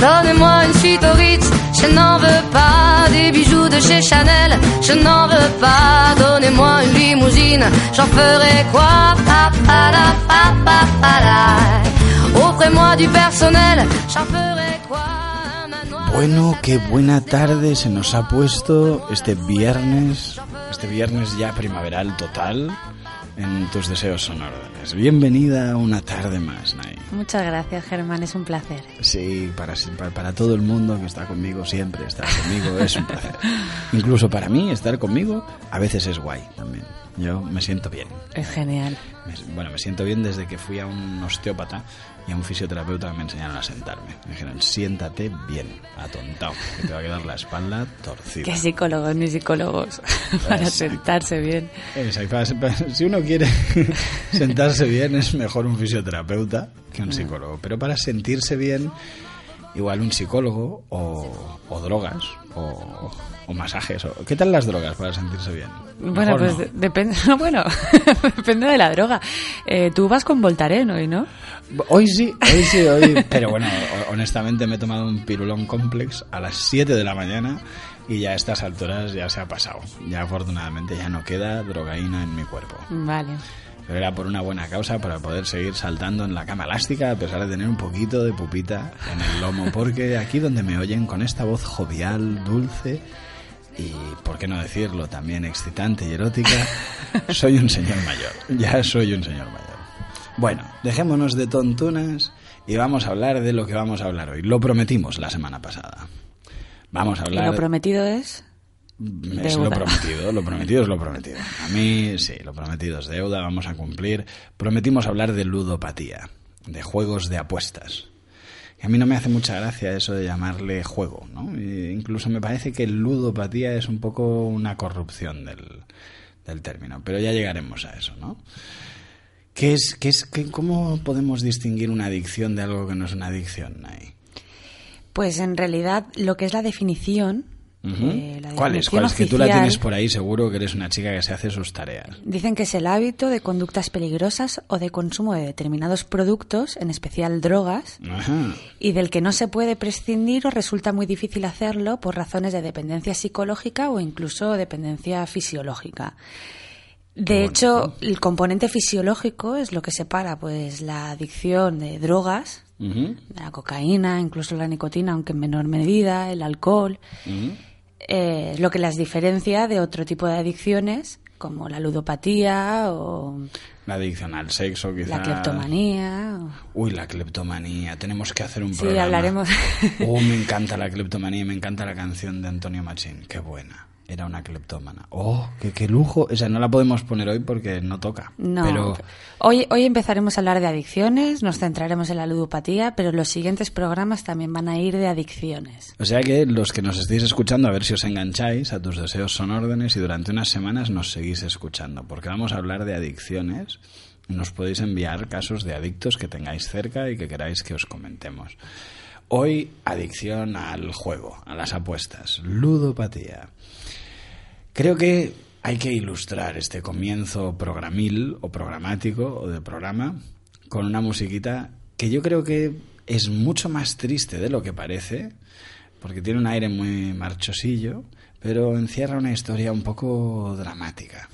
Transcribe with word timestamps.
Donnez-moi 0.00 0.64
une 0.66 0.74
suite 0.80 1.04
au 1.04 1.16
Ritz, 1.16 1.46
je 1.80 1.86
n'en 1.94 2.18
veux 2.18 2.42
pas 2.50 3.08
des 3.12 3.30
bijoux 3.30 3.68
de 3.68 3.78
chez 3.78 4.02
Chanel, 4.02 4.58
je 4.80 4.94
n'en 4.94 5.28
veux 5.28 5.50
pas. 5.60 6.14
Donnez-moi 6.18 6.82
une 6.84 6.94
limousine, 6.98 7.64
j'en 7.94 8.06
ferai 8.06 8.66
quoi? 8.72 9.14
Offrez-moi 12.34 12.96
du 12.96 13.08
personnel, 13.08 13.86
j'en 14.08 14.24
ferai 14.24 14.80
quoi? 14.88 15.21
Bueno, 16.12 16.56
qué 16.62 16.78
buena 16.78 17.20
tarde 17.22 17.74
se 17.74 17.88
nos 17.88 18.14
ha 18.14 18.28
puesto 18.28 19.08
este 19.10 19.34
viernes, 19.34 20.40
este 20.70 20.86
viernes 20.86 21.36
ya 21.38 21.52
primaveral 21.52 22.16
total 22.16 22.70
en 23.36 23.66
tus 23.70 23.88
deseos 23.88 24.22
son 24.22 24.42
órdenes. 24.42 24.94
Bienvenida 24.94 25.72
a 25.72 25.76
una 25.76 26.02
tarde 26.02 26.38
más, 26.38 26.74
Nay. 26.76 26.96
Muchas 27.12 27.44
gracias, 27.44 27.84
Germán, 27.86 28.22
es 28.22 28.34
un 28.34 28.44
placer. 28.44 28.84
Sí, 29.00 29.50
para, 29.56 29.74
para, 29.96 30.10
para 30.10 30.32
todo 30.34 30.54
el 30.54 30.60
mundo 30.60 30.98
que 31.00 31.06
está 31.06 31.26
conmigo 31.26 31.64
siempre, 31.64 32.06
estar 32.06 32.26
conmigo 32.42 32.78
es 32.78 32.94
un 32.96 33.06
placer. 33.06 33.34
Incluso 33.92 34.28
para 34.28 34.48
mí, 34.50 34.70
estar 34.70 34.98
conmigo 34.98 35.46
a 35.70 35.78
veces 35.78 36.06
es 36.06 36.18
guay 36.18 36.42
también. 36.56 36.84
Yo 37.16 37.40
me 37.42 37.60
siento 37.60 37.90
bien. 37.90 38.08
Es 38.34 38.48
genial. 38.48 38.96
Me- 39.26 39.54
bueno, 39.54 39.70
me 39.70 39.78
siento 39.78 40.04
bien 40.04 40.22
desde 40.22 40.46
que 40.46 40.56
fui 40.58 40.78
a 40.78 40.86
un 40.86 41.22
osteópata 41.22 41.82
y 42.26 42.32
a 42.32 42.36
un 42.36 42.44
fisioterapeuta 42.44 43.12
me 43.12 43.22
enseñaron 43.22 43.56
a 43.56 43.62
sentarme. 43.62 44.14
Me 44.26 44.32
dijeron, 44.32 44.60
siéntate 44.62 45.30
bien, 45.48 45.66
atontado, 45.96 46.52
que 46.80 46.86
te 46.86 46.92
va 46.92 47.00
a 47.00 47.02
quedar 47.02 47.24
la 47.26 47.34
espalda 47.34 47.86
torcida. 48.04 48.44
Que 48.44 48.56
psicólogos 48.56 49.14
ni 49.16 49.26
psicólogos 49.28 50.00
para 50.48 50.62
Exacto. 50.62 50.70
sentarse 50.94 51.40
bien. 51.40 51.70
Exacto, 51.96 52.64
Si 52.94 53.04
uno 53.04 53.20
quiere 53.20 53.46
sentarse 54.32 54.84
bien, 54.84 55.16
es 55.16 55.34
mejor 55.34 55.66
un 55.66 55.76
fisioterapeuta 55.76 56.68
que 56.92 57.02
un 57.02 57.12
psicólogo. 57.12 57.58
Pero 57.60 57.78
para 57.78 57.96
sentirse 57.96 58.56
bien, 58.56 58.90
igual 59.74 60.00
un 60.00 60.12
psicólogo 60.12 60.84
o, 60.90 61.58
o 61.68 61.80
drogas 61.80 62.22
o, 62.54 63.10
o 63.52 63.54
masajes. 63.54 64.04
O, 64.04 64.14
¿Qué 64.26 64.34
tal 64.36 64.50
las 64.52 64.66
drogas 64.66 64.96
para 64.96 65.12
sentirse 65.12 65.52
bien? 65.54 65.68
Bueno, 66.00 66.36
pues 66.36 66.52
no. 66.52 66.58
de- 66.58 66.70
depende, 66.74 67.16
bueno, 67.38 67.62
depende 68.36 68.66
de 68.66 68.78
la 68.78 68.90
droga. 68.90 69.20
Eh, 69.66 69.90
tú 69.94 70.08
vas 70.08 70.24
con 70.24 70.40
Voltaren 70.40 70.90
hoy, 70.90 71.06
¿no? 71.06 71.26
Hoy 71.88 72.06
sí, 72.06 72.32
hoy 72.52 72.62
sí, 72.64 72.82
hoy. 72.82 73.24
Pero 73.30 73.50
bueno, 73.50 73.66
ho- 73.66 74.12
honestamente 74.12 74.66
me 74.66 74.74
he 74.74 74.78
tomado 74.78 75.06
un 75.06 75.24
pirulón 75.24 75.66
complex 75.66 76.24
a 76.30 76.40
las 76.40 76.56
7 76.56 76.94
de 76.94 77.04
la 77.04 77.14
mañana 77.14 77.60
y 78.08 78.18
ya 78.20 78.30
a 78.30 78.34
estas 78.34 78.62
alturas 78.62 79.12
ya 79.12 79.28
se 79.28 79.40
ha 79.40 79.46
pasado. 79.46 79.80
Ya 80.08 80.22
afortunadamente 80.22 80.96
ya 80.96 81.08
no 81.08 81.24
queda 81.24 81.62
drogaína 81.62 82.24
en 82.24 82.34
mi 82.34 82.42
cuerpo. 82.44 82.76
Vale. 82.90 83.32
Pero 83.86 83.98
era 83.98 84.14
por 84.14 84.26
una 84.26 84.40
buena 84.40 84.68
causa 84.68 84.98
para 85.00 85.18
poder 85.18 85.44
seguir 85.44 85.74
saltando 85.74 86.24
en 86.24 86.34
la 86.34 86.46
cama 86.46 86.64
elástica 86.64 87.10
a 87.10 87.16
pesar 87.16 87.40
de 87.40 87.48
tener 87.48 87.68
un 87.68 87.76
poquito 87.76 88.22
de 88.22 88.32
pupita 88.32 88.92
en 89.12 89.20
el 89.20 89.40
lomo. 89.40 89.70
Porque 89.72 90.16
aquí 90.18 90.38
donde 90.38 90.62
me 90.62 90.78
oyen 90.78 91.04
con 91.06 91.20
esta 91.20 91.44
voz 91.44 91.64
jovial, 91.64 92.44
dulce 92.44 93.00
y, 93.78 93.92
por 94.22 94.38
qué 94.38 94.46
no 94.46 94.60
decirlo, 94.60 95.08
también 95.08 95.44
excitante 95.44 96.08
y 96.08 96.12
erótica, 96.12 96.66
soy 97.28 97.58
un 97.58 97.68
señor 97.68 97.96
mayor. 98.04 98.32
Ya 98.58 98.82
soy 98.82 99.12
un 99.14 99.22
señor 99.22 99.46
mayor. 99.46 99.72
Bueno, 100.36 100.62
dejémonos 100.82 101.34
de 101.34 101.46
tontunas 101.46 102.32
y 102.66 102.76
vamos 102.76 103.06
a 103.06 103.10
hablar 103.10 103.42
de 103.42 103.52
lo 103.52 103.66
que 103.66 103.74
vamos 103.74 104.00
a 104.00 104.06
hablar 104.06 104.30
hoy. 104.30 104.42
Lo 104.42 104.60
prometimos 104.60 105.18
la 105.18 105.30
semana 105.30 105.60
pasada. 105.60 106.08
Vamos 106.90 107.20
a 107.20 107.24
Y 107.24 107.28
hablar... 107.28 107.46
lo 107.46 107.54
prometido 107.56 108.04
es... 108.04 108.44
Es 109.42 109.56
lo 109.56 109.68
prometido, 109.68 110.30
lo 110.30 110.44
prometido 110.44 110.82
es 110.82 110.88
lo 110.88 110.98
prometido. 110.98 111.38
A 111.64 111.68
mí, 111.70 112.18
sí, 112.18 112.34
lo 112.44 112.52
prometido 112.52 113.00
es 113.00 113.08
deuda, 113.08 113.40
vamos 113.40 113.66
a 113.66 113.74
cumplir. 113.74 114.26
Prometimos 114.56 115.06
hablar 115.06 115.32
de 115.32 115.44
ludopatía, 115.44 116.30
de 116.66 116.82
juegos 116.82 117.28
de 117.28 117.38
apuestas. 117.38 118.11
A 118.82 118.88
mí 118.88 118.98
no 118.98 119.06
me 119.06 119.14
hace 119.14 119.28
mucha 119.28 119.60
gracia 119.60 119.96
eso 119.96 120.12
de 120.12 120.24
llamarle 120.24 120.82
juego, 120.82 121.26
¿no? 121.32 121.56
Incluso 121.56 122.28
me 122.28 122.40
parece 122.40 122.72
que 122.72 122.86
ludopatía 122.86 123.74
es 123.74 123.88
un 123.88 124.00
poco 124.00 124.48
una 124.48 124.76
corrupción 124.76 125.44
del, 125.44 125.84
del 126.44 126.62
término, 126.62 127.00
pero 127.04 127.20
ya 127.20 127.30
llegaremos 127.30 127.84
a 127.84 127.92
eso, 127.96 128.16
¿no? 128.16 128.38
¿Qué 129.54 129.74
es, 129.74 129.94
qué 129.94 130.08
es, 130.08 130.24
qué, 130.24 130.50
¿Cómo 130.50 130.98
podemos 131.04 131.42
distinguir 131.42 131.90
una 131.90 132.06
adicción 132.06 132.56
de 132.56 132.62
algo 132.62 132.88
que 132.88 132.96
no 132.96 133.04
es 133.04 133.12
una 133.12 133.26
adicción, 133.26 133.82
Nay? 133.82 134.14
Pues 135.12 135.38
en 135.38 135.56
realidad 135.56 136.06
lo 136.16 136.36
que 136.36 136.46
es 136.46 136.52
la 136.52 136.62
definición... 136.62 137.44
Ujú. 137.84 138.06
eh, 138.10 138.38
la 138.40 138.50
¿Cuál 138.50 138.76
es? 138.76 138.84
definición 138.86 138.90
¿Cuál 139.00 139.04
es? 139.06 139.14
Que 139.14 139.26
tú 139.26 139.38
la 139.38 139.46
tienes 139.46 139.76
por 139.78 139.92
ahí 139.92 140.08
seguro 140.08 140.48
que 140.50 140.56
eres 140.56 140.74
una 140.74 140.88
chica 140.88 141.10
que 141.12 141.20
se 141.22 141.32
hace 141.34 141.50
sus 141.50 141.72
tareas. 141.72 142.16
Dicen 142.24 142.54
que 142.54 142.62
es 142.62 142.74
el 142.74 142.86
hábito 142.86 143.28
de 143.28 143.40
conductas 143.40 143.90
peligrosas 143.90 144.62
o 144.68 144.78
de 144.78 144.90
consumo 144.90 145.34
de 145.34 145.42
determinados 145.46 146.04
productos, 146.04 146.76
en 146.76 146.90
especial 146.90 147.40
drogas, 147.40 147.98
Ajá. 148.08 148.54
y 148.78 148.92
del 148.92 149.10
que 149.10 149.20
no 149.20 149.32
se 149.32 149.48
puede 149.48 149.74
prescindir 149.74 150.46
o 150.46 150.50
resulta 150.50 150.92
muy 150.92 151.06
difícil 151.06 151.44
hacerlo 151.44 151.98
por 151.98 152.14
razones 152.14 152.52
de 152.52 152.62
dependencia 152.62 153.14
psicológica 153.14 153.90
o 153.90 153.98
incluso 153.98 154.52
dependencia 154.52 155.26
fisiológica. 155.26 156.14
De 157.14 157.44
hecho, 157.44 157.94
el 158.00 158.20
componente 158.20 158.68
fisiológico 158.70 159.56
es 159.56 159.72
lo 159.72 159.82
que 159.82 159.90
separa 159.90 160.38
pues 160.38 160.80
la 160.80 161.10
adicción 161.10 161.78
de 161.78 161.98
drogas, 161.98 162.64
la 162.78 163.50
cocaína, 163.52 164.18
incluso 164.18 164.56
la 164.56 164.66
nicotina, 164.66 165.12
aunque 165.12 165.32
en 165.32 165.38
menor 165.38 165.68
medida, 165.68 166.32
el 166.32 166.42
alcohol. 166.42 166.98
Eh, 168.08 168.54
lo 168.58 168.70
que 168.70 168.78
las 168.78 168.96
diferencia 168.96 169.68
de 169.68 169.80
otro 169.80 170.04
tipo 170.04 170.26
de 170.26 170.34
adicciones 170.38 171.18
como 171.38 171.68
la 171.68 171.80
ludopatía 171.80 172.86
o 172.92 173.40
La 173.86 173.94
adicción 173.94 174.34
al 174.34 174.50
sexo, 174.50 174.94
quizá. 174.94 175.16
la 175.18 175.22
cleptomanía. 175.22 176.38
o- 176.40 176.50
Uy, 176.84 176.92
la 176.92 177.06
cleptomanía. 177.08 177.96
Tenemos 177.96 178.32
que 178.32 178.44
hacer 178.44 178.62
un 178.62 178.74
Sí, 178.74 178.80
programa. 178.80 179.04
hablaremos. 179.04 179.48
Oh, 180.06 180.20
me 180.20 180.36
encanta 180.36 180.76
la 180.76 180.88
cleptomanía. 180.88 181.44
Me 181.44 181.54
encanta 181.54 181.84
la 181.84 181.94
canción 181.94 182.42
de 182.42 182.48
Antonio 182.48 182.82
Machín. 182.84 183.24
Qué 183.28 183.40
buena. 183.40 183.86
Era 184.12 184.26
una 184.26 184.42
cleptómana. 184.42 185.06
Oh, 185.08 185.48
qué, 185.58 185.72
qué 185.72 185.88
lujo. 185.88 186.28
O 186.30 186.36
sea, 186.36 186.46
no 186.50 186.60
la 186.60 186.70
podemos 186.70 187.02
poner 187.02 187.30
hoy 187.30 187.38
porque 187.38 187.80
no 187.80 187.98
toca. 187.98 188.34
No, 188.36 188.62
Pero 188.62 188.98
hoy, 189.38 189.66
hoy 189.70 189.84
empezaremos 189.86 190.36
a 190.36 190.42
hablar 190.42 190.60
de 190.60 190.66
adicciones, 190.66 191.42
nos 191.42 191.58
centraremos 191.58 192.10
en 192.10 192.18
la 192.18 192.26
ludopatía, 192.26 192.94
pero 192.94 193.10
los 193.10 193.30
siguientes 193.30 193.70
programas 193.70 194.22
también 194.22 194.52
van 194.52 194.68
a 194.68 194.78
ir 194.78 194.98
de 194.98 195.06
adicciones. 195.06 195.94
O 195.98 196.04
sea 196.04 196.20
que 196.20 196.44
los 196.44 196.74
que 196.74 196.82
nos 196.82 196.98
estéis 196.98 197.22
escuchando, 197.22 197.68
a 197.68 197.70
ver 197.70 197.84
si 197.84 197.94
os 197.94 198.04
engancháis, 198.04 198.74
a 198.74 198.82
tus 198.82 198.98
deseos 198.98 199.32
son 199.32 199.50
órdenes 199.50 199.96
y 199.96 200.00
durante 200.00 200.30
unas 200.30 200.50
semanas 200.50 200.90
nos 200.90 201.10
seguís 201.10 201.42
escuchando, 201.42 202.04
porque 202.04 202.28
vamos 202.28 202.52
a 202.52 202.56
hablar 202.56 202.84
de 202.84 202.94
adicciones. 202.94 203.80
Nos 204.28 204.50
podéis 204.50 204.80
enviar 204.80 205.26
casos 205.28 205.64
de 205.64 205.74
adictos 205.74 206.18
que 206.18 206.28
tengáis 206.28 206.68
cerca 206.68 207.08
y 207.08 207.16
que 207.16 207.28
queráis 207.28 207.62
que 207.62 207.72
os 207.72 207.86
comentemos. 207.86 208.58
Hoy, 209.28 209.70
adicción 209.86 210.56
al 210.56 210.92
juego, 210.92 211.42
a 211.46 211.54
las 211.54 211.72
apuestas, 211.72 212.40
ludopatía. 212.44 213.48
Creo 214.72 214.96
que 214.96 215.34
hay 215.62 215.76
que 215.76 215.92
ilustrar 215.92 216.56
este 216.56 216.80
comienzo 216.80 217.58
programil 217.58 218.38
o 218.40 218.50
programático 218.50 219.40
o 219.40 219.48
de 219.48 219.60
programa 219.60 220.18
con 220.68 220.86
una 220.86 221.02
musiquita 221.02 221.70
que 221.98 222.08
yo 222.08 222.22
creo 222.22 222.42
que 222.42 222.78
es 223.06 223.28
mucho 223.28 223.68
más 223.68 223.98
triste 223.98 224.38
de 224.38 224.48
lo 224.48 224.62
que 224.62 224.72
parece, 224.72 225.34
porque 226.00 226.22
tiene 226.22 226.40
un 226.40 226.46
aire 226.46 226.70
muy 226.70 227.12
marchosillo, 227.12 228.04
pero 228.40 228.78
encierra 228.78 229.18
una 229.18 229.32
historia 229.32 229.72
un 229.72 229.82
poco 229.82 230.56
dramática. 230.56 231.28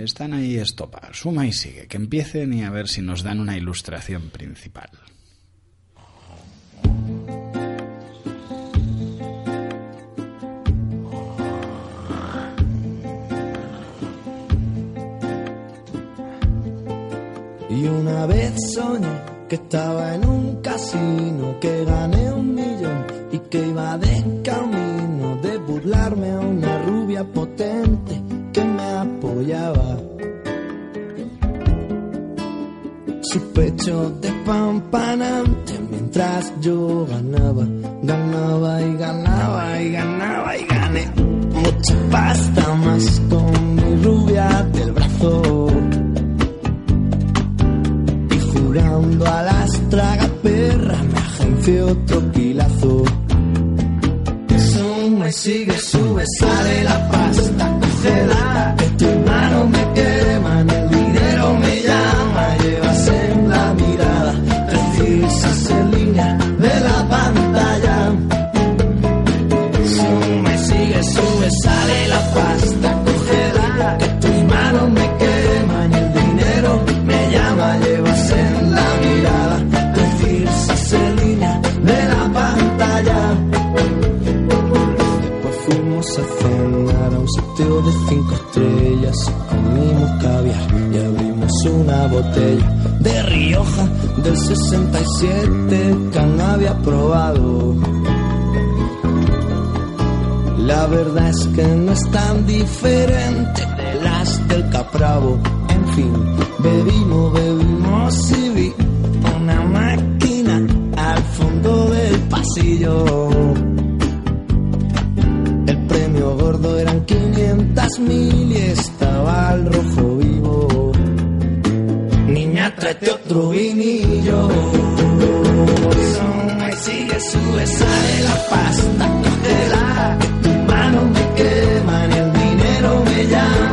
Están 0.00 0.34
ahí 0.34 0.56
estopa, 0.56 1.08
suma 1.12 1.46
y 1.46 1.52
sigue, 1.52 1.86
que 1.86 1.96
empiecen 1.96 2.52
y 2.52 2.64
a 2.64 2.70
ver 2.70 2.88
si 2.88 3.00
nos 3.00 3.22
dan 3.22 3.38
una 3.38 3.56
ilustración 3.56 4.30
principal. 4.30 4.90
Y 17.82 17.88
una 17.88 18.26
vez 18.26 18.52
soñé 18.74 19.08
que 19.48 19.56
estaba 19.56 20.14
en 20.14 20.28
un 20.28 20.62
casino, 20.62 21.58
que 21.60 21.84
gané 21.84 22.32
un 22.32 22.54
millón 22.54 23.06
y 23.32 23.38
que 23.50 23.66
iba 23.66 23.98
de 23.98 24.42
camino 24.44 24.92
agarrarme 25.92 26.30
a 26.30 26.40
una 26.40 26.78
rubia 26.82 27.24
potente 27.24 28.20
que 28.52 28.64
me 28.64 28.82
apoyaba. 28.82 29.98
Su 33.22 33.40
pecho 33.52 34.10
despampanante 34.20 35.78
mientras 35.90 36.52
yo 36.60 37.06
ganaba, 37.06 37.66
ganaba 38.02 38.82
y 38.82 38.96
ganaba 38.96 39.80
y 39.80 39.92
ganaba 39.92 40.58
y 40.58 40.64
gané 40.66 41.12
mucha 41.16 41.94
pasta 42.10 42.74
más 42.74 43.22
con 43.30 43.74
mi 43.74 44.02
rubia 44.02 44.68
del 44.72 44.92
brazo. 44.92 45.81
Y 48.72 48.74
jurando 48.74 49.26
a 49.26 49.42
las 49.42 49.90
tragaperras 49.90 51.04
me 51.04 51.18
agencié 51.18 51.82
otro 51.82 52.32
pilazo. 52.32 53.04
Sube, 54.56 55.32
sigue, 55.32 55.78
sube, 55.78 56.24
sale 56.38 56.84
la 56.84 57.08
pasta, 57.10 57.78
cógela, 57.80 58.74
que 58.78 58.86
tu 59.04 59.08
mano 59.28 59.66
me 59.66 59.92
queman, 59.92 60.70
el 60.70 60.91
de 92.22 93.22
Rioja 93.24 93.86
del 94.22 94.36
67 94.36 95.96
que 96.12 96.18
había 96.18 96.76
probado. 96.78 97.74
La 100.58 100.86
verdad 100.86 101.28
es 101.30 101.46
que 101.48 101.66
no 101.66 101.92
es 101.92 102.10
tan 102.10 102.46
diferente 102.46 103.66
de 103.76 104.02
las 104.02 104.48
del 104.48 104.68
Capravo. 104.70 105.38
En 105.68 105.86
fin, 105.94 106.12
bebimos, 106.60 107.32
bebimos 107.32 108.30
y 108.30 108.48
vi 108.50 108.72
una 109.36 109.60
máquina 109.62 110.66
al 110.96 111.22
fondo 111.22 111.90
del 111.90 112.20
pasillo. 112.28 113.04
El 115.66 115.86
premio 115.88 116.36
gordo 116.36 116.78
eran 116.78 117.04
500 117.04 117.98
mil 118.00 118.52
y 118.52 118.56
estaba 118.56 119.54
el 119.54 119.72
rojo 119.72 120.11
otro 123.32 123.48
vinillo. 123.48 124.48
Sube, 126.12 126.76
sigue, 126.76 127.20
sube, 127.20 127.66
sale 127.66 128.22
la 128.24 128.36
pasta, 128.50 129.06
cógela. 129.24 130.18
Que 130.20 130.28
tu 130.42 130.50
mano 130.70 131.00
me 131.14 131.34
quema, 131.34 132.06
y 132.08 132.18
el 132.18 132.32
dinero 132.32 133.04
me 133.04 133.26
llama. 133.26 133.71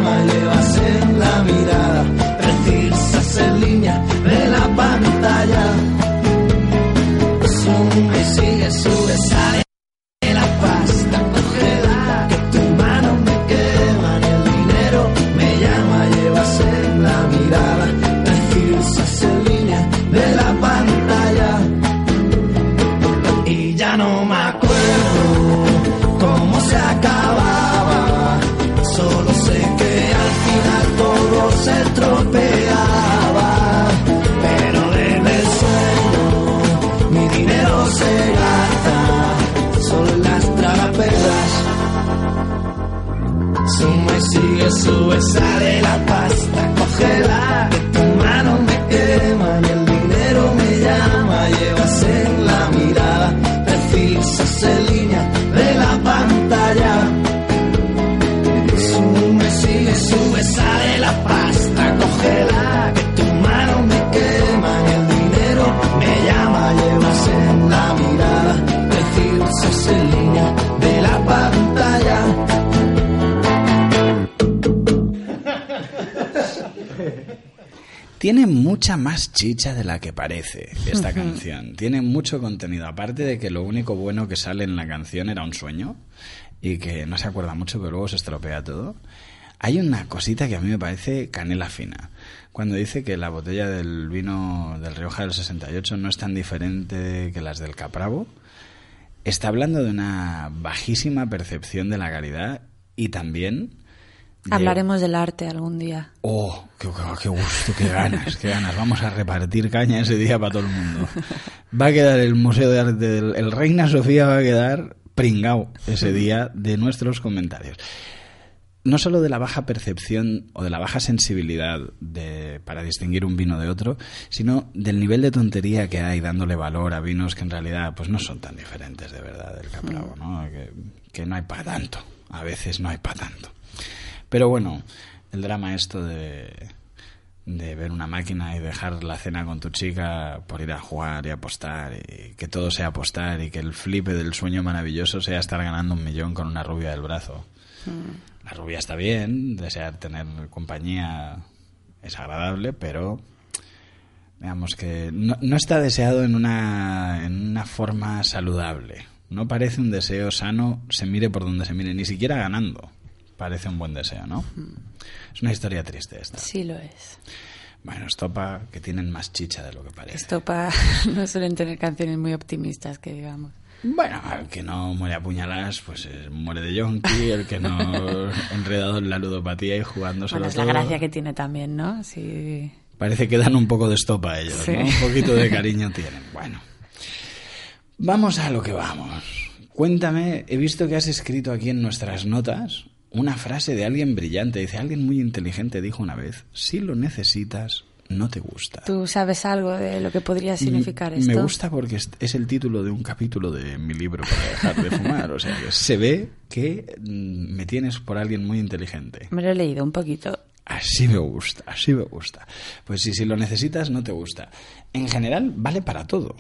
Sube, 44.69 45.19
sale 45.19 45.81
la 45.81 45.97
pasta, 46.05 46.68
Tiene 78.39 78.53
mucha 78.53 78.95
más 78.95 79.33
chicha 79.33 79.73
de 79.73 79.83
la 79.83 79.99
que 79.99 80.13
parece 80.13 80.69
esta 80.89 81.11
canción. 81.11 81.75
Tiene 81.75 82.01
mucho 82.01 82.39
contenido. 82.39 82.87
Aparte 82.87 83.23
de 83.23 83.37
que 83.37 83.49
lo 83.49 83.63
único 83.63 83.97
bueno 83.97 84.29
que 84.29 84.37
sale 84.37 84.63
en 84.63 84.77
la 84.77 84.87
canción 84.87 85.27
era 85.27 85.43
un 85.43 85.53
sueño 85.53 85.97
y 86.61 86.77
que 86.77 87.05
no 87.05 87.17
se 87.17 87.27
acuerda 87.27 87.53
mucho, 87.53 87.79
pero 87.79 87.91
luego 87.91 88.07
se 88.07 88.15
estropea 88.15 88.63
todo. 88.63 88.95
Hay 89.59 89.77
una 89.81 90.05
cosita 90.05 90.47
que 90.47 90.55
a 90.55 90.61
mí 90.61 90.69
me 90.69 90.79
parece 90.79 91.29
canela 91.29 91.69
fina. 91.69 92.11
Cuando 92.53 92.75
dice 92.75 93.03
que 93.03 93.17
la 93.17 93.27
botella 93.27 93.67
del 93.67 94.07
vino 94.07 94.77
del 94.81 94.95
Rioja 94.95 95.23
del 95.23 95.33
68 95.33 95.97
no 95.97 96.07
es 96.07 96.15
tan 96.15 96.33
diferente 96.33 97.31
que 97.33 97.41
las 97.41 97.59
del 97.59 97.75
Capravo, 97.75 98.25
está 99.25 99.49
hablando 99.49 99.83
de 99.83 99.89
una 99.89 100.49
bajísima 100.49 101.29
percepción 101.29 101.89
de 101.89 101.97
la 101.97 102.09
caridad 102.09 102.61
y 102.95 103.09
también 103.09 103.78
Hablaremos 104.49 105.01
del 105.01 105.15
arte 105.15 105.47
algún 105.47 105.77
día. 105.79 106.11
Oh, 106.21 106.67
qué, 106.79 106.87
qué- 106.87 107.21
qué 107.23 107.29
gusto, 107.29 107.73
qué 107.77 107.87
ganas, 107.89 108.37
qué 108.37 108.49
ganas. 108.49 108.75
Vamos 108.75 109.01
a 109.03 109.09
repartir 109.09 109.69
caña 109.69 109.99
ese 109.99 110.15
día 110.15 110.39
para 110.39 110.51
todo 110.53 110.63
el 110.63 110.69
mundo. 110.69 111.07
Va 111.79 111.87
a 111.87 111.91
quedar 111.91 112.19
el 112.19 112.35
Museo 112.35 112.69
de 112.71 112.79
Arte 112.79 112.93
del 113.07 113.35
el 113.35 113.51
Reina 113.51 113.87
Sofía 113.87 114.25
va 114.27 114.37
a 114.37 114.41
quedar 114.41 114.95
pringao 115.15 115.71
ese 115.87 116.13
día 116.13 116.49
de 116.53 116.77
nuestros 116.77 117.19
comentarios. 117.21 117.77
No 118.85 118.97
solo 118.97 119.19
de 119.21 119.27
la 119.27 119.37
baja 119.37 119.65
percepción 119.65 120.47
o 120.53 120.63
de 120.63 120.69
la 120.69 120.79
baja 120.79 121.01
sensibilidad 121.01 121.79
de, 121.99 122.61
para 122.63 122.81
distinguir 122.81 123.25
un 123.25 123.35
vino 123.35 123.59
de 123.59 123.67
otro, 123.67 123.97
sino 124.29 124.71
del 124.73 125.01
nivel 125.01 125.21
de 125.21 125.31
tontería 125.31 125.89
que 125.89 125.99
hay 125.99 126.21
dándole 126.21 126.55
valor 126.55 126.93
a 126.93 127.01
vinos 127.01 127.35
que 127.35 127.41
en 127.41 127.49
realidad 127.49 127.93
pues 127.93 128.07
no 128.07 128.17
son 128.19 128.39
tan 128.39 128.55
diferentes 128.55 129.11
de 129.11 129.19
verdad 129.21 129.53
del 129.59 129.69
Capravo, 129.69 130.15
¿no? 130.17 130.49
Que, 130.49 130.71
que 131.11 131.25
no 131.25 131.35
hay 131.35 131.41
para 131.41 131.65
tanto. 131.65 131.99
A 132.29 132.41
veces 132.43 132.79
no 132.79 132.87
hay 132.87 132.97
para 132.97 133.19
tanto. 133.19 133.51
Pero 134.29 134.49
bueno, 134.49 134.83
el 135.31 135.41
drama 135.41 135.73
esto 135.73 136.03
de, 136.03 136.69
de 137.57 137.75
ver 137.75 137.91
una 137.91 138.07
máquina 138.07 138.55
y 138.55 138.59
dejar 138.59 139.03
la 139.03 139.17
cena 139.17 139.43
con 139.43 139.59
tu 139.59 139.69
chica 139.69 140.41
por 140.45 140.61
ir 140.61 140.71
a 140.71 140.79
jugar 140.79 141.25
y 141.25 141.31
apostar 141.31 141.93
y 141.93 142.33
que 142.35 142.47
todo 142.47 142.69
sea 142.69 142.87
apostar 142.87 143.41
y 143.41 143.49
que 143.49 143.59
el 143.59 143.73
flipe 143.73 144.13
del 144.13 144.33
sueño 144.33 144.61
maravilloso 144.61 145.19
sea 145.19 145.39
estar 145.39 145.63
ganando 145.63 145.95
un 145.95 146.03
millón 146.03 146.33
con 146.33 146.47
una 146.47 146.63
rubia 146.63 146.91
del 146.91 147.01
brazo. 147.01 147.45
La 148.43 148.51
rubia 148.51 148.77
está 148.77 148.95
bien, 148.95 149.55
desear 149.55 149.97
tener 149.97 150.25
compañía 150.49 151.37
es 152.03 152.19
agradable, 152.19 152.73
pero 152.73 153.19
digamos 154.39 154.75
que 154.75 155.09
no, 155.11 155.35
no 155.41 155.55
está 155.55 155.79
deseado 155.79 156.23
en 156.23 156.35
una, 156.35 157.25
en 157.25 157.49
una 157.49 157.65
forma 157.65 158.23
saludable. 158.23 159.05
No 159.29 159.47
parece 159.47 159.81
un 159.81 159.91
deseo 159.91 160.31
sano, 160.31 160.81
se 160.89 161.05
mire 161.05 161.29
por 161.29 161.43
donde 161.43 161.65
se 161.65 161.73
mire, 161.73 161.93
ni 161.93 162.05
siquiera 162.05 162.37
ganando. 162.37 162.91
Parece 163.39 163.69
un 163.69 163.79
buen 163.79 163.93
deseo, 163.95 164.27
¿no? 164.27 164.43
Es 165.33 165.41
una 165.41 165.51
historia 165.51 165.81
triste 165.83 166.19
esta. 166.21 166.37
Sí 166.37 166.63
lo 166.63 166.75
es. 166.77 167.17
Bueno, 167.83 168.05
estopa 168.05 168.63
que 168.71 168.79
tienen 168.81 169.09
más 169.09 169.31
chicha 169.33 169.63
de 169.63 169.71
lo 169.73 169.81
que 169.83 169.89
parece. 169.91 170.17
Esto 170.17 170.41
pa- 170.41 170.69
no 171.15 171.25
suelen 171.25 171.55
tener 171.55 171.77
canciones 171.79 172.17
muy 172.17 172.33
optimistas, 172.33 172.99
que 172.99 173.13
digamos. 173.13 173.51
Bueno, 173.81 174.21
el 174.37 174.47
que 174.47 174.61
no 174.61 174.93
muere 174.93 175.15
a 175.15 175.23
puñaladas, 175.23 175.79
pues 175.79 176.05
eh, 176.05 176.27
muere 176.29 176.59
de 176.59 176.73
yonki, 176.75 177.31
el 177.31 177.47
que 177.47 177.61
no 177.61 178.29
enredado 178.51 178.97
en 178.97 179.09
la 179.09 179.17
ludopatía 179.17 179.77
y 179.77 179.83
jugándoselo 179.83 180.39
Bueno, 180.41 180.49
es 180.49 180.55
la 180.57 180.63
todo. 180.63 180.73
gracia 180.73 180.99
que 180.99 181.07
tiene 181.07 181.33
también, 181.33 181.77
¿no? 181.77 182.03
Sí. 182.03 182.69
Parece 182.97 183.29
que 183.29 183.37
dan 183.37 183.55
un 183.55 183.65
poco 183.69 183.87
de 183.87 183.95
estopa 183.95 184.33
a 184.33 184.41
ellos, 184.41 184.61
Sí. 184.65 184.73
¿no? 184.73 184.81
Un 184.83 184.99
poquito 184.99 185.33
de 185.33 185.49
cariño 185.49 185.89
tienen. 185.95 186.21
Bueno, 186.33 186.59
vamos 187.97 188.37
a 188.39 188.49
lo 188.49 188.61
que 188.61 188.73
vamos. 188.73 189.23
Cuéntame, 189.69 190.43
he 190.49 190.57
visto 190.57 190.87
que 190.89 190.97
has 190.97 191.07
escrito 191.07 191.53
aquí 191.53 191.69
en 191.69 191.81
nuestras 191.81 192.25
notas 192.25 192.83
una 193.11 193.35
frase 193.35 193.75
de 193.75 193.85
alguien 193.85 194.15
brillante. 194.15 194.59
Dice, 194.59 194.77
alguien 194.77 195.05
muy 195.05 195.19
inteligente 195.19 195.81
dijo 195.81 196.03
una 196.03 196.15
vez, 196.15 196.45
si 196.53 196.79
lo 196.79 196.95
necesitas, 196.95 197.85
no 198.09 198.27
te 198.29 198.39
gusta. 198.39 198.83
¿Tú 198.85 199.05
sabes 199.05 199.45
algo 199.45 199.71
de 199.71 199.99
lo 200.01 200.11
que 200.11 200.21
podría 200.21 200.57
significar 200.57 201.11
Mm, 201.11 201.19
esto? 201.19 201.31
Me 201.35 201.41
gusta 201.41 201.69
porque 201.69 201.97
es- 201.97 202.35
el 202.35 202.47
título 202.47 202.83
de 202.83 202.89
un 202.91 203.03
capítulo 203.03 203.51
de 203.51 203.77
mi 203.77 203.93
libro 203.93 204.23
para 204.23 204.49
dejar 204.49 204.75
de 204.83 204.91
fumar. 204.97 205.31
O 205.31 205.39
sea, 205.39 205.55
que 205.57 205.71
se 205.71 205.97
ve 205.97 206.29
que 206.49 206.95
mm, 206.99 207.53
me 207.55 207.65
tienes 207.67 207.99
por 207.99 208.17
alguien 208.17 208.45
muy 208.45 208.57
inteligente. 208.59 209.27
Me 209.31 209.41
lo 209.43 209.49
he 209.51 209.55
leído 209.55 209.83
un 209.83 209.91
poquito. 209.91 210.39
Así 210.65 211.07
me 211.07 211.17
gusta, 211.17 211.63
así 211.67 211.93
me 211.93 212.03
gusta. 212.03 212.47
Pues 212.85 213.01
si, 213.01 213.13
si 213.13 213.25
lo 213.25 213.35
necesitas, 213.37 213.89
no 213.89 214.03
te 214.03 214.11
gusta. 214.11 214.49
En 214.93 215.07
general, 215.09 215.51
vale 215.55 215.81
para 215.81 216.05
todo. 216.05 216.35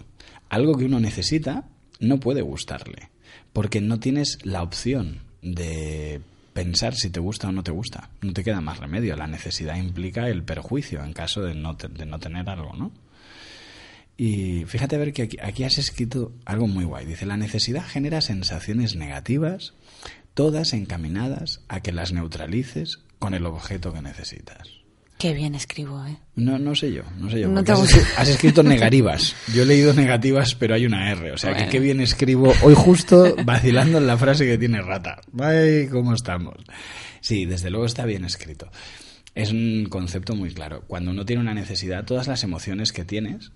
Algo 0.49 0.75
que 0.77 0.85
uno 0.85 0.99
necesita 0.99 1.65
no 1.99 2.19
puede 2.19 2.41
gustarle, 2.41 3.09
porque 3.53 3.81
no 3.81 3.99
tienes 3.99 4.37
la 4.43 4.61
opción 4.63 5.19
de 5.41 6.21
pensar 6.53 6.95
si 6.95 7.09
te 7.09 7.19
gusta 7.19 7.49
o 7.49 7.51
no 7.51 7.63
te 7.63 7.71
gusta. 7.71 8.09
No 8.21 8.33
te 8.33 8.43
queda 8.43 8.61
más 8.61 8.79
remedio. 8.79 9.15
La 9.15 9.27
necesidad 9.27 9.75
implica 9.75 10.27
el 10.27 10.43
perjuicio 10.43 11.03
en 11.03 11.13
caso 11.13 11.41
de 11.41 11.55
no, 11.55 11.73
de 11.73 12.05
no 12.05 12.19
tener 12.19 12.49
algo, 12.49 12.73
¿no? 12.73 12.91
Y 14.17 14.65
fíjate 14.65 14.97
a 14.97 14.99
ver 14.99 15.13
que 15.13 15.21
aquí, 15.23 15.37
aquí 15.41 15.63
has 15.63 15.77
escrito 15.77 16.33
algo 16.43 16.67
muy 16.67 16.83
guay. 16.83 17.05
Dice, 17.05 17.25
la 17.25 17.37
necesidad 17.37 17.85
genera 17.85 18.19
sensaciones 18.19 18.95
negativas, 18.95 19.73
todas 20.33 20.73
encaminadas 20.73 21.61
a 21.69 21.79
que 21.81 21.93
las 21.93 22.11
neutralices 22.11 22.99
con 23.17 23.33
el 23.33 23.45
objeto 23.45 23.93
que 23.93 24.01
necesitas. 24.01 24.78
Qué 25.19 25.33
bien 25.33 25.53
escribo, 25.53 26.05
¿eh? 26.05 26.17
No, 26.35 26.57
no 26.57 26.73
sé 26.75 26.93
yo, 26.93 27.03
no 27.17 27.29
sé 27.29 27.41
yo. 27.41 27.49
No 27.49 27.55
porque 27.55 27.73
te 27.73 27.99
has, 28.17 28.29
escrito 28.29 28.63
negativas. 28.63 29.35
Yo 29.53 29.63
he 29.63 29.65
leído 29.65 29.93
negativas, 29.93 30.55
pero 30.55 30.75
hay 30.75 30.85
una 30.85 31.11
R. 31.11 31.33
O 31.33 31.37
sea, 31.37 31.53
que 31.53 31.67
qué 31.67 31.81
bien 31.81 31.99
escribo. 31.99 32.53
Hoy 32.63 32.73
justo 32.73 33.35
vacilando 33.43 33.97
en 33.97 34.07
la 34.07 34.17
frase 34.17 34.45
que 34.45 34.57
tiene 34.57 34.81
rata. 34.81 35.19
Ay, 35.37 35.89
cómo 35.89 36.13
estamos. 36.13 36.55
Sí, 37.19 37.45
desde 37.45 37.69
luego 37.69 37.85
está 37.85 38.05
bien 38.05 38.23
escrito. 38.23 38.71
Es 39.35 39.51
un 39.51 39.87
concepto 39.89 40.35
muy 40.35 40.53
claro. 40.53 40.85
Cuando 40.87 41.11
uno 41.11 41.25
tiene 41.25 41.41
una 41.41 41.53
necesidad, 41.53 42.05
todas 42.05 42.29
las 42.29 42.45
emociones 42.45 42.93
que 42.93 43.03
tienes, 43.03 43.51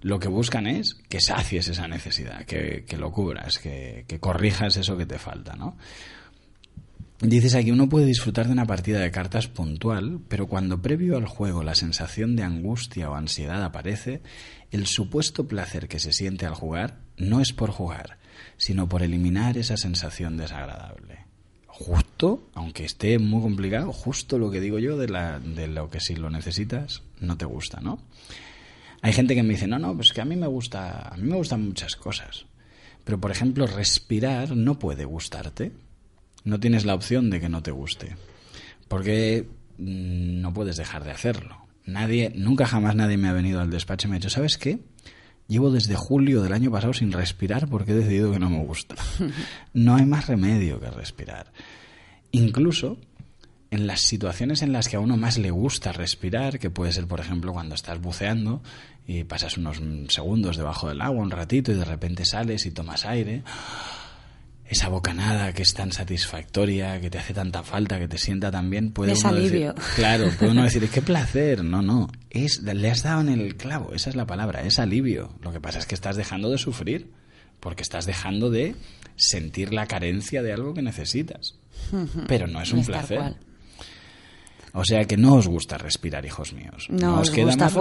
lo 0.00 0.18
que 0.18 0.26
buscan 0.26 0.66
es 0.66 0.96
que 1.08 1.20
sacies 1.20 1.68
esa 1.68 1.86
necesidad, 1.86 2.44
que, 2.46 2.84
que 2.84 2.96
lo 2.96 3.12
cubras, 3.12 3.60
que, 3.60 4.06
que 4.08 4.18
corrijas 4.18 4.76
eso 4.76 4.96
que 4.96 5.06
te 5.06 5.20
falta, 5.20 5.54
¿no? 5.54 5.76
Dices 7.20 7.54
aquí, 7.54 7.70
uno 7.70 7.88
puede 7.88 8.04
disfrutar 8.04 8.46
de 8.46 8.52
una 8.52 8.66
partida 8.66 9.00
de 9.00 9.10
cartas 9.10 9.48
puntual, 9.48 10.20
pero 10.28 10.46
cuando 10.46 10.82
previo 10.82 11.16
al 11.16 11.26
juego 11.26 11.62
la 11.62 11.74
sensación 11.74 12.36
de 12.36 12.42
angustia 12.42 13.10
o 13.10 13.14
ansiedad 13.14 13.64
aparece, 13.64 14.20
el 14.70 14.86
supuesto 14.86 15.48
placer 15.48 15.88
que 15.88 15.98
se 15.98 16.12
siente 16.12 16.44
al 16.44 16.54
jugar 16.54 16.98
no 17.16 17.40
es 17.40 17.54
por 17.54 17.70
jugar, 17.70 18.18
sino 18.58 18.86
por 18.86 19.02
eliminar 19.02 19.56
esa 19.56 19.78
sensación 19.78 20.36
desagradable. 20.36 21.24
Justo, 21.66 22.50
aunque 22.52 22.84
esté 22.84 23.18
muy 23.18 23.40
complicado, 23.40 23.92
justo 23.92 24.38
lo 24.38 24.50
que 24.50 24.60
digo 24.60 24.78
yo 24.78 24.98
de, 24.98 25.08
la, 25.08 25.38
de 25.38 25.68
lo 25.68 25.88
que 25.88 26.00
si 26.00 26.16
lo 26.16 26.28
necesitas 26.28 27.02
no 27.20 27.38
te 27.38 27.46
gusta, 27.46 27.80
¿no? 27.80 27.98
Hay 29.00 29.14
gente 29.14 29.34
que 29.34 29.42
me 29.42 29.54
dice, 29.54 29.66
no, 29.66 29.78
no, 29.78 29.94
pues 29.94 30.12
que 30.12 30.20
a 30.20 30.24
mí 30.26 30.36
me 30.36 30.46
gusta, 30.46 31.08
a 31.08 31.16
mí 31.16 31.28
me 31.28 31.36
gustan 31.36 31.66
muchas 31.66 31.96
cosas. 31.96 32.44
Pero, 33.04 33.20
por 33.20 33.30
ejemplo, 33.30 33.66
respirar 33.66 34.56
no 34.56 34.78
puede 34.78 35.04
gustarte. 35.04 35.72
No 36.46 36.60
tienes 36.60 36.84
la 36.84 36.94
opción 36.94 37.28
de 37.28 37.40
que 37.40 37.48
no 37.48 37.62
te 37.62 37.72
guste. 37.72 38.16
Porque 38.86 39.46
mm, 39.78 40.40
no 40.40 40.54
puedes 40.54 40.76
dejar 40.76 41.04
de 41.04 41.10
hacerlo. 41.10 41.58
Nadie, 41.84 42.32
nunca 42.34 42.66
jamás 42.66 42.94
nadie 42.94 43.16
me 43.16 43.28
ha 43.28 43.32
venido 43.32 43.60
al 43.60 43.68
despacho 43.68 44.06
y 44.06 44.10
me 44.10 44.16
ha 44.16 44.20
dicho, 44.20 44.30
¿sabes 44.30 44.56
qué? 44.56 44.78
Llevo 45.48 45.72
desde 45.72 45.96
julio 45.96 46.42
del 46.42 46.52
año 46.52 46.70
pasado 46.70 46.92
sin 46.92 47.10
respirar 47.10 47.68
porque 47.68 47.92
he 47.92 47.96
decidido 47.96 48.30
que 48.32 48.38
no 48.38 48.48
me 48.48 48.64
gusta. 48.64 48.94
No 49.74 49.96
hay 49.96 50.06
más 50.06 50.28
remedio 50.28 50.80
que 50.80 50.88
respirar. 50.88 51.52
Incluso 52.30 52.96
en 53.72 53.88
las 53.88 54.02
situaciones 54.02 54.62
en 54.62 54.72
las 54.72 54.88
que 54.88 54.96
a 54.96 55.00
uno 55.00 55.16
más 55.16 55.38
le 55.38 55.50
gusta 55.50 55.92
respirar, 55.92 56.60
que 56.60 56.70
puede 56.70 56.92
ser, 56.92 57.06
por 57.06 57.18
ejemplo, 57.18 57.52
cuando 57.52 57.74
estás 57.74 58.00
buceando 58.00 58.62
y 59.04 59.24
pasas 59.24 59.56
unos 59.58 59.82
segundos 60.08 60.56
debajo 60.56 60.88
del 60.88 61.00
agua, 61.00 61.22
un 61.22 61.30
ratito, 61.30 61.72
y 61.72 61.74
de 61.74 61.84
repente 61.84 62.24
sales 62.24 62.66
y 62.66 62.70
tomas 62.70 63.04
aire, 63.04 63.42
esa 64.68 64.88
bocanada 64.88 65.52
que 65.52 65.62
es 65.62 65.74
tan 65.74 65.92
satisfactoria, 65.92 67.00
que 67.00 67.10
te 67.10 67.18
hace 67.18 67.32
tanta 67.34 67.62
falta, 67.62 67.98
que 67.98 68.08
te 68.08 68.18
sienta 68.18 68.50
tan 68.50 68.68
bien, 68.70 68.90
puede 68.92 69.12
Es 69.12 69.20
uno 69.20 69.28
alivio. 69.36 69.72
decir, 69.74 69.94
claro, 69.94 70.30
puede 70.38 70.52
uno 70.52 70.64
decir, 70.64 70.88
qué 70.88 71.02
placer, 71.02 71.64
no, 71.64 71.82
no, 71.82 72.08
es, 72.30 72.62
le 72.62 72.90
has 72.90 73.02
dado 73.02 73.20
en 73.20 73.28
el 73.28 73.56
clavo, 73.56 73.92
esa 73.94 74.10
es 74.10 74.16
la 74.16 74.26
palabra, 74.26 74.62
es 74.62 74.78
alivio. 74.78 75.30
Lo 75.42 75.52
que 75.52 75.60
pasa 75.60 75.78
es 75.78 75.86
que 75.86 75.94
estás 75.94 76.16
dejando 76.16 76.50
de 76.50 76.58
sufrir, 76.58 77.10
porque 77.60 77.82
estás 77.82 78.06
dejando 78.06 78.50
de 78.50 78.74
sentir 79.16 79.72
la 79.72 79.86
carencia 79.86 80.42
de 80.42 80.52
algo 80.52 80.74
que 80.74 80.82
necesitas. 80.82 81.54
Pero 82.26 82.46
no 82.46 82.60
es 82.60 82.72
un 82.72 82.80
Es 82.80 82.86
placer. 82.86 83.18
cual. 83.18 83.36
O 84.78 84.84
sea 84.84 85.04
que 85.06 85.16
no 85.16 85.34
os 85.34 85.48
gusta 85.48 85.78
respirar, 85.78 86.24
hijos 86.26 86.52
míos. 86.52 86.86
No, 86.90 87.12
No 87.12 87.20
os 87.20 87.28
os, 87.28 87.34
queda 87.34 87.46
gusta 87.46 87.64
más 87.64 87.74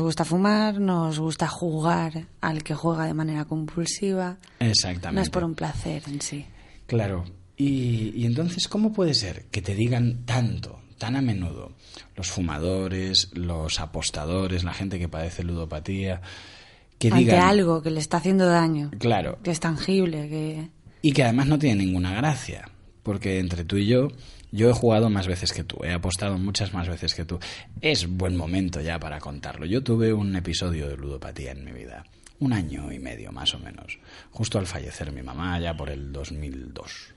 gusta 0.00 0.24
fumar, 0.24 0.78
nos 0.80 1.18
gusta 1.18 1.48
jugar 1.48 2.26
al 2.40 2.62
que 2.62 2.74
juega 2.74 3.06
de 3.06 3.14
manera 3.14 3.44
compulsiva. 3.46 4.36
Exactamente. 4.60 5.16
No 5.16 5.22
es 5.22 5.30
por 5.30 5.42
un 5.44 5.54
placer 5.54 6.02
en 6.06 6.20
sí. 6.20 6.44
Claro. 6.86 7.24
Y, 7.56 8.12
y 8.14 8.26
entonces, 8.26 8.68
¿cómo 8.68 8.92
puede 8.92 9.14
ser 9.14 9.46
que 9.50 9.62
te 9.62 9.74
digan 9.74 10.24
tanto, 10.26 10.78
tan 10.98 11.16
a 11.16 11.22
menudo, 11.22 11.72
los 12.14 12.28
fumadores, 12.30 13.30
los 13.34 13.80
apostadores, 13.80 14.64
la 14.64 14.74
gente 14.74 14.98
que 14.98 15.08
padece 15.08 15.42
ludopatía, 15.42 16.20
que 16.98 17.08
Ante 17.08 17.20
digan... 17.20 17.40
algo 17.40 17.82
que 17.82 17.90
le 17.90 18.00
está 18.00 18.18
haciendo 18.18 18.46
daño, 18.46 18.90
Claro. 18.98 19.38
que 19.42 19.50
es 19.50 19.60
tangible, 19.60 20.28
que... 20.28 20.68
Y 21.02 21.12
que 21.12 21.22
además 21.24 21.46
no 21.46 21.58
tiene 21.58 21.84
ninguna 21.84 22.12
gracia, 22.14 22.68
porque 23.02 23.38
entre 23.38 23.64
tú 23.64 23.76
y 23.76 23.86
yo, 23.86 24.08
yo 24.50 24.70
he 24.70 24.72
jugado 24.72 25.10
más 25.10 25.26
veces 25.26 25.52
que 25.52 25.64
tú, 25.64 25.78
he 25.84 25.92
apostado 25.92 26.38
muchas 26.38 26.72
más 26.72 26.88
veces 26.88 27.14
que 27.14 27.24
tú. 27.24 27.38
Es 27.80 28.08
buen 28.08 28.36
momento 28.36 28.80
ya 28.80 28.98
para 28.98 29.18
contarlo. 29.18 29.66
Yo 29.66 29.82
tuve 29.82 30.12
un 30.12 30.34
episodio 30.36 30.88
de 30.88 30.96
ludopatía 30.96 31.52
en 31.52 31.64
mi 31.64 31.72
vida, 31.72 32.04
un 32.38 32.52
año 32.52 32.92
y 32.92 32.98
medio 32.98 33.32
más 33.32 33.54
o 33.54 33.58
menos, 33.58 33.98
justo 34.30 34.58
al 34.58 34.66
fallecer 34.66 35.12
mi 35.12 35.22
mamá, 35.22 35.58
ya 35.60 35.76
por 35.76 35.90
el 35.90 36.12
2002. 36.12 37.14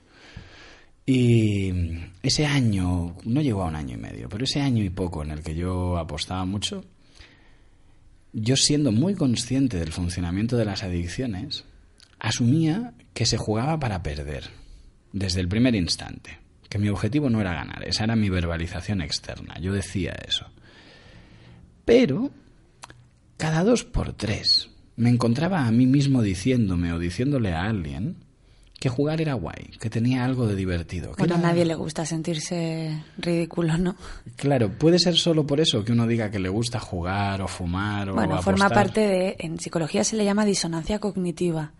Y 1.04 1.72
ese 2.22 2.46
año, 2.46 3.16
no 3.24 3.40
llegó 3.40 3.62
a 3.62 3.66
un 3.66 3.76
año 3.76 3.94
y 3.94 4.00
medio, 4.00 4.28
pero 4.28 4.44
ese 4.44 4.60
año 4.60 4.84
y 4.84 4.90
poco 4.90 5.22
en 5.22 5.32
el 5.32 5.42
que 5.42 5.54
yo 5.54 5.98
apostaba 5.98 6.44
mucho, 6.44 6.84
yo 8.32 8.56
siendo 8.56 8.92
muy 8.92 9.14
consciente 9.14 9.78
del 9.78 9.92
funcionamiento 9.92 10.56
de 10.56 10.64
las 10.64 10.82
adicciones, 10.84 11.64
asumía 12.20 12.94
que 13.14 13.26
se 13.26 13.36
jugaba 13.36 13.80
para 13.80 14.02
perder, 14.02 14.50
desde 15.12 15.40
el 15.40 15.48
primer 15.48 15.74
instante, 15.74 16.38
que 16.72 16.78
mi 16.78 16.88
objetivo 16.88 17.28
no 17.28 17.38
era 17.38 17.52
ganar, 17.52 17.86
esa 17.86 18.04
era 18.04 18.16
mi 18.16 18.30
verbalización 18.30 19.02
externa, 19.02 19.56
yo 19.60 19.74
decía 19.74 20.14
eso. 20.26 20.46
Pero, 21.84 22.30
cada 23.36 23.62
dos 23.62 23.84
por 23.84 24.14
tres, 24.14 24.70
me 24.96 25.10
encontraba 25.10 25.66
a 25.66 25.70
mí 25.70 25.84
mismo 25.84 26.22
diciéndome 26.22 26.94
o 26.94 26.98
diciéndole 26.98 27.52
a 27.52 27.64
alguien 27.64 28.16
que 28.80 28.88
jugar 28.88 29.20
era 29.20 29.34
guay, 29.34 29.72
que 29.78 29.90
tenía 29.90 30.24
algo 30.24 30.46
de 30.46 30.56
divertido. 30.56 31.12
Bueno, 31.18 31.34
a 31.34 31.38
nadie 31.38 31.66
le 31.66 31.74
gusta 31.74 32.06
sentirse 32.06 33.04
ridículo, 33.18 33.76
¿no? 33.76 33.94
Claro, 34.36 34.70
puede 34.70 34.98
ser 34.98 35.16
solo 35.16 35.46
por 35.46 35.60
eso 35.60 35.84
que 35.84 35.92
uno 35.92 36.06
diga 36.06 36.30
que 36.30 36.38
le 36.38 36.48
gusta 36.48 36.80
jugar 36.80 37.42
o 37.42 37.48
fumar 37.48 38.08
o 38.08 38.14
Bueno, 38.14 38.40
forma 38.40 38.70
parte 38.70 39.00
de... 39.00 39.36
En 39.40 39.60
psicología 39.60 40.04
se 40.04 40.16
le 40.16 40.24
llama 40.24 40.46
disonancia 40.46 41.00
cognitiva. 41.00 41.74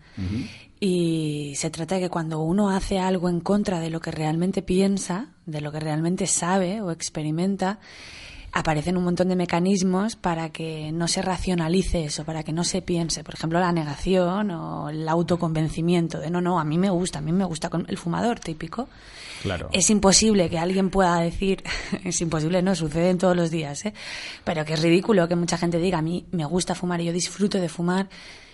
Y 0.85 1.53
se 1.55 1.69
trata 1.69 1.95
de 1.95 2.01
que 2.01 2.09
cuando 2.09 2.41
uno 2.41 2.69
hace 2.69 2.99
algo 2.99 3.29
en 3.29 3.39
contra 3.39 3.79
de 3.79 3.89
lo 3.89 4.01
que 4.01 4.11
realmente 4.11 4.61
piensa, 4.61 5.27
de 5.45 5.61
lo 5.61 5.71
que 5.71 5.79
realmente 5.79 6.27
sabe 6.27 6.81
o 6.81 6.91
experimenta, 6.91 7.79
aparecen 8.51 8.97
un 8.97 9.05
montón 9.05 9.29
de 9.29 9.37
mecanismos 9.37 10.17
para 10.17 10.49
que 10.49 10.91
no 10.91 11.07
se 11.07 11.21
racionalice 11.21 12.03
eso, 12.03 12.25
para 12.25 12.43
que 12.43 12.51
no 12.51 12.65
se 12.65 12.81
piense. 12.81 13.23
Por 13.23 13.35
ejemplo, 13.35 13.61
la 13.61 13.71
negación 13.71 14.51
o 14.51 14.89
el 14.89 15.07
autoconvencimiento 15.07 16.19
de 16.19 16.29
no, 16.29 16.41
no, 16.41 16.59
a 16.59 16.65
mí 16.65 16.77
me 16.77 16.89
gusta, 16.89 17.19
a 17.19 17.21
mí 17.21 17.31
me 17.31 17.45
gusta 17.45 17.69
con 17.69 17.85
el 17.87 17.97
fumador 17.97 18.41
típico. 18.41 18.89
Claro. 19.41 19.69
Es 19.71 19.89
imposible 19.89 20.49
que 20.49 20.59
alguien 20.59 20.89
pueda 20.89 21.17
decir, 21.21 21.63
es 22.03 22.19
imposible, 22.19 22.61
no, 22.61 22.75
suceden 22.75 23.17
todos 23.17 23.37
los 23.37 23.51
días, 23.51 23.85
¿eh? 23.85 23.93
pero 24.43 24.65
que 24.65 24.73
es 24.73 24.81
ridículo 24.81 25.29
que 25.29 25.37
mucha 25.37 25.57
gente 25.57 25.77
diga, 25.77 25.99
a 25.99 26.01
mí 26.01 26.25
me 26.31 26.43
gusta 26.43 26.75
fumar 26.75 26.99
y 26.99 27.05
yo 27.05 27.13
disfruto 27.13 27.57
de 27.57 27.69
fumar, 27.69 28.09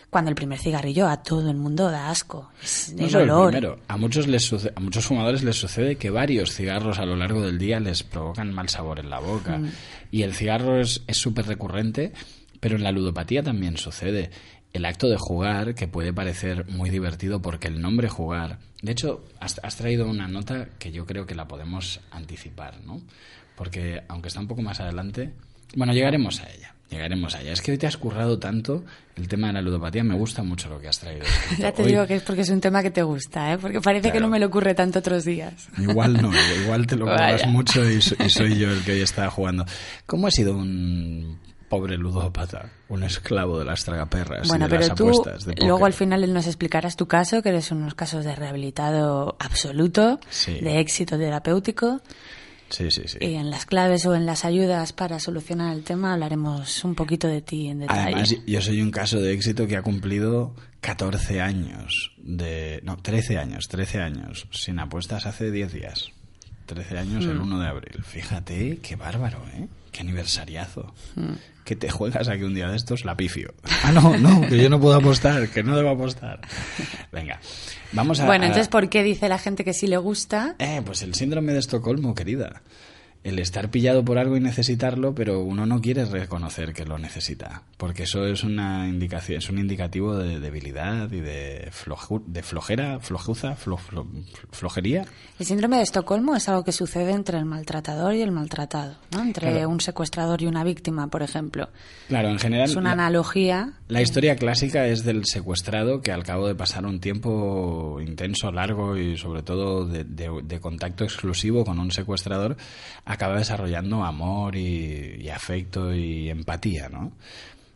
cuando 0.10 0.30
el 0.30 0.36
primer 0.36 0.58
cigarrillo 0.60 1.08
a 1.08 1.22
todo 1.22 1.50
el 1.52 1.58
mundo 1.58 1.92
da 1.92 2.10
asco. 2.10 2.50
Es 2.64 2.94
No 2.96 3.06
el 3.06 3.16
olor. 3.16 3.52
primero. 3.52 3.80
A 3.88 3.98
muchos, 3.98 4.28
les 4.28 4.44
suce- 4.44 4.72
a 4.76 4.80
muchos 4.80 5.06
fumadores 5.06 5.44
les 5.44 5.56
sucede 5.56 5.98
que 5.98 6.10
varios 6.10 6.52
cigarros 6.54 6.98
a 7.00 7.06
lo 7.06 7.16
largo 7.16 7.42
del 7.42 7.58
día 7.60 7.80
les 7.80 8.04
provocan 8.04 8.54
mal 8.54 8.70
sabor 8.70 9.00
en 9.00 9.10
la 9.10 9.20
boca. 9.20 9.58
Mm. 9.60 9.72
Y 10.12 10.24
el 10.24 10.34
cigarro 10.34 10.80
es 10.80 11.04
es 11.08 11.18
súper 11.18 11.46
recurrente, 11.46 12.12
pero 12.60 12.76
en 12.76 12.84
la 12.84 12.92
ludopatía 12.92 13.44
también 13.44 13.78
sucede. 13.78 14.32
El 14.74 14.86
acto 14.86 15.08
de 15.10 15.18
jugar, 15.18 15.74
que 15.74 15.88
puede 15.88 16.14
parecer 16.14 16.68
muy 16.70 16.90
divertido 16.92 17.42
porque 17.42 17.68
el 17.68 17.82
nombre 17.82 18.08
jugar. 18.10 18.60
De 18.84 18.92
hecho, 18.92 19.24
has, 19.40 19.60
has 19.64 19.76
traído 19.76 20.08
una 20.08 20.28
nota 20.28 20.70
que 20.78 20.92
yo 20.92 21.06
creo 21.08 21.26
que 21.26 21.34
la 21.36 21.48
podemos 21.48 22.00
anticipar, 22.12 22.80
¿no? 22.86 23.02
Porque, 23.56 24.04
aunque 24.08 24.28
está 24.28 24.40
un 24.40 24.48
poco 24.48 24.62
más 24.62 24.80
adelante. 24.80 25.34
Bueno, 25.76 25.94
llegaremos 25.94 26.40
a 26.42 26.50
ella. 26.52 26.74
Llegaremos 26.90 27.36
allá. 27.36 27.52
Es 27.52 27.62
que 27.62 27.72
hoy 27.72 27.78
te 27.78 27.86
has 27.86 27.98
currado 27.98 28.40
tanto 28.40 28.84
el 29.16 29.28
tema 29.28 29.48
de 29.48 29.54
la 29.54 29.62
ludopatía. 29.62 30.04
Me 30.04 30.16
gusta 30.16 30.42
mucho 30.42 30.70
lo 30.70 30.80
que 30.80 30.88
has 30.88 30.98
traído. 31.00 31.24
Ya 31.60 31.72
te 31.72 31.84
Hoy- 31.84 31.90
digo 31.90 32.08
que 32.08 32.16
es 32.16 32.24
porque 32.24 32.42
es 32.42 32.50
un 32.50 32.62
tema 32.62 32.82
que 32.82 32.90
te 32.90 33.04
gusta, 33.04 33.54
¿eh? 33.54 33.58
Porque 33.60 33.80
parece 33.80 34.08
que 34.08 34.14
Claro. 34.14 34.26
no 34.26 34.32
me 34.32 34.40
lo 34.40 34.48
ocurre 34.48 34.74
tanto 34.74 35.00
otros 35.00 35.24
días. 35.24 35.68
Igual 35.78 36.20
no, 36.22 36.32
igual 36.64 36.88
te 36.88 36.96
lo 36.96 37.06
curras 37.06 37.46
mucho 37.48 37.88
y, 37.88 37.98
y 37.98 38.30
soy 38.30 38.58
yo 38.58 38.72
el 38.72 38.84
que 38.84 38.94
hoy 38.94 39.02
está 39.02 39.30
jugando. 39.30 39.66
¿Cómo 40.08 40.28
has 40.28 40.34
sido 40.34 40.54
un 40.58 41.38
pobre 41.70 41.96
ludópata? 41.98 42.72
Un 42.88 43.04
esclavo 43.04 43.60
de 43.60 43.66
las 43.66 43.86
tragaperras 43.86 44.48
Bueno, 44.48 44.66
y 44.66 44.70
de 44.70 44.76
pero 44.76 44.88
las 44.88 44.98
tú 44.98 45.10
apuestas 45.10 45.46
de 45.46 45.54
luego 45.64 45.86
al 45.86 45.94
final 45.94 46.34
nos 46.34 46.48
explicarás 46.48 46.96
tu 46.96 47.08
caso, 47.08 47.44
que 47.44 47.50
eres 47.50 47.70
unos 47.70 47.94
casos 47.94 48.26
de 48.26 48.34
rehabilitado 48.36 49.36
absoluto, 49.40 50.20
Sí. 50.32 50.54
de 50.60 50.80
éxito 50.80 51.20
terapéutico. 51.20 52.02
Sí, 52.70 52.92
sí, 52.92 53.04
sí. 53.08 53.18
Y 53.22 53.36
en 53.36 53.50
las 53.50 53.66
claves 53.66 54.06
o 54.06 54.16
en 54.16 54.26
las 54.26 54.46
ayudas 54.46 54.94
para 54.94 55.20
solucionar 55.20 55.74
el 55.76 55.84
tema 55.84 56.14
hablaremos 56.14 56.84
un 56.84 56.96
poquito 56.96 57.28
de 57.28 57.42
ti 57.42 57.68
en 57.68 57.80
detalle. 57.80 58.02
Además, 58.02 58.36
yo 58.46 58.62
soy 58.62 58.82
un 58.82 58.92
caso 58.92 59.20
de 59.20 59.34
éxito 59.34 59.68
que 59.68 59.76
ha 59.78 59.82
cumplido 59.82 60.54
14 60.82 61.42
años 61.42 62.12
de... 62.18 62.80
No, 62.84 62.98
13 62.98 63.38
años, 63.38 63.68
13 63.68 64.00
años. 64.02 64.48
Sin 64.52 64.80
apuestas 64.80 65.26
hace 65.26 65.52
10 65.52 65.74
días. 65.74 66.12
13 66.68 66.98
años 67.00 67.26
Mm. 67.26 67.30
el 67.32 67.38
1 67.40 67.60
de 67.60 67.68
abril. 67.68 68.04
Fíjate, 68.04 68.78
qué 68.84 68.96
bárbaro, 68.96 69.40
¿eh? 69.56 69.68
Qué 69.92 70.02
aniversariazo. 70.02 70.94
Mm. 71.16 71.34
Que 71.66 71.76
te 71.76 71.90
juegas 71.90 72.28
a 72.28 72.38
que 72.38 72.46
un 72.46 72.56
día 72.56 72.68
de 72.68 72.76
estos 72.76 73.06
la 73.06 73.16
pifio. 73.16 73.54
Ah, 73.84 73.92
no, 73.92 74.18
no, 74.18 74.42
que 74.48 74.58
yo 74.58 74.70
no 74.70 74.80
puedo 74.80 74.96
apostar, 74.96 75.50
que 75.50 75.64
no 75.64 75.76
debo 75.76 75.90
apostar. 75.90 76.42
Venga, 77.12 77.40
vamos 77.94 78.20
a... 78.20 78.26
bueno, 78.26 78.46
entonces, 78.46 78.68
¿por 78.68 78.90
qué 78.90 79.04
dice 79.04 79.30
la 79.30 79.40
gente 79.40 79.64
que 79.64 79.74
sí 79.74 79.88
le 79.88 79.98
gusta? 79.98 80.56
Eh, 80.60 80.82
pues 80.86 81.02
el 81.02 81.16
síndrome 81.16 81.54
de 81.54 81.60
Estocolmo, 81.60 82.14
querida. 82.14 82.62
El 83.22 83.38
estar 83.40 83.70
pillado 83.70 84.06
por 84.06 84.18
algo 84.18 84.38
y 84.38 84.40
necesitarlo, 84.40 85.14
pero 85.14 85.42
uno 85.42 85.66
no 85.66 85.82
quiere 85.82 86.06
reconocer 86.06 86.72
que 86.74 86.86
lo 86.86 86.98
necesita, 86.98 87.64
porque 87.76 88.04
eso 88.04 88.26
es 88.26 88.46
una 88.46 88.88
indicación, 88.88 89.40
es 89.40 89.50
un 89.50 89.60
indicativo 89.60 90.16
de 90.16 90.40
debilidad 90.40 91.12
y 91.12 91.20
de, 91.20 91.70
floju- 91.72 92.24
de 92.26 92.44
flojera, 92.44 93.00
flojuza, 93.02 93.58
flo- 93.58 93.78
flo- 93.78 94.08
flojería. 94.52 95.06
El 95.38 95.46
síndrome 95.46 95.76
de 95.78 95.84
Estocolmo 95.84 96.34
es 96.34 96.48
algo 96.48 96.64
que 96.64 96.72
sucede 96.72 97.12
entre 97.12 97.38
el 97.38 97.44
maltratador 97.44 98.14
y 98.14 98.22
el 98.22 98.32
maltratado, 98.32 98.96
¿no? 99.12 99.22
Entre 99.22 99.52
Claro. 99.52 99.68
un 99.70 99.82
secuestrador 99.82 100.42
y 100.42 100.46
una 100.46 100.64
víctima, 100.64 101.08
por 101.08 101.22
ejemplo. 101.22 101.68
Claro, 102.08 102.30
en 102.30 102.40
general. 102.40 102.70
Es 102.70 102.76
una 102.78 102.96
la- 102.96 103.04
analogía. 103.04 103.74
La 103.90 104.02
historia 104.02 104.38
clásica 104.38 104.88
es 104.88 105.04
del 105.04 105.26
secuestrado 105.26 106.02
que 106.02 106.14
al 106.14 106.24
cabo 106.24 106.48
de 106.48 106.56
pasar 106.56 106.86
un 106.86 107.02
tiempo 107.02 108.00
intenso, 108.02 108.50
largo 108.52 108.96
y 108.98 109.18
sobre 109.18 109.44
todo 109.44 109.86
de, 109.86 110.06
de- 110.06 110.42
de 110.44 110.60
contacto 110.62 111.04
exclusivo 111.04 111.66
con 111.66 111.80
un 111.80 111.92
secuestrador, 111.92 112.56
acaba 113.10 113.40
desarrollando 113.40 114.04
amor 114.04 114.56
y, 114.56 115.28
afecto 115.30 115.94
y 115.96 116.30
empatía, 116.30 116.90
¿no? 116.90 117.12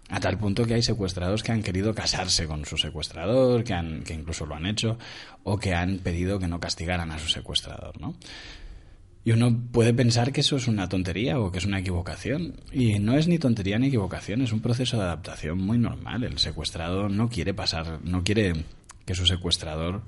A 0.10 0.20
tal 0.20 0.38
punto 0.38 0.64
que 0.66 0.76
hay 0.76 0.84
secuestrados 0.84 1.42
que 1.42 1.52
han 1.52 1.64
querido 1.64 1.96
casarse 1.96 2.46
con 2.46 2.66
su 2.66 2.78
secuestrador, 2.78 3.64
que, 3.64 3.74
han, 3.74 4.04
que 4.04 4.14
incluso 4.14 4.46
lo 4.46 4.54
han 4.54 4.68
hecho, 4.68 5.00
o 5.44 5.58
que 5.58 5.74
han 5.74 5.98
pedido 5.98 6.38
que 6.38 6.48
no 6.48 6.60
castigaran 6.60 7.12
a 7.12 7.18
su 7.18 7.30
secuestrador, 7.30 8.00
¿no? 8.00 8.16
Y 9.26 9.32
uno 9.32 9.60
puede 9.72 9.94
pensar 9.94 10.32
que 10.32 10.42
eso 10.42 10.58
es 10.58 10.68
una 10.68 10.88
tontería 10.88 11.40
o 11.40 11.52
que 11.52 11.58
es 11.58 11.66
una 11.66 11.80
equivocación. 11.80 12.54
Y 12.72 13.00
no 13.00 13.18
es 13.18 13.28
ni 13.28 13.40
tontería 13.40 13.80
ni 13.80 13.88
equivocación, 13.88 14.42
es 14.42 14.52
un 14.52 14.62
proceso 14.62 14.98
de 14.98 15.04
adaptación 15.04 15.58
muy 15.58 15.80
normal. 15.80 16.26
El 16.26 16.38
secuestrado 16.38 17.10
no 17.10 17.30
quiere 17.30 17.56
pasar, 17.56 18.02
no 18.04 18.24
quiere 18.24 18.54
que 19.06 19.16
su 19.16 19.26
secuestrador 19.26 20.04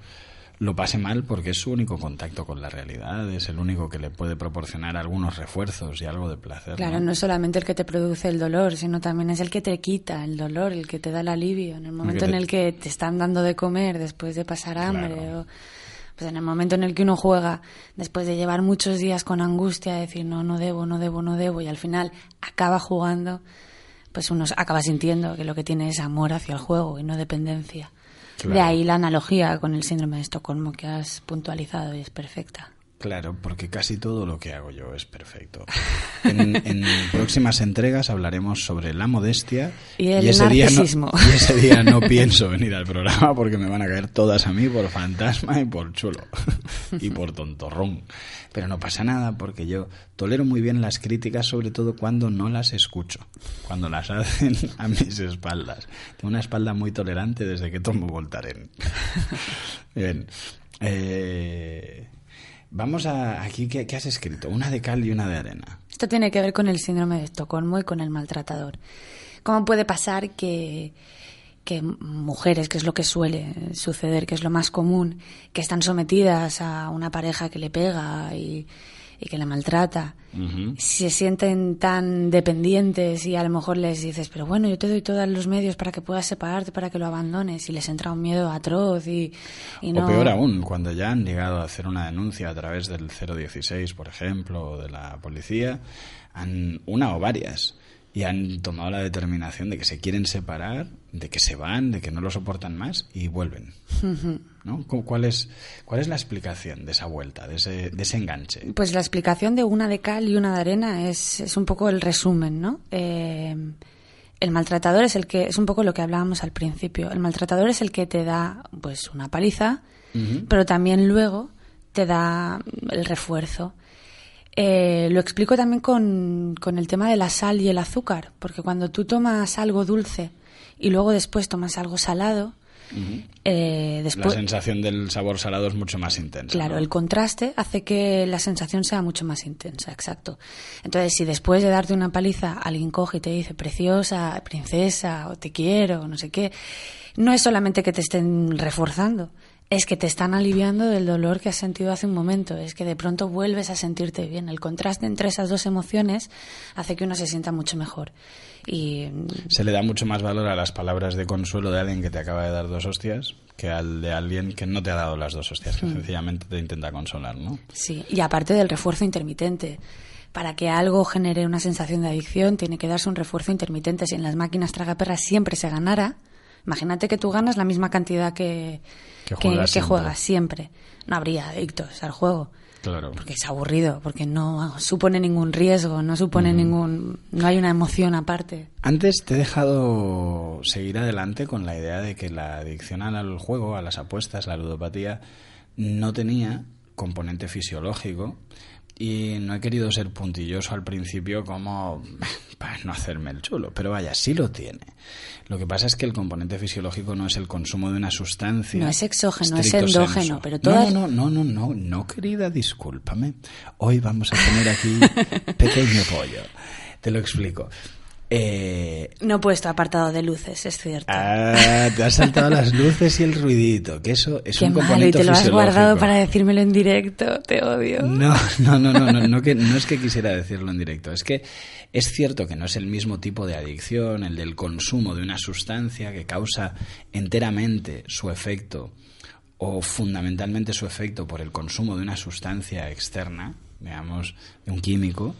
lo 0.60 0.76
pase 0.76 0.98
mal 0.98 1.24
porque 1.24 1.50
es 1.52 1.58
su 1.58 1.72
único 1.72 1.98
contacto 1.98 2.46
con 2.46 2.62
la 2.62 2.70
realidad, 2.70 3.30
es 3.30 3.50
el 3.50 3.60
único 3.60 3.90
que 3.90 4.00
le 4.00 4.10
puede 4.10 4.36
proporcionar 4.36 4.96
algunos 4.98 5.38
refuerzos 5.38 6.02
y 6.02 6.06
algo 6.06 6.30
de 6.30 6.38
placer. 6.38 6.76
Claro, 6.76 7.00
no 7.00 7.12
es 7.12 7.20
solamente 7.20 7.60
el 7.60 7.66
que 7.66 7.76
te 7.76 7.84
produce 7.86 8.30
el 8.30 8.40
dolor, 8.40 8.76
sino 8.78 9.00
también 9.02 9.30
es 9.30 9.40
el 9.42 9.50
que 9.50 9.62
te 9.62 9.78
quita 9.80 10.24
el 10.24 10.38
dolor, 10.38 10.72
el 10.74 10.88
que 10.88 11.00
te 11.00 11.12
da 11.12 11.20
el 11.20 11.28
alivio. 11.28 11.76
En 11.76 11.86
el 11.86 11.92
momento 11.92 12.26
te- 12.26 12.32
en 12.32 12.36
el 12.38 12.48
que 12.48 12.72
te 12.72 12.88
están 12.90 13.18
dando 13.18 13.42
de 13.44 13.56
comer 13.56 14.00
después 14.00 14.36
de 14.36 14.46
pasar 14.46 14.78
hambre, 14.78 15.14
Claro. 15.14 15.40
o 15.42 15.46
pues 16.18 16.30
en 16.30 16.38
el 16.38 16.44
momento 16.44 16.76
en 16.76 16.84
el 16.84 16.96
que 16.96 17.04
uno 17.04 17.18
juega 17.18 17.62
después 17.98 18.26
de 18.26 18.38
llevar 18.38 18.62
muchos 18.62 19.00
días 19.00 19.26
con 19.26 19.42
angustia, 19.42 19.96
decir 19.96 20.24
no, 20.26 20.44
no 20.44 20.58
debo, 20.58 20.86
no 20.86 20.98
debo, 20.98 21.22
no 21.22 21.36
debo, 21.36 21.60
y 21.60 21.68
al 21.68 21.76
final 21.76 22.14
acaba 22.40 22.80
jugando, 22.80 23.42
pues 24.14 24.32
uno 24.32 24.46
acaba 24.56 24.82
sintiendo 24.82 25.36
que 25.36 25.44
lo 25.44 25.54
que 25.56 25.66
tiene 25.66 25.90
es 25.90 26.00
amor 26.00 26.32
hacia 26.32 26.54
el 26.54 26.60
juego 26.60 27.00
y 27.00 27.04
no 27.04 27.18
dependencia. 27.18 27.92
De 28.44 28.62
ahí 28.62 28.84
la 28.84 28.96
analogía 28.96 29.58
con 29.60 29.74
el 29.74 29.84
síndrome 29.84 30.18
de 30.18 30.24
Estocolmo 30.24 30.72
que 30.72 30.88
has 30.88 31.22
puntualizado 31.22 31.96
y 31.96 32.02
es 32.02 32.10
perfecta. 32.10 32.75
Claro, 33.06 33.36
porque 33.40 33.70
casi 33.70 33.98
todo 33.98 34.26
lo 34.26 34.40
que 34.40 34.54
hago 34.54 34.72
yo 34.72 34.96
es 34.96 35.06
perfecto. 35.06 35.64
En, 36.24 36.56
en 36.56 36.84
próximas 37.12 37.62
entregas 37.62 38.10
hablaremos 38.10 38.66
sobre 38.66 38.96
la 38.96 39.06
modestia 39.06 39.72
Y 40.00 40.08
el 40.08 40.28
ese 40.28 40.50
día 40.50 40.68
no- 40.72 41.12
y 41.14 41.36
ese 41.36 41.56
día 41.58 41.84
no 41.84 42.00
pienso 42.02 42.50
venir 42.50 42.74
al 42.74 42.86
programa 42.86 43.36
porque 43.36 43.60
me 43.60 43.70
van 43.70 43.84
a 43.84 43.86
caer 43.86 44.08
todas 44.08 44.48
a 44.48 44.54
mí 44.54 44.68
por 44.70 44.88
fantasma 44.90 45.60
y 45.62 45.66
por 45.66 45.94
chulo 45.94 46.24
y 47.00 47.12
por 47.12 47.32
tontorrón. 47.32 48.02
Pero 48.52 48.68
no 48.68 48.80
pasa 48.80 49.04
nada 49.04 49.38
porque 49.38 49.68
yo 49.68 49.88
tolero 50.16 50.44
muy 50.44 50.62
bien 50.62 50.82
las 50.82 50.98
críticas, 50.98 51.46
sobre 51.46 51.70
todo 51.70 51.96
cuando 51.96 52.32
no 52.32 52.50
las 52.50 52.74
escucho, 52.74 53.20
cuando 53.68 53.88
las 53.88 54.10
hacen 54.10 54.58
a 54.80 54.88
mis 54.88 55.20
espaldas. 55.20 55.88
Tengo 56.18 56.30
una 56.30 56.40
espalda 56.40 56.74
muy 56.74 56.92
tolerante 56.92 57.46
desde 57.46 57.70
que 57.70 57.80
tomo 57.80 58.08
Voltaren. 58.08 58.72
Bien. 59.94 60.26
Eh, 60.80 62.08
vamos 62.76 63.06
a 63.06 63.42
aquí, 63.42 63.68
¿qué, 63.68 63.96
has 63.96 64.06
escrito? 64.06 64.50
Una 64.50 64.70
de 64.70 64.82
cal 64.82 65.04
y 65.04 65.12
una 65.12 65.28
de 65.28 65.38
arena. 65.38 65.80
Esto 65.90 66.08
tiene 66.08 66.30
que 66.30 66.42
ver 66.42 66.54
con 66.54 66.68
el 66.68 66.78
síndrome 66.80 67.20
de 67.20 67.24
Estocolmo 67.24 67.80
y 67.80 67.84
con 67.84 68.02
el 68.02 68.10
maltratador. 68.10 68.78
¿Cómo 69.44 69.64
puede 69.64 69.86
pasar 69.86 70.32
que, 70.32 70.94
que 71.64 71.82
mujeres, 71.82 72.68
que 72.68 72.78
es 72.78 72.84
lo 72.84 72.94
que 72.94 73.04
suele 73.04 73.74
suceder, 73.74 74.26
que 74.26 74.36
es 74.36 74.44
lo 74.44 74.50
más 74.50 74.72
común, 74.72 75.20
que 75.54 75.62
están 75.62 75.82
sometidas 75.82 76.60
a 76.62 76.90
una 76.90 77.12
pareja 77.12 77.50
que 77.50 77.60
le 77.60 77.70
pega 77.70 78.36
y, 78.36 78.68
y 79.20 79.28
que 79.28 79.38
le 79.38 79.46
maltrata, 79.46 80.16
se 80.78 81.10
sienten 81.10 81.78
tan 81.78 82.30
dependientes 82.30 83.26
y 83.26 83.36
a 83.36 83.44
lo 83.44 83.50
mejor 83.50 83.78
les 83.78 84.02
dices, 84.02 84.28
pero 84.30 84.46
bueno, 84.46 84.68
yo 84.68 84.78
te 84.78 84.90
doy 84.90 85.02
todos 85.02 85.28
los 85.30 85.48
medios 85.48 85.78
para 85.78 85.92
que 85.92 86.02
puedas 86.02 86.26
separarte, 86.26 86.72
para 86.72 86.90
que 86.90 87.00
lo 87.00 87.06
abandones 87.06 87.70
y 87.70 87.72
les 87.72 87.88
entra 87.88 88.12
un 88.12 88.22
miedo 88.22 88.52
atroz 88.52 89.08
y, 89.08 89.32
y 89.82 89.94
no... 89.94 90.04
O 90.04 90.08
peor 90.08 90.28
aún, 90.28 90.62
cuando 90.62 90.92
ya 90.92 91.12
han 91.12 91.24
llegado 91.24 91.62
a 91.62 91.64
hacer 91.64 91.88
una 91.88 92.08
denuncia 92.08 92.50
a 92.50 92.56
través 92.56 92.88
del 92.88 93.08
016, 93.08 93.94
por 93.94 94.10
ejemplo, 94.10 94.72
o 94.72 94.78
de 94.78 94.90
la 94.90 95.18
policía, 95.22 95.80
han, 96.34 96.82
una 96.86 97.16
o 97.16 97.20
varias, 97.20 97.76
y 98.16 98.24
han 98.24 98.62
tomado 98.62 98.90
la 98.90 99.00
determinación 99.04 99.70
de 99.70 99.78
que 99.78 99.84
se 99.86 100.00
quieren 100.00 100.26
separar, 100.26 100.88
de 101.12 101.30
que 101.30 101.40
se 101.40 101.56
van, 101.58 101.92
de 101.92 102.00
que 102.02 102.10
no 102.12 102.22
lo 102.22 102.32
soportan 102.32 102.76
más 102.78 103.08
y 103.14 103.28
vuelven. 103.28 103.74
¿no? 104.64 104.84
¿Cu- 104.88 105.04
¿Cuál, 105.04 105.26
es, 105.26 105.50
¿Cuál 105.84 106.00
es 106.00 106.08
la 106.08 106.16
explicación 106.16 106.86
de 106.86 106.94
esa 106.94 107.06
vuelta, 107.08 107.46
de 107.48 107.56
ese, 107.58 107.90
de 107.92 108.02
ese 108.04 108.16
enganche? 108.18 108.72
Pues 108.74 108.94
la 108.94 109.02
explicación 109.02 109.56
de 109.56 109.64
una 109.66 109.88
de 109.90 110.00
cal 110.00 110.30
y 110.30 110.36
una 110.38 110.56
de 110.56 110.62
arena 110.62 111.10
es, 111.10 111.42
es 111.42 111.58
un 111.58 111.66
poco 111.66 111.90
el 111.90 112.00
resumen, 112.02 112.62
¿no? 112.62 112.80
Eh, 112.90 113.54
el 114.40 114.52
maltratador 114.52 115.04
es 115.04 115.16
el 115.18 115.28
que, 115.28 115.44
es 115.48 115.58
un 115.58 115.66
poco 115.66 115.84
lo 115.84 115.94
que 115.94 116.02
hablábamos 116.02 116.42
al 116.44 116.52
principio, 116.52 117.12
el 117.12 117.20
maltratador 117.20 117.70
es 117.70 117.82
el 117.82 117.92
que 117.92 118.06
te 118.08 118.24
da 118.24 118.64
pues 118.82 119.10
una 119.10 119.28
paliza, 119.30 119.82
pero 120.48 120.66
también 120.66 121.08
luego 121.10 121.50
te 121.92 122.06
da 122.06 122.62
el 122.92 123.04
refuerzo. 123.04 123.74
Eh, 124.56 125.10
lo 125.12 125.20
explico 125.20 125.56
también 125.58 125.82
con, 125.82 126.56
con 126.60 126.78
el 126.78 126.88
tema 126.88 127.10
de 127.10 127.18
la 127.18 127.30
sal 127.30 127.60
y 127.62 127.68
el 127.68 127.78
azúcar, 127.78 128.32
porque 128.40 128.62
cuando 128.62 128.90
tú 128.90 129.06
tomas 129.06 129.58
algo 129.58 129.84
dulce 129.84 130.32
y 130.80 130.90
luego 130.90 131.12
después 131.12 131.50
tomas 131.50 131.78
algo 131.78 131.98
salado, 131.98 132.54
eh, 133.44 133.98
La 133.98 134.04
después... 134.04 134.34
sensación 134.34 134.82
del 134.82 135.12
sabor 135.12 135.40
salado 135.40 135.68
es 135.68 135.74
mucho 135.74 135.98
más 135.98 136.18
intensa. 136.18 136.52
Claro, 136.54 136.76
¿no? 136.76 136.80
el 136.80 136.90
contraste 136.90 137.54
hace 137.56 137.84
que 137.84 138.26
la 138.28 138.40
sensación 138.40 138.84
sea 138.84 139.02
mucho 139.02 139.26
más 139.26 139.46
intensa, 139.46 139.92
exacto. 139.92 140.38
Entonces, 140.84 141.14
si 141.16 141.26
después 141.26 141.64
de 141.64 141.70
darte 141.70 141.94
una 141.94 142.12
paliza 142.12 142.54
alguien 142.54 142.92
coge 142.92 143.18
y 143.18 143.22
te 143.22 143.32
dice 143.32 143.54
preciosa, 143.54 144.42
princesa, 144.44 145.30
o 145.30 145.36
te 145.36 145.52
quiero, 145.52 146.02
o 146.02 146.08
no 146.08 146.18
sé 146.18 146.30
qué, 146.30 146.52
no 147.18 147.34
es 147.34 147.42
solamente 147.42 147.84
que 147.84 147.94
te 147.94 148.02
estén 148.02 148.58
reforzando, 148.58 149.32
es 149.70 149.86
que 149.86 149.98
te 149.98 150.08
están 150.08 150.34
aliviando 150.34 150.86
del 150.86 151.06
dolor 151.06 151.40
que 151.40 151.50
has 151.50 151.56
sentido 151.56 151.92
hace 151.92 152.06
un 152.06 152.14
momento, 152.14 152.56
es 152.56 152.76
que 152.76 152.86
de 152.86 152.96
pronto 152.96 153.28
vuelves 153.28 153.70
a 153.70 153.76
sentirte 153.76 154.28
bien. 154.28 154.48
El 154.48 154.60
contraste 154.60 155.06
entre 155.06 155.30
esas 155.30 155.50
dos 155.50 155.66
emociones 155.66 156.30
hace 156.76 156.96
que 156.96 157.04
uno 157.04 157.16
se 157.16 157.28
sienta 157.28 157.52
mucho 157.52 157.76
mejor. 157.76 158.12
Y 158.68 159.10
Se 159.50 159.64
le 159.64 159.72
da 159.72 159.82
mucho 159.82 160.06
más 160.06 160.22
valor 160.22 160.48
a 160.48 160.56
las 160.56 160.72
palabras 160.72 161.16
de 161.16 161.26
consuelo 161.26 161.72
de 161.72 161.80
alguien 161.80 162.02
que 162.02 162.10
te 162.10 162.20
acaba 162.20 162.46
de 162.46 162.52
dar 162.52 162.68
dos 162.68 162.86
hostias 162.86 163.36
que 163.56 163.70
al 163.70 164.02
de 164.02 164.12
alguien 164.12 164.54
que 164.54 164.66
no 164.66 164.84
te 164.84 164.92
ha 164.92 164.96
dado 164.96 165.16
las 165.16 165.34
dos 165.34 165.52
hostias, 165.52 165.78
que 165.78 165.88
sencillamente 165.88 166.46
te 166.50 166.60
intenta 166.60 166.92
consolar, 166.92 167.38
¿no? 167.38 167.58
Sí, 167.72 168.06
y 168.10 168.20
aparte 168.20 168.54
del 168.54 168.70
refuerzo 168.70 169.06
intermitente. 169.06 169.80
Para 170.34 170.58
que 170.58 170.68
algo 170.68 171.06
genere 171.06 171.46
una 171.46 171.62
sensación 171.62 172.02
de 172.02 172.10
adicción, 172.10 172.58
tiene 172.58 172.78
que 172.78 172.90
darse 172.90 173.08
un 173.08 173.16
refuerzo 173.16 173.54
intermitente. 173.54 174.06
Si 174.06 174.16
en 174.16 174.24
las 174.24 174.36
máquinas 174.36 174.74
tragaperras 174.74 175.22
siempre 175.22 175.56
se 175.56 175.70
ganara, 175.70 176.18
Imagínate 176.66 177.08
que 177.08 177.18
tú 177.18 177.32
ganas 177.32 177.58
la 177.58 177.64
misma 177.66 177.90
cantidad 177.90 178.34
que, 178.34 178.82
Que 179.26 179.36
que- 179.36 179.48
juegas 179.50 179.70
que 179.70 179.74
siempre. 179.74 179.88
juegas 179.88 180.20
siempre. 180.20 180.70
No 181.08 181.16
habría 181.16 181.50
adictos 181.50 182.04
al 182.04 182.12
juego. 182.12 182.50
Claro. 182.82 183.12
Porque 183.14 183.34
es 183.34 183.44
aburrido, 183.46 184.00
porque 184.04 184.28
no 184.28 184.80
supone 184.80 185.20
ningún 185.20 185.54
riesgo, 185.54 186.04
no 186.04 186.16
supone 186.16 186.54
ningún. 186.54 187.20
No 187.32 187.48
hay 187.48 187.58
una 187.58 187.70
emoción 187.72 188.14
aparte. 188.14 188.68
Antes 188.84 189.24
te 189.26 189.34
he 189.34 189.38
dejado 189.38 190.60
seguir 190.64 191.00
adelante 191.00 191.48
con 191.48 191.66
la 191.66 191.76
idea 191.76 192.00
de 192.02 192.16
que 192.16 192.30
la 192.30 192.58
adicción 192.58 193.02
al 193.02 193.40
juego, 193.40 193.76
a 193.76 193.82
las 193.82 193.98
apuestas, 193.98 194.46
la 194.46 194.56
ludopatía, 194.56 195.22
no 195.78 196.14
tenía 196.14 196.64
componente 196.96 197.48
fisiológico 197.48 198.36
y 198.98 199.38
no 199.40 199.54
he 199.56 199.60
querido 199.60 199.92
ser 199.92 200.10
puntilloso 200.12 200.74
al 200.74 200.84
principio 200.84 201.44
como 201.44 202.02
para 202.58 202.78
no 202.86 202.92
hacerme 202.94 203.32
el 203.32 203.42
chulo, 203.42 203.72
pero 203.74 203.92
vaya, 203.92 204.14
sí 204.16 204.34
lo 204.34 204.50
tiene. 204.52 204.80
Lo 205.48 205.58
que 205.58 205.68
pasa 205.68 205.86
es 205.88 205.96
que 205.96 206.06
el 206.06 206.14
componente 206.14 206.58
fisiológico 206.58 207.16
no 207.16 207.28
es 207.28 207.36
el 207.38 207.48
consumo 207.48 207.92
de 207.92 207.98
una 207.98 208.10
sustancia. 208.10 208.80
No 208.84 208.90
es 208.90 209.04
exógeno, 209.04 209.58
es 209.58 209.74
endógeno, 209.74 210.40
pero 210.42 210.60
todas- 210.60 210.92
No, 210.94 211.08
no, 211.08 211.30
no, 211.30 211.44
no, 211.44 211.44
no, 211.44 211.74
no, 211.76 212.08
querida, 212.08 212.50
discúlpame. 212.50 213.34
Hoy 213.78 214.00
vamos 214.00 214.32
a 214.34 214.36
tener 214.38 214.70
aquí 214.70 215.00
pequeño 215.58 216.02
pollo. 216.10 216.42
Te 217.02 217.12
lo 217.12 217.20
explico. 217.20 217.70
Eh, 218.30 219.12
No 219.22 219.36
he 219.36 219.40
puesto 219.40 219.70
apartado 219.70 220.12
de 220.12 220.24
luces, 220.24 220.66
es 220.66 220.78
cierto. 220.78 221.06
Ah, 221.10 221.90
te 221.96 222.04
has 222.04 222.16
saltado 222.16 222.50
las 222.50 222.74
luces 222.74 223.20
y 223.20 223.24
el 223.24 223.34
ruidito, 223.34 224.02
que 224.02 224.12
eso 224.12 224.42
es 224.44 224.58
Qué 224.58 224.66
un 224.66 224.74
malo, 224.74 224.86
y 224.86 224.90
componente 224.90 225.18
te 225.20 225.24
lo 225.24 225.32
has 225.34 225.50
guardado 225.50 225.98
para 225.98 226.16
decírmelo 226.16 226.62
en 226.62 226.72
directo, 226.72 227.40
te 227.42 227.64
odio. 227.64 228.02
No, 228.02 228.36
no, 228.60 228.80
no, 228.80 228.92
no, 228.92 229.12
no, 229.12 229.28
no, 229.28 229.42
que, 229.42 229.54
no 229.56 229.78
es 229.78 229.86
que 229.86 230.00
quisiera 230.00 230.32
decirlo 230.32 230.72
en 230.72 230.80
directo, 230.80 231.12
es 231.12 231.24
que 231.24 231.44
es 231.94 232.12
cierto 232.12 232.48
que 232.48 232.56
no 232.56 232.66
es 232.66 232.76
el 232.76 232.88
mismo 232.88 233.20
tipo 233.20 233.46
de 233.46 233.56
adicción, 233.56 234.24
el 234.24 234.36
del 234.36 234.56
consumo 234.56 235.16
de 235.16 235.22
una 235.22 235.38
sustancia 235.38 236.12
que 236.12 236.26
causa 236.26 236.74
enteramente 237.14 238.04
su 238.08 238.32
efecto 238.32 238.92
o 239.58 239.82
fundamentalmente 239.82 240.74
su 240.74 240.86
efecto 240.86 241.28
por 241.28 241.42
el 241.42 241.52
consumo 241.52 241.96
de 241.96 242.02
una 242.02 242.18
sustancia 242.18 242.90
externa, 242.90 243.54
digamos, 243.80 244.36
de 244.66 244.72
un 244.72 244.82
químico, 244.82 245.36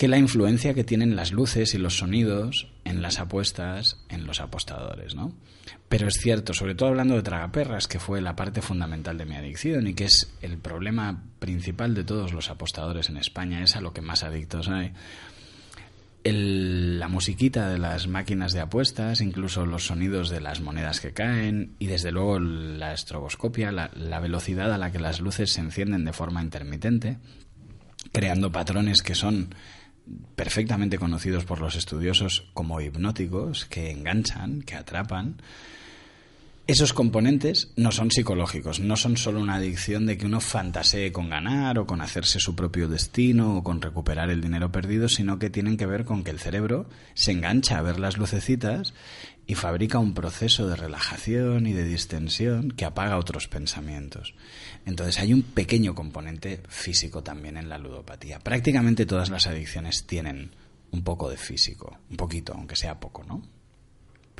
que 0.00 0.08
la 0.08 0.16
influencia 0.16 0.72
que 0.72 0.82
tienen 0.82 1.14
las 1.14 1.30
luces 1.30 1.74
y 1.74 1.78
los 1.78 1.98
sonidos 1.98 2.68
en 2.86 3.02
las 3.02 3.20
apuestas, 3.20 3.98
en 4.08 4.26
los 4.26 4.40
apostadores, 4.40 5.14
¿no? 5.14 5.34
Pero 5.90 6.08
es 6.08 6.14
cierto, 6.14 6.54
sobre 6.54 6.74
todo 6.74 6.88
hablando 6.88 7.16
de 7.16 7.22
tragaperras, 7.22 7.86
que 7.86 8.00
fue 8.00 8.22
la 8.22 8.34
parte 8.34 8.62
fundamental 8.62 9.18
de 9.18 9.26
mi 9.26 9.36
adicción 9.36 9.86
y 9.86 9.92
que 9.92 10.06
es 10.06 10.32
el 10.40 10.56
problema 10.56 11.22
principal 11.38 11.94
de 11.94 12.04
todos 12.04 12.32
los 12.32 12.48
apostadores 12.48 13.10
en 13.10 13.18
España, 13.18 13.62
es 13.62 13.76
a 13.76 13.82
lo 13.82 13.92
que 13.92 14.00
más 14.00 14.22
adictos 14.22 14.70
hay. 14.70 14.94
La 16.24 17.08
musiquita 17.08 17.68
de 17.68 17.78
las 17.78 18.08
máquinas 18.08 18.54
de 18.54 18.60
apuestas, 18.60 19.20
incluso 19.20 19.66
los 19.66 19.84
sonidos 19.84 20.30
de 20.30 20.40
las 20.40 20.62
monedas 20.62 21.00
que 21.00 21.12
caen 21.12 21.74
y 21.78 21.88
desde 21.88 22.10
luego 22.10 22.40
la 22.40 22.94
estroboscopia, 22.94 23.70
la 23.70 24.20
velocidad 24.20 24.72
a 24.72 24.78
la 24.78 24.92
que 24.92 24.98
las 24.98 25.20
luces 25.20 25.52
se 25.52 25.60
encienden 25.60 26.06
de 26.06 26.14
forma 26.14 26.42
intermitente, 26.42 27.18
creando 28.12 28.50
patrones 28.50 29.02
que 29.02 29.14
son 29.14 29.54
perfectamente 30.36 30.98
conocidos 30.98 31.44
por 31.44 31.60
los 31.60 31.76
estudiosos 31.76 32.48
como 32.54 32.80
hipnóticos, 32.80 33.66
que 33.66 33.90
enganchan, 33.90 34.62
que 34.62 34.74
atrapan. 34.74 35.36
Esos 36.66 36.92
componentes 36.92 37.72
no 37.74 37.90
son 37.90 38.12
psicológicos, 38.12 38.78
no 38.78 38.96
son 38.96 39.16
solo 39.16 39.40
una 39.40 39.56
adicción 39.56 40.06
de 40.06 40.16
que 40.16 40.26
uno 40.26 40.40
fantasee 40.40 41.10
con 41.10 41.28
ganar 41.28 41.80
o 41.80 41.86
con 41.86 42.00
hacerse 42.00 42.38
su 42.38 42.54
propio 42.54 42.86
destino 42.86 43.56
o 43.56 43.64
con 43.64 43.82
recuperar 43.82 44.30
el 44.30 44.40
dinero 44.40 44.70
perdido, 44.70 45.08
sino 45.08 45.40
que 45.40 45.50
tienen 45.50 45.76
que 45.76 45.86
ver 45.86 46.04
con 46.04 46.22
que 46.22 46.30
el 46.30 46.38
cerebro 46.38 46.88
se 47.14 47.32
engancha 47.32 47.76
a 47.76 47.82
ver 47.82 47.98
las 47.98 48.18
lucecitas 48.18 48.94
y 49.50 49.56
fabrica 49.56 49.98
un 49.98 50.14
proceso 50.14 50.68
de 50.68 50.76
relajación 50.76 51.66
y 51.66 51.72
de 51.72 51.82
distensión 51.82 52.70
que 52.70 52.84
apaga 52.84 53.18
otros 53.18 53.48
pensamientos. 53.48 54.32
Entonces 54.86 55.18
hay 55.18 55.32
un 55.32 55.42
pequeño 55.42 55.92
componente 55.92 56.62
físico 56.68 57.24
también 57.24 57.56
en 57.56 57.68
la 57.68 57.76
ludopatía. 57.76 58.38
Prácticamente 58.38 59.06
todas 59.06 59.28
las 59.28 59.48
adicciones 59.48 60.06
tienen 60.06 60.52
un 60.92 61.02
poco 61.02 61.28
de 61.28 61.36
físico, 61.36 61.98
un 62.10 62.16
poquito, 62.16 62.54
aunque 62.54 62.76
sea 62.76 63.00
poco, 63.00 63.24
¿no? 63.24 63.42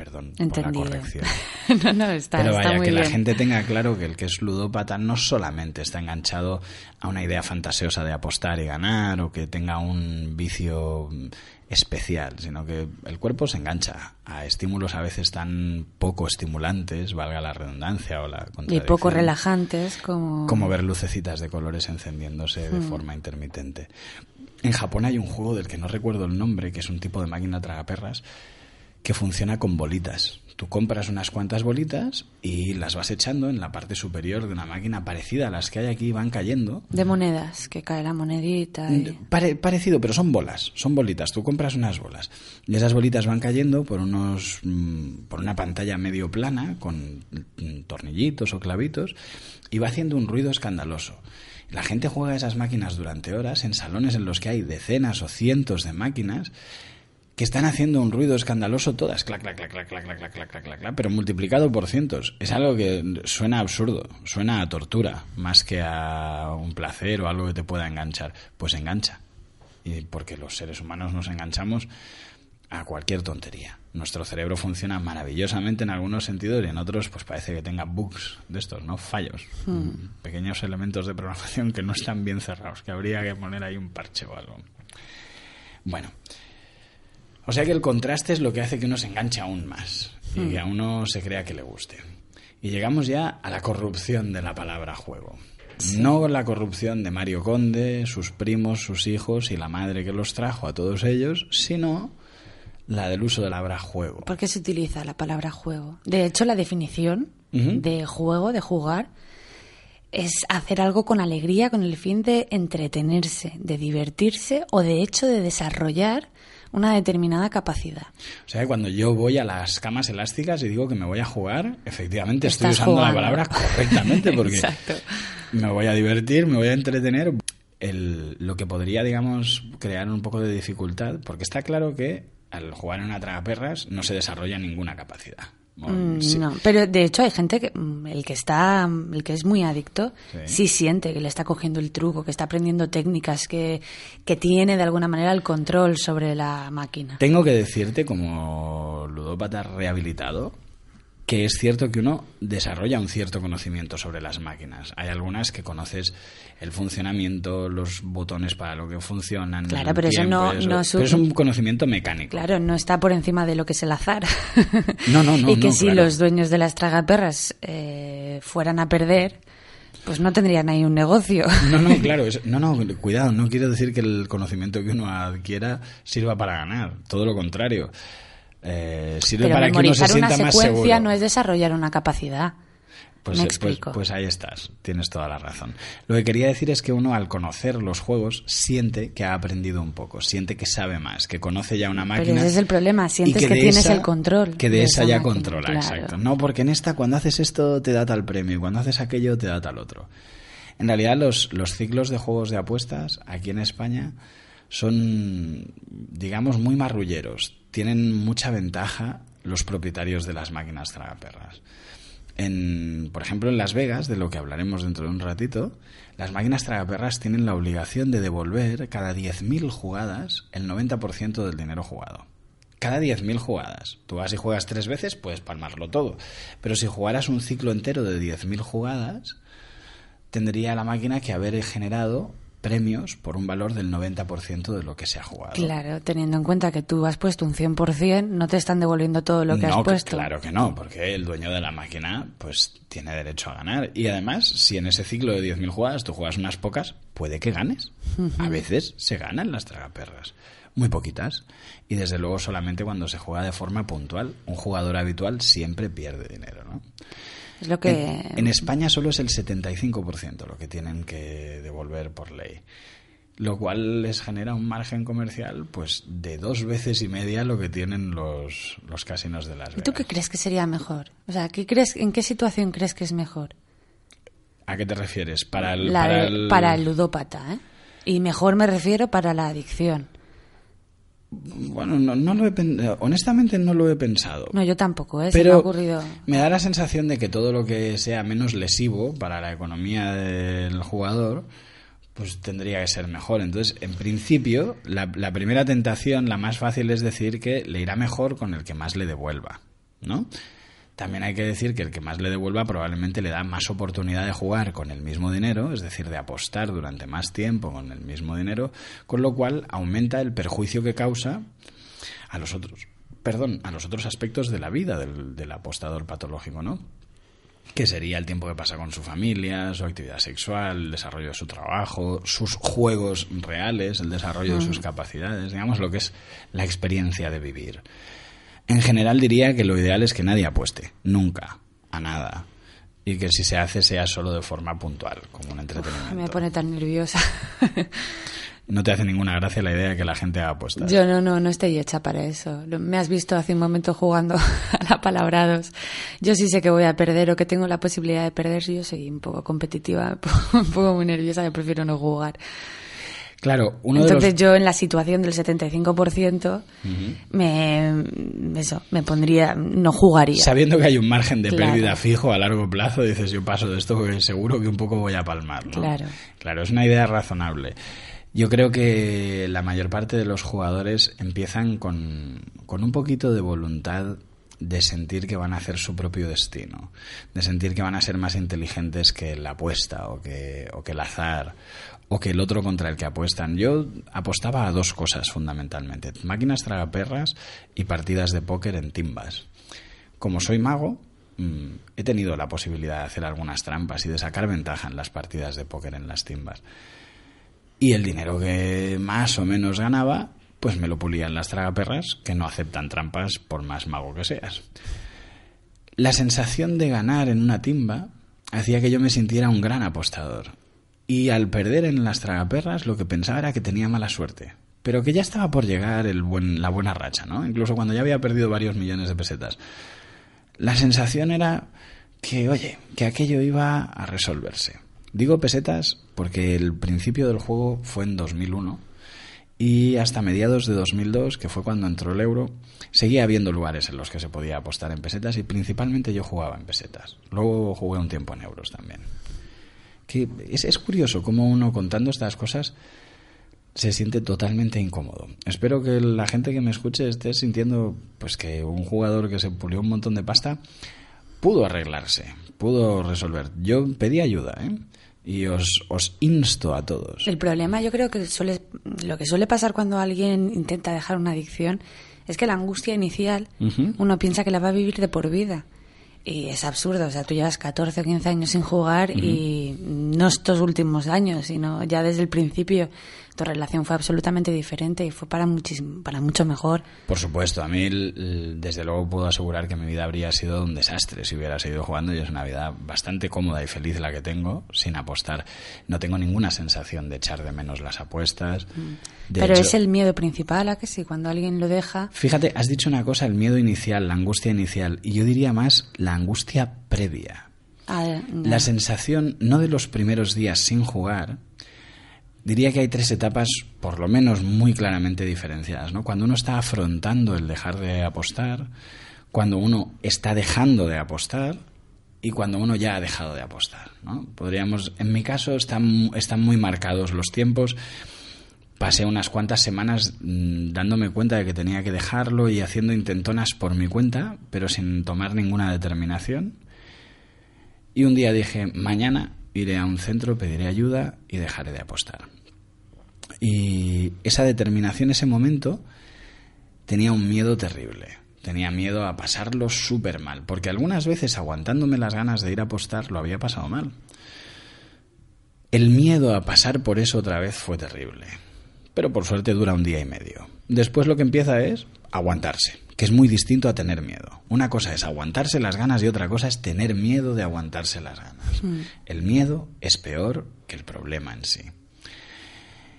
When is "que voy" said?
346.62-346.84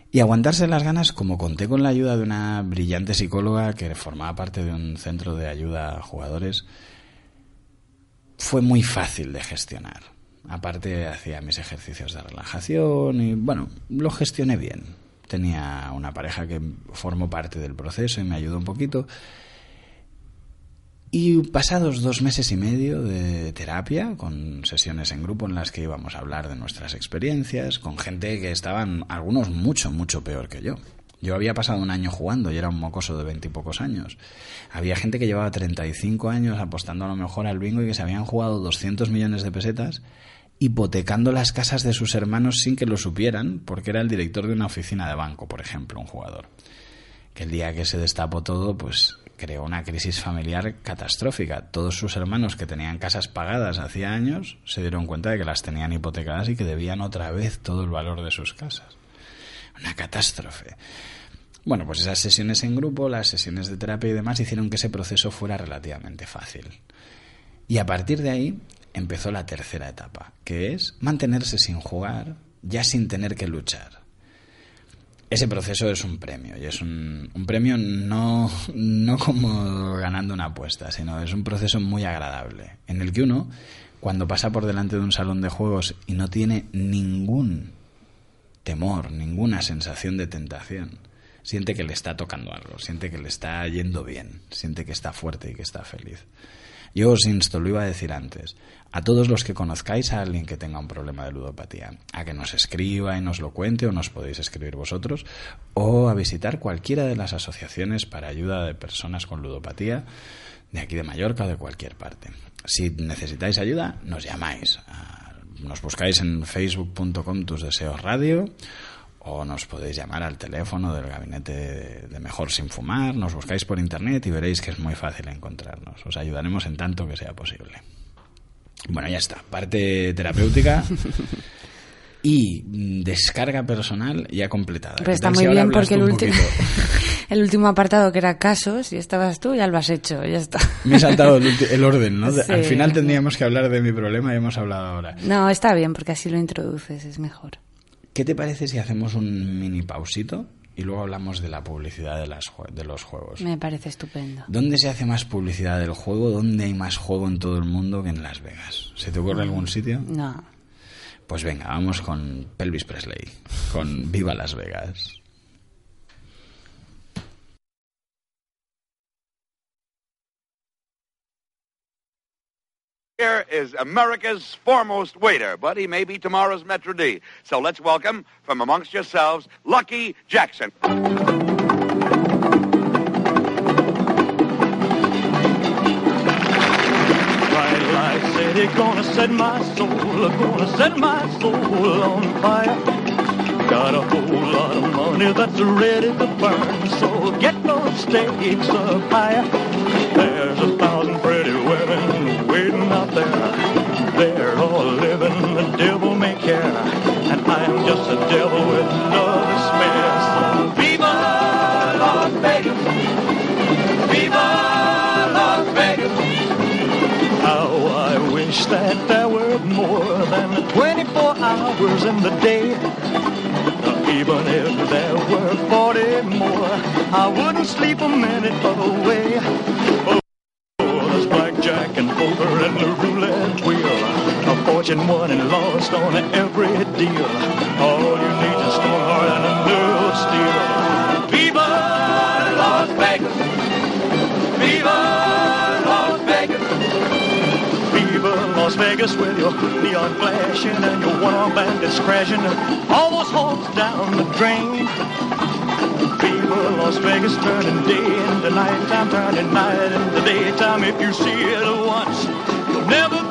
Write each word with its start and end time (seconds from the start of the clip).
Y 0.10 0.20
aguantarse 0.20 0.66
las 0.66 0.82
ganas, 0.82 1.14
como 1.14 1.38
conté 1.38 1.68
con 1.68 1.84
la 1.84 1.90
ayuda 1.90 2.18
de 2.18 2.24
una 2.24 2.64
brillante 2.64 3.14
psicóloga 3.14 3.74
que 3.74 3.94
formaba 3.94 4.36
parte 4.36 4.66
de 4.66 4.74
un 4.74 4.98
centro 4.98 5.36
de 5.36 5.48
ayuda 5.48 6.00
a 6.00 6.02
jugadores, 6.02 6.66
fue 8.40 8.64
muy 8.64 8.82
fácil 8.82 9.34
de 9.34 9.44
gestionar. 9.44 10.02
Aparte 10.50 11.08
hacía 11.08 11.42
mis 11.42 11.60
ejercicios 11.60 12.16
de 12.16 12.24
relajación 12.24 13.22
y 13.22 13.36
bueno, 13.36 13.70
lo 13.90 14.10
gestioné 14.10 14.58
bien. 14.58 14.84
Tenía 15.28 15.92
una 15.94 16.12
pareja 16.12 16.48
que 16.48 16.60
formó 16.92 17.30
parte 17.30 17.60
del 17.60 17.76
proceso 17.76 18.20
y 18.20 18.24
me 18.24 18.38
ayudó 18.38 18.58
un 18.58 18.64
poquito. 18.64 19.06
Y 21.14 21.42
pasados 21.50 22.02
dos 22.02 22.22
meses 22.22 22.54
y 22.54 22.56
medio 22.56 23.02
de 23.02 23.52
terapia, 23.52 24.16
con 24.16 24.64
sesiones 24.64 25.12
en 25.12 25.22
grupo 25.22 25.46
en 25.46 25.56
las 25.56 25.74
que 25.74 25.82
íbamos 25.82 26.16
a 26.16 26.20
hablar 26.20 26.48
de 26.48 26.56
nuestras 26.56 26.94
experiencias, 26.94 27.80
con 27.80 27.98
gente 27.98 28.40
que 28.40 28.52
estaban, 28.52 29.04
algunos 29.10 29.50
mucho, 29.50 29.92
mucho 29.92 30.24
peor 30.24 30.48
que 30.48 30.62
yo. 30.62 30.76
Yo 31.20 31.36
había 31.36 31.54
pasado 31.54 31.82
un 31.82 31.92
año 31.92 32.10
jugando 32.12 32.50
y 32.50 32.58
era 32.58 32.70
un 32.70 32.80
mocoso 32.80 33.18
de 33.18 33.26
veintipocos 33.26 33.82
años. 33.82 34.18
Había 34.72 34.96
gente 34.96 35.20
que 35.20 35.28
llevaba 35.28 35.52
35 35.52 36.30
años 36.30 36.60
apostando 36.60 37.04
a 37.04 37.10
lo 37.10 37.18
mejor 37.18 37.46
al 37.46 37.60
bingo 37.60 37.84
y 37.84 37.88
que 37.88 37.94
se 37.94 38.04
habían 38.04 38.24
jugado 38.24 38.60
200 38.60 39.10
millones 39.10 39.44
de 39.44 39.52
pesetas 39.52 40.02
hipotecando 40.60 41.34
las 41.34 41.52
casas 41.52 41.84
de 41.84 41.92
sus 41.92 42.16
hermanos 42.16 42.60
sin 42.60 42.76
que 42.78 42.86
lo 42.86 42.96
supieran, 42.96 43.60
porque 43.66 43.90
era 43.90 44.00
el 44.00 44.08
director 44.08 44.48
de 44.48 44.54
una 44.54 44.68
oficina 44.68 45.10
de 45.10 45.16
banco, 45.16 45.48
por 45.48 45.60
ejemplo, 45.60 46.00
un 46.00 46.06
jugador. 46.08 46.48
Que 47.34 47.44
el 47.44 47.52
día 47.52 47.74
que 47.74 47.84
se 47.84 47.98
destapó 47.98 48.44
todo, 48.44 48.78
pues 48.78 49.18
creó 49.42 49.64
una 49.64 49.84
crisis 49.84 50.20
familiar 50.20 50.76
catastrófica. 50.84 51.72
Todos 51.72 51.96
sus 51.96 52.16
hermanos 52.16 52.56
que 52.56 52.68
tenían 52.68 53.00
casas 53.00 53.28
pagadas 53.28 53.80
hacía 53.80 54.14
años 54.14 54.60
se 54.66 54.82
dieron 54.82 55.08
cuenta 55.08 55.32
de 55.32 55.40
que 55.40 55.44
las 55.44 55.64
tenían 55.64 55.92
hipotecadas 55.92 56.50
y 56.50 56.56
que 56.56 56.64
debían 56.64 57.02
otra 57.02 57.32
vez 57.32 57.58
todo 57.58 57.84
el 57.84 57.90
valor 57.90 58.24
de 58.24 58.30
sus 58.30 58.54
casas. 58.54 58.96
Una 59.80 59.96
catástrofe. 59.96 60.76
Bueno, 61.66 61.88
pues 61.88 62.02
esas 62.02 62.20
sesiones 62.20 62.64
en 62.64 62.76
grupo, 62.76 63.10
las 63.10 63.30
sesiones 63.30 63.68
de 63.68 63.78
terapia 63.78 64.12
y 64.12 64.14
demás 64.14 64.40
hicieron 64.40 64.70
que 64.70 64.76
ese 64.76 64.92
proceso 64.92 65.32
fuera 65.32 65.58
relativamente 65.58 66.28
fácil. 66.28 66.68
Y 67.68 67.80
a 67.80 67.86
partir 67.88 68.22
de 68.22 68.30
ahí 68.30 68.60
empezó 68.94 69.32
la 69.32 69.48
tercera 69.48 69.90
etapa, 69.90 70.34
que 70.44 70.74
es 70.74 70.98
mantenerse 71.00 71.58
sin 71.58 71.80
jugar, 71.80 72.36
ya 72.62 72.84
sin 72.84 73.08
tener 73.08 73.34
que 73.34 73.48
luchar. 73.48 74.01
Ese 75.32 75.48
proceso 75.48 75.90
es 75.90 76.04
un 76.04 76.18
premio, 76.18 76.58
y 76.58 76.66
es 76.66 76.82
un, 76.82 77.32
premio 77.48 77.78
no, 77.78 78.52
no 78.76 79.18
como 79.18 79.96
ganando 79.96 80.34
una 80.34 80.48
apuesta, 80.48 80.92
sino 80.92 81.24
es 81.24 81.34
un 81.34 81.46
proceso 81.46 81.80
muy 81.80 82.04
agradable, 82.04 82.80
en 82.86 83.02
el 83.02 83.14
que 83.14 83.22
uno, 83.22 83.50
cuando 84.02 84.28
pasa 84.28 84.50
por 84.50 84.66
delante 84.66 84.98
de 84.98 85.02
un 85.02 85.14
salón 85.14 85.40
de 85.40 85.48
juegos 85.48 85.96
y 86.06 86.16
no 86.16 86.28
tiene 86.28 86.66
ningún 86.74 87.72
temor, 88.64 89.10
ninguna 89.10 89.62
sensación 89.62 90.18
de 90.18 90.28
tentación, 90.28 91.00
siente 91.44 91.76
que 91.76 91.86
le 91.86 91.94
está 91.94 92.18
tocando 92.18 92.52
algo, 92.54 92.78
siente 92.78 93.10
que 93.10 93.18
le 93.18 93.30
está 93.30 93.66
yendo 93.70 94.04
bien, 94.04 94.42
siente 94.50 94.84
que 94.84 94.92
está 94.92 95.14
fuerte 95.14 95.52
y 95.52 95.56
que 95.56 95.62
está 95.62 95.86
feliz. 95.86 96.26
Yo 96.94 97.12
os 97.12 97.26
insto, 97.26 97.60
lo 97.60 97.70
iba 97.70 97.82
a 97.82 97.86
decir 97.86 98.12
antes, 98.12 98.56
a 98.92 99.02
todos 99.02 99.30
los 99.30 99.44
que 99.44 99.54
conozcáis 99.54 100.12
a 100.12 100.22
alguien 100.22 100.46
que 100.46 100.58
tenga 100.58 100.80
un 100.80 100.88
problema 100.88 101.26
de 101.26 101.32
ludopatía, 101.32 101.98
a 102.12 102.26
que 102.26 102.34
nos 102.34 102.54
escriba 102.54 103.18
y 103.18 103.22
nos 103.22 103.40
lo 103.40 103.52
cuente 103.52 103.88
o 103.88 103.92
nos 103.92 104.10
podéis 104.10 104.40
escribir 104.40 104.76
vosotros, 104.76 105.26
o 105.74 106.10
a 106.10 106.14
visitar 106.14 106.60
cualquiera 106.60 107.06
de 107.06 107.16
las 107.16 107.34
asociaciones 107.34 108.06
para 108.06 108.28
ayuda 108.28 108.66
de 108.66 108.76
personas 108.76 109.26
con 109.26 109.42
ludopatía 109.42 110.06
de 110.72 110.80
aquí 110.80 110.96
de 110.96 111.04
Mallorca 111.04 111.46
o 111.46 111.48
de 111.48 111.58
cualquier 111.58 111.96
parte. 111.96 112.30
Si 112.66 112.90
necesitáis 112.90 113.58
ayuda, 113.58 114.00
nos 114.04 114.24
llamáis. 114.24 114.80
Ah, 114.88 115.18
Nos 115.60 115.82
buscáis 115.82 116.20
en 116.22 116.44
facebook.com 116.44 117.46
tus 117.46 117.62
deseos 117.62 118.02
radio 118.02 118.46
o 119.24 119.46
nos 119.46 119.66
podéis 119.66 119.98
llamar 119.98 120.24
al 120.24 120.38
teléfono 120.38 120.94
del 120.94 121.08
gabinete 121.08 122.08
de, 122.10 122.20
Mejor 122.20 122.52
Sin 122.52 122.70
Fumar, 122.70 123.16
nos 123.16 123.34
buscáis 123.34 123.66
por 123.66 123.80
internet 123.80 124.26
y 124.26 124.32
veréis 124.32 124.62
que 124.62 124.72
es 124.72 124.80
muy 124.80 124.96
fácil 124.96 125.28
encontrarnos. 125.28 126.06
Os 126.06 126.18
ayudaremos 126.18 126.66
en 126.66 126.78
tanto 126.78 127.08
que 127.08 127.18
sea 127.18 127.34
posible. 127.34 127.82
Bueno, 128.90 129.10
ya 129.10 129.18
está. 129.18 129.38
Parte 129.50 130.14
terapéutica 130.14 130.84
y 132.24 132.64
mm, 132.66 133.02
descarga 133.04 133.64
personal 133.64 134.28
ya 134.32 134.50
completada. 134.50 134.96
Pero 134.98 135.06
¿Qué 135.06 135.14
está 135.14 135.30
muy 135.30 135.40
si 135.44 135.48
bien 135.48 135.70
porque 135.70 135.96
el, 135.96 136.10
poquito? 136.10 136.34
el 137.30 137.42
último 137.42 137.68
apartado 137.68 138.12
que 138.12 138.18
era 138.18 138.40
casos 138.40 138.92
y 138.92 138.98
estabas 138.98 139.40
tú, 139.40 139.54
ya 139.54 139.68
lo 139.68 139.78
has 139.78 139.90
hecho, 139.92 140.24
ya 140.26 140.38
está. 140.38 140.60
Me 140.84 140.96
he 140.96 141.00
saltado 141.00 141.38
el, 141.38 141.48
el 141.72 141.84
orden, 141.84 142.20
¿no? 142.20 142.28
Al 142.28 142.64
final 142.64 142.92
tendríamos 142.92 143.38
que 143.38 143.44
hablar 143.44 143.70
de 143.70 143.82
mi 143.82 143.92
problema 143.92 144.34
y 144.34 144.38
hemos 144.38 144.58
hablado 144.58 144.86
ahora. 144.88 145.16
No, 145.24 145.48
está 145.50 145.76
bien 145.76 145.94
porque 145.94 146.14
así 146.14 146.30
lo 146.30 146.40
introduces, 146.40 147.06
es 147.06 147.20
mejor. 147.20 147.60
¿Qué 148.14 148.26
te 148.26 148.36
parece 148.36 148.68
si 148.68 148.78
hacemos 148.78 149.16
un 149.16 149.60
mini 149.60 149.84
pausito 149.84 150.46
y 150.76 150.84
luego 150.84 151.02
hablamos 151.02 151.42
de 151.42 151.50
la 151.50 151.64
publicidad 151.64 152.20
de, 152.20 152.28
las 152.28 152.52
de 152.74 152.84
los 152.84 153.04
juegos? 153.04 153.42
Me 153.42 153.58
parece 153.58 153.90
estupendo. 153.90 154.44
¿Dónde 154.48 154.78
se 154.78 154.90
hace 154.90 155.06
más 155.06 155.24
publicidad 155.24 155.80
del 155.80 155.94
juego? 155.94 156.30
¿Dónde 156.30 156.66
hay 156.66 156.74
más 156.74 156.98
juego 156.98 157.28
en 157.28 157.40
todo 157.40 157.58
el 157.58 157.66
mundo 157.66 158.04
que 158.04 158.10
en 158.10 158.22
Las 158.22 158.42
Vegas? 158.42 158.92
¿Se 158.96 159.12
te 159.12 159.20
ocurre 159.20 159.44
algún 159.44 159.68
sitio? 159.68 160.02
No. 160.06 160.44
Pues 161.26 161.46
venga, 161.46 161.68
vamos 161.68 162.02
con 162.02 162.48
Pelvis 162.58 162.84
Presley, 162.84 163.30
con 163.72 164.12
Viva 164.12 164.34
Las 164.34 164.56
Vegas. 164.56 165.21
Here 173.22 173.46
is 173.52 173.76
America's 173.76 174.56
foremost 174.66 175.16
waiter, 175.16 175.56
but 175.56 175.78
he 175.78 175.86
may 175.86 176.04
be 176.06 176.18
tomorrow's 176.18 176.66
Metro 176.66 176.92
D. 176.92 177.22
So 177.44 177.60
let's 177.60 177.80
welcome 177.80 178.26
from 178.42 178.62
amongst 178.62 178.96
yourselves 178.96 179.48
Lucky 179.64 180.16
Jackson. 180.28 180.72
Lady 188.34 188.66
gonna 188.76 189.04
set 189.04 189.30
my 189.30 189.62
soul, 189.76 189.88
gonna 189.88 190.78
set 190.78 190.98
my 190.98 191.40
soul 191.40 192.02
on 192.02 192.42
fire. 192.42 192.76
Got 193.70 193.94
a 193.94 194.02
whole 194.02 194.52
lot 194.52 194.76
of 194.76 194.94
money 194.96 195.32
that's 195.32 195.62
ready 195.62 196.08
to 196.08 196.28
burn, 196.40 196.88
so 197.00 197.40
get 197.40 197.62
those 197.62 198.00
stakes 198.00 198.68
up 198.70 199.12
higher. 199.12 199.44
There's 200.16 200.60
a 200.60 200.76
thousand 200.80 201.20
just 207.86 208.10
a 208.10 208.16
devil 208.30 208.62
with 208.68 208.90
to 209.14 209.58
spare. 209.68 210.12
So 210.28 210.70
viva 210.78 211.14
Las 212.02 212.32
Vegas, 212.46 212.80
viva 214.12 214.48
Las 215.38 215.68
Vegas. 215.76 216.16
How 217.42 217.70
I 218.12 218.34
wish 218.34 218.66
that 218.66 219.08
there 219.08 219.30
were 219.30 219.58
more 219.60 220.18
than 220.34 220.70
24 220.70 221.38
hours 221.38 222.04
in 222.04 222.22
the 222.22 222.32
day. 222.42 222.72
Even 224.20 224.46
if 224.48 224.90
there 224.90 225.16
were 225.32 225.56
40 225.70 226.22
more, 226.38 226.74
I 227.24 227.34
wouldn't 227.36 227.68
sleep 227.68 228.02
a 228.02 228.10
minute 228.10 228.64
away. 228.64 229.40
Oh, 230.06 230.20
there's 230.78 231.26
blackjack 231.26 231.98
and 231.98 232.10
poker 232.10 232.66
and 232.66 232.78
the 232.78 232.88
roulette 233.02 233.62
wheel. 233.66 234.21
Fortune 234.66 235.08
won 235.08 235.32
and 235.32 235.50
lost 235.50 235.92
on 235.94 236.16
every 236.34 236.68
deal. 236.98 237.26
All 237.82 238.18
you 238.24 238.32
need 238.42 238.58
is 238.58 238.68
a 238.68 238.72
strong 238.72 239.02
heart 239.10 239.30
and 239.36 239.46
a 239.50 239.54
nerve 239.68 240.04
of 240.08 240.16
steel. 240.22 240.54
Viva 241.32 241.68
Las 242.62 242.90
Vegas! 243.02 243.36
Viva 244.60 244.98
Las 245.86 246.22
Vegas! 246.30 246.64
Viva 247.94 248.34
Las 248.56 248.76
Vegas 248.76 249.16
with 249.16 249.40
your 249.40 249.54
neon 249.82 250.14
flashing 250.16 250.84
and 250.84 251.02
your 251.02 251.22
one-armed 251.22 251.56
bandits 251.56 252.00
crashing. 252.00 252.42
All 252.90 253.10
those 253.10 253.32
homes 253.32 253.76
down 253.76 254.18
the 254.18 254.26
drain. 254.38 254.88
Viva 256.20 256.70
Las 256.78 256.98
Vegas 256.98 257.36
turning 257.38 257.84
day 257.88 258.06
into 258.30 258.50
nighttime, 258.52 259.10
turning 259.10 259.54
night 259.54 259.92
into 259.92 260.22
daytime. 260.22 260.84
If 260.84 261.02
you 261.02 261.14
see 261.14 261.32
it 261.32 261.86
once, 261.88 262.26
you'll 262.70 262.86
never 262.86 263.31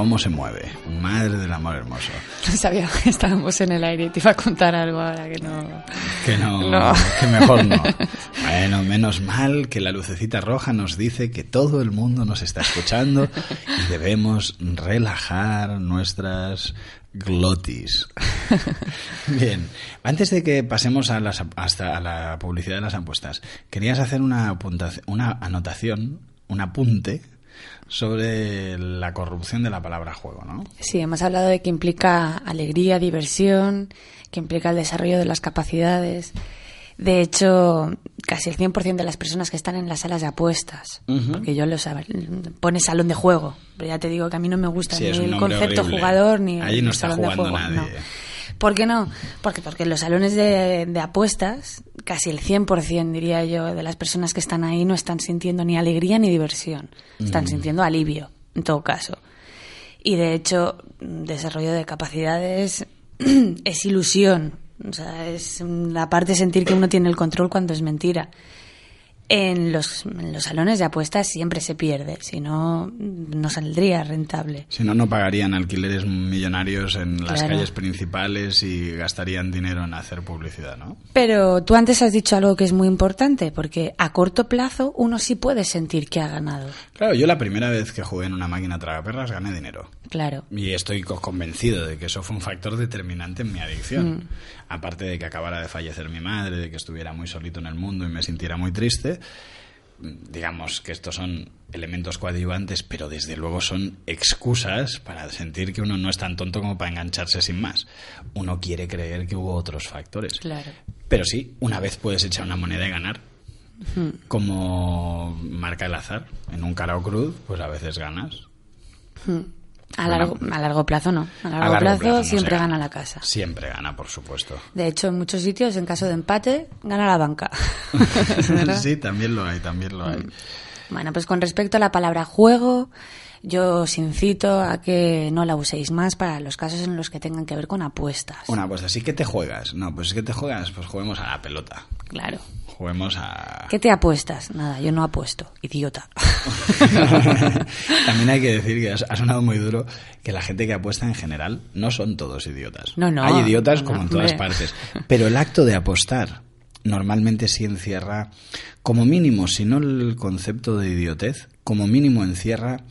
¿cómo 0.00 0.16
se 0.16 0.30
mueve? 0.30 0.72
Madre 1.02 1.36
del 1.36 1.52
amor 1.52 1.76
hermoso. 1.76 2.08
No 2.48 2.56
sabía 2.56 2.88
que 2.88 3.10
estábamos 3.10 3.60
en 3.60 3.72
el 3.72 3.84
aire 3.84 4.06
y 4.06 4.08
te 4.08 4.20
iba 4.20 4.30
a 4.30 4.34
contar 4.34 4.74
algo 4.74 4.98
ahora 4.98 5.28
que 5.28 5.38
no. 5.40 5.84
Que 6.24 6.38
no, 6.38 6.62
No. 6.70 6.94
que 7.20 7.26
mejor 7.26 7.66
no. 7.66 7.82
Bueno, 8.42 8.82
menos 8.82 9.20
mal 9.20 9.68
que 9.68 9.78
la 9.78 9.92
lucecita 9.92 10.40
roja 10.40 10.72
nos 10.72 10.96
dice 10.96 11.30
que 11.30 11.44
todo 11.44 11.82
el 11.82 11.90
mundo 11.90 12.24
nos 12.24 12.40
está 12.40 12.62
escuchando 12.62 13.28
y 13.66 13.90
debemos 13.90 14.56
relajar 14.58 15.78
nuestras 15.82 16.74
glotis. 17.12 18.08
Bien, 19.26 19.68
antes 20.02 20.30
de 20.30 20.42
que 20.42 20.64
pasemos 20.64 21.10
a 21.10 21.20
las, 21.20 21.44
hasta 21.56 21.94
a 21.94 22.00
la 22.00 22.38
publicidad 22.38 22.76
de 22.76 22.80
las 22.82 22.94
apuestas, 22.94 23.42
querías 23.68 23.98
hacer 23.98 24.22
una, 24.22 24.58
una 25.06 25.38
anotación, 25.42 26.20
un 26.48 26.62
apunte 26.62 27.20
sobre 27.88 28.78
la 28.78 29.12
corrupción 29.12 29.62
de 29.62 29.70
la 29.70 29.82
palabra 29.82 30.14
juego, 30.14 30.44
¿no? 30.46 30.64
Sí, 30.80 31.00
hemos 31.00 31.22
hablado 31.22 31.48
de 31.48 31.60
que 31.62 31.70
implica 31.70 32.36
alegría, 32.38 32.98
diversión, 32.98 33.88
que 34.30 34.40
implica 34.40 34.70
el 34.70 34.76
desarrollo 34.76 35.18
de 35.18 35.24
las 35.24 35.40
capacidades. 35.40 36.32
De 36.98 37.22
hecho, 37.22 37.90
casi 38.26 38.50
el 38.50 38.56
100% 38.58 38.96
de 38.96 39.04
las 39.04 39.16
personas 39.16 39.50
que 39.50 39.56
están 39.56 39.74
en 39.74 39.88
las 39.88 40.00
salas 40.00 40.20
de 40.20 40.26
apuestas, 40.26 41.00
porque 41.32 41.54
yo 41.54 41.64
lo 41.64 41.78
sabe, 41.78 42.04
pone 42.60 42.78
salón 42.78 43.08
de 43.08 43.14
juego, 43.14 43.56
pero 43.78 43.88
ya 43.88 43.98
te 43.98 44.08
digo 44.10 44.28
que 44.28 44.36
a 44.36 44.38
mí 44.38 44.50
no 44.50 44.58
me 44.58 44.68
gusta 44.68 44.96
Sí, 44.96 45.04
ni 45.04 45.08
el 45.24 45.36
concepto 45.38 45.80
horrible. 45.80 45.98
jugador 45.98 46.40
ni 46.40 46.60
Allí 46.60 46.80
el 46.80 46.84
no 46.84 46.90
está 46.90 47.08
salón 47.08 47.22
de 47.22 47.34
jugando 47.34 47.42
juego. 47.44 47.58
nadie. 47.58 47.76
no. 47.76 47.98
¿Por 48.60 48.74
qué 48.74 48.84
no? 48.86 49.08
Porque, 49.42 49.62
porque 49.62 49.82
en 49.84 49.88
los 49.90 50.00
salones 50.00 50.34
de, 50.36 50.84
de 50.86 51.00
apuestas, 51.00 51.82
casi 52.04 52.28
el 52.30 52.40
100% 52.40 53.10
diría 53.10 53.42
yo 53.44 53.74
de 53.74 53.82
las 53.82 53.96
personas 53.96 54.34
que 54.34 54.40
están 54.40 54.62
ahí 54.64 54.84
no 54.84 54.92
están 54.94 55.18
sintiendo 55.18 55.64
ni 55.64 55.76
alegría 55.78 56.18
ni 56.18 56.28
diversión, 56.28 56.90
están 57.18 57.44
Mm. 57.44 57.48
sintiendo 57.48 57.82
alivio, 57.82 58.30
en 58.54 58.62
todo 58.62 58.82
caso. 58.84 59.16
Y 60.02 60.16
de 60.16 60.34
hecho, 60.34 60.76
desarrollo 61.00 61.72
de 61.72 61.84
capacidades 61.86 62.86
es 63.64 63.84
ilusión. 63.86 64.52
O 64.86 64.92
sea, 64.92 65.26
es 65.28 65.60
la 65.62 66.08
parte 66.10 66.32
de 66.32 66.38
sentir 66.38 66.64
que 66.64 66.74
uno 66.74 66.88
tiene 66.88 67.08
el 67.08 67.16
control 67.16 67.48
cuando 67.50 67.72
es 67.72 67.82
mentira. 67.82 68.30
En 69.32 69.70
los, 69.70 70.04
en 70.06 70.32
los 70.32 70.42
salones 70.42 70.80
de 70.80 70.86
apuestas 70.86 71.28
siempre 71.28 71.60
se 71.60 71.76
pierde, 71.76 72.18
si 72.20 72.40
no, 72.40 72.90
no 72.98 73.48
saldría 73.48 74.02
rentable. 74.02 74.66
Si 74.68 74.82
no, 74.82 74.92
no 74.92 75.08
pagarían 75.08 75.54
alquileres 75.54 76.04
millonarios 76.04 76.96
en 76.96 77.24
las 77.24 77.44
calles 77.44 77.70
principales 77.70 78.64
y 78.64 78.90
gastarían 78.90 79.52
dinero 79.52 79.84
en 79.84 79.94
hacer 79.94 80.22
publicidad, 80.22 80.76
¿no? 80.76 80.96
Pero 81.12 81.62
tú 81.62 81.76
antes 81.76 82.02
has 82.02 82.12
dicho 82.12 82.34
algo 82.36 82.56
que 82.56 82.64
es 82.64 82.72
muy 82.72 82.88
importante, 82.88 83.52
porque 83.52 83.94
a 83.98 84.12
corto 84.12 84.48
plazo 84.48 84.92
uno 84.96 85.20
sí 85.20 85.36
puede 85.36 85.62
sentir 85.62 86.08
que 86.08 86.20
ha 86.20 86.26
ganado. 86.26 86.68
Claro, 86.94 87.14
yo 87.14 87.28
la 87.28 87.38
primera 87.38 87.70
vez 87.70 87.92
que 87.92 88.02
jugué 88.02 88.26
en 88.26 88.32
una 88.34 88.48
máquina 88.48 88.80
tragaperras 88.80 89.30
gané 89.30 89.52
dinero. 89.52 89.88
Claro. 90.08 90.44
Y 90.50 90.72
estoy 90.72 91.02
co- 91.02 91.20
convencido 91.20 91.86
de 91.86 91.98
que 91.98 92.06
eso 92.06 92.24
fue 92.24 92.34
un 92.34 92.42
factor 92.42 92.76
determinante 92.76 93.42
en 93.42 93.52
mi 93.52 93.60
adicción. 93.60 94.10
Mm. 94.10 94.20
Aparte 94.70 95.04
de 95.04 95.18
que 95.18 95.26
acabara 95.26 95.60
de 95.60 95.68
fallecer 95.68 96.08
mi 96.08 96.20
madre, 96.20 96.56
de 96.56 96.70
que 96.70 96.76
estuviera 96.76 97.12
muy 97.12 97.26
solito 97.26 97.58
en 97.58 97.66
el 97.66 97.74
mundo 97.74 98.06
y 98.06 98.08
me 98.08 98.22
sintiera 98.22 98.56
muy 98.56 98.70
triste, 98.70 99.18
digamos 99.98 100.80
que 100.80 100.92
estos 100.92 101.16
son 101.16 101.50
elementos 101.72 102.18
coadyuvantes, 102.18 102.84
pero 102.84 103.08
desde 103.08 103.36
luego 103.36 103.60
son 103.60 103.98
excusas 104.06 105.00
para 105.00 105.28
sentir 105.30 105.72
que 105.72 105.82
uno 105.82 105.98
no 105.98 106.08
es 106.08 106.18
tan 106.18 106.36
tonto 106.36 106.60
como 106.60 106.78
para 106.78 106.92
engancharse 106.92 107.42
sin 107.42 107.60
más. 107.60 107.88
Uno 108.34 108.60
quiere 108.60 108.86
creer 108.86 109.26
que 109.26 109.34
hubo 109.34 109.54
otros 109.54 109.88
factores. 109.88 110.38
Claro. 110.38 110.70
Pero 111.08 111.24
sí, 111.24 111.56
una 111.58 111.80
vez 111.80 111.96
puedes 111.96 112.22
echar 112.22 112.46
una 112.46 112.56
moneda 112.56 112.86
y 112.86 112.90
ganar. 112.90 113.20
Como 114.28 115.36
marca 115.42 115.86
el 115.86 115.94
azar. 115.94 116.26
En 116.52 116.62
un 116.62 116.74
cara 116.74 116.96
o 116.96 117.02
cruz, 117.02 117.34
pues 117.48 117.60
a 117.60 117.66
veces 117.66 117.98
ganas. 117.98 118.46
A 119.96 120.08
largo, 120.08 120.38
a 120.50 120.58
largo 120.60 120.86
plazo 120.86 121.10
no. 121.12 121.28
A 121.42 121.48
largo, 121.48 121.56
A 121.64 121.68
largo 121.68 121.78
plazo, 121.80 121.98
plazo 122.00 122.16
no 122.18 122.24
siempre 122.24 122.50
se 122.56 122.62
gana 122.62 122.78
la 122.78 122.88
casa. 122.88 123.20
Siempre 123.22 123.68
gana, 123.68 123.96
por 123.96 124.08
supuesto. 124.08 124.56
De 124.72 124.86
hecho, 124.86 125.08
en 125.08 125.18
muchos 125.18 125.42
sitios, 125.42 125.76
en 125.76 125.84
caso 125.84 126.06
de 126.06 126.12
empate, 126.12 126.68
gana 126.82 127.06
la 127.06 127.16
banca. 127.18 127.50
Sí, 128.80 128.96
también 128.96 129.34
lo 129.34 129.44
hay, 129.44 129.60
también 129.60 129.98
lo 129.98 130.06
hay. 130.06 130.24
Bueno, 130.90 131.12
pues 131.12 131.26
con 131.26 131.40
respecto 131.40 131.76
a 131.76 131.80
la 131.80 131.92
palabra 131.92 132.24
juego, 132.24 132.90
yo 133.42 133.80
os 133.80 133.98
incito 133.98 134.60
a 134.60 134.80
que 134.80 135.30
no 135.32 135.44
la 135.44 135.56
uséis 135.56 135.90
más 135.90 136.16
para 136.16 136.40
los 136.40 136.56
casos 136.56 136.80
en 136.80 136.96
los 136.96 137.10
que 137.10 137.20
tengan 137.20 137.46
que 137.46 137.56
ver 137.56 137.66
con 137.66 137.82
apuestas. 137.82 138.48
Una 138.48 138.68
pues 138.68 138.82
así 138.82 139.00
que 139.00 139.12
te 139.12 139.24
juegas. 139.24 139.74
No, 139.74 139.94
pues 139.94 140.12
¿qué 140.12 140.22
te 140.22 140.32
juegas? 140.32 140.70
Pues 140.70 140.86
juguemos 140.86 141.18
a 141.20 141.28
la 141.28 141.42
pelota. 141.42 141.86
Claro. 142.08 142.38
Juguemos 142.66 143.16
a... 143.18 143.66
¿Qué 143.68 143.78
te 143.78 143.90
apuestas? 143.90 144.54
Nada, 144.54 144.80
yo 144.80 144.90
no 144.90 145.02
apuesto. 145.02 145.52
Idiota. 145.60 146.08
También 148.06 148.30
hay 148.30 148.40
que 148.40 148.54
decir 148.54 148.80
que 148.80 148.92
ha 148.92 149.16
sonado 149.16 149.42
muy 149.42 149.58
duro 149.58 149.84
que 150.22 150.32
la 150.32 150.40
gente 150.40 150.66
que 150.66 150.72
apuesta 150.72 151.06
en 151.06 151.14
general 151.14 151.60
no 151.74 151.90
son 151.90 152.16
todos 152.16 152.46
idiotas. 152.46 152.96
No, 152.96 153.10
no, 153.10 153.22
Hay 153.22 153.42
idiotas 153.42 153.82
no, 153.82 153.88
como 153.88 154.02
en 154.02 154.08
todas 154.08 154.32
hombre. 154.32 154.48
partes. 154.48 154.74
Pero 155.06 155.26
el 155.26 155.36
acto 155.36 155.64
de 155.64 155.74
apostar 155.74 156.40
normalmente 156.84 157.48
sí 157.48 157.64
encierra, 157.64 158.30
como 158.82 159.04
mínimo, 159.04 159.46
si 159.46 159.64
no 159.64 159.78
el 159.78 160.16
concepto 160.16 160.78
de 160.78 160.88
idiotez, 160.88 161.48
como 161.64 161.86
mínimo 161.86 162.24
encierra 162.24 162.84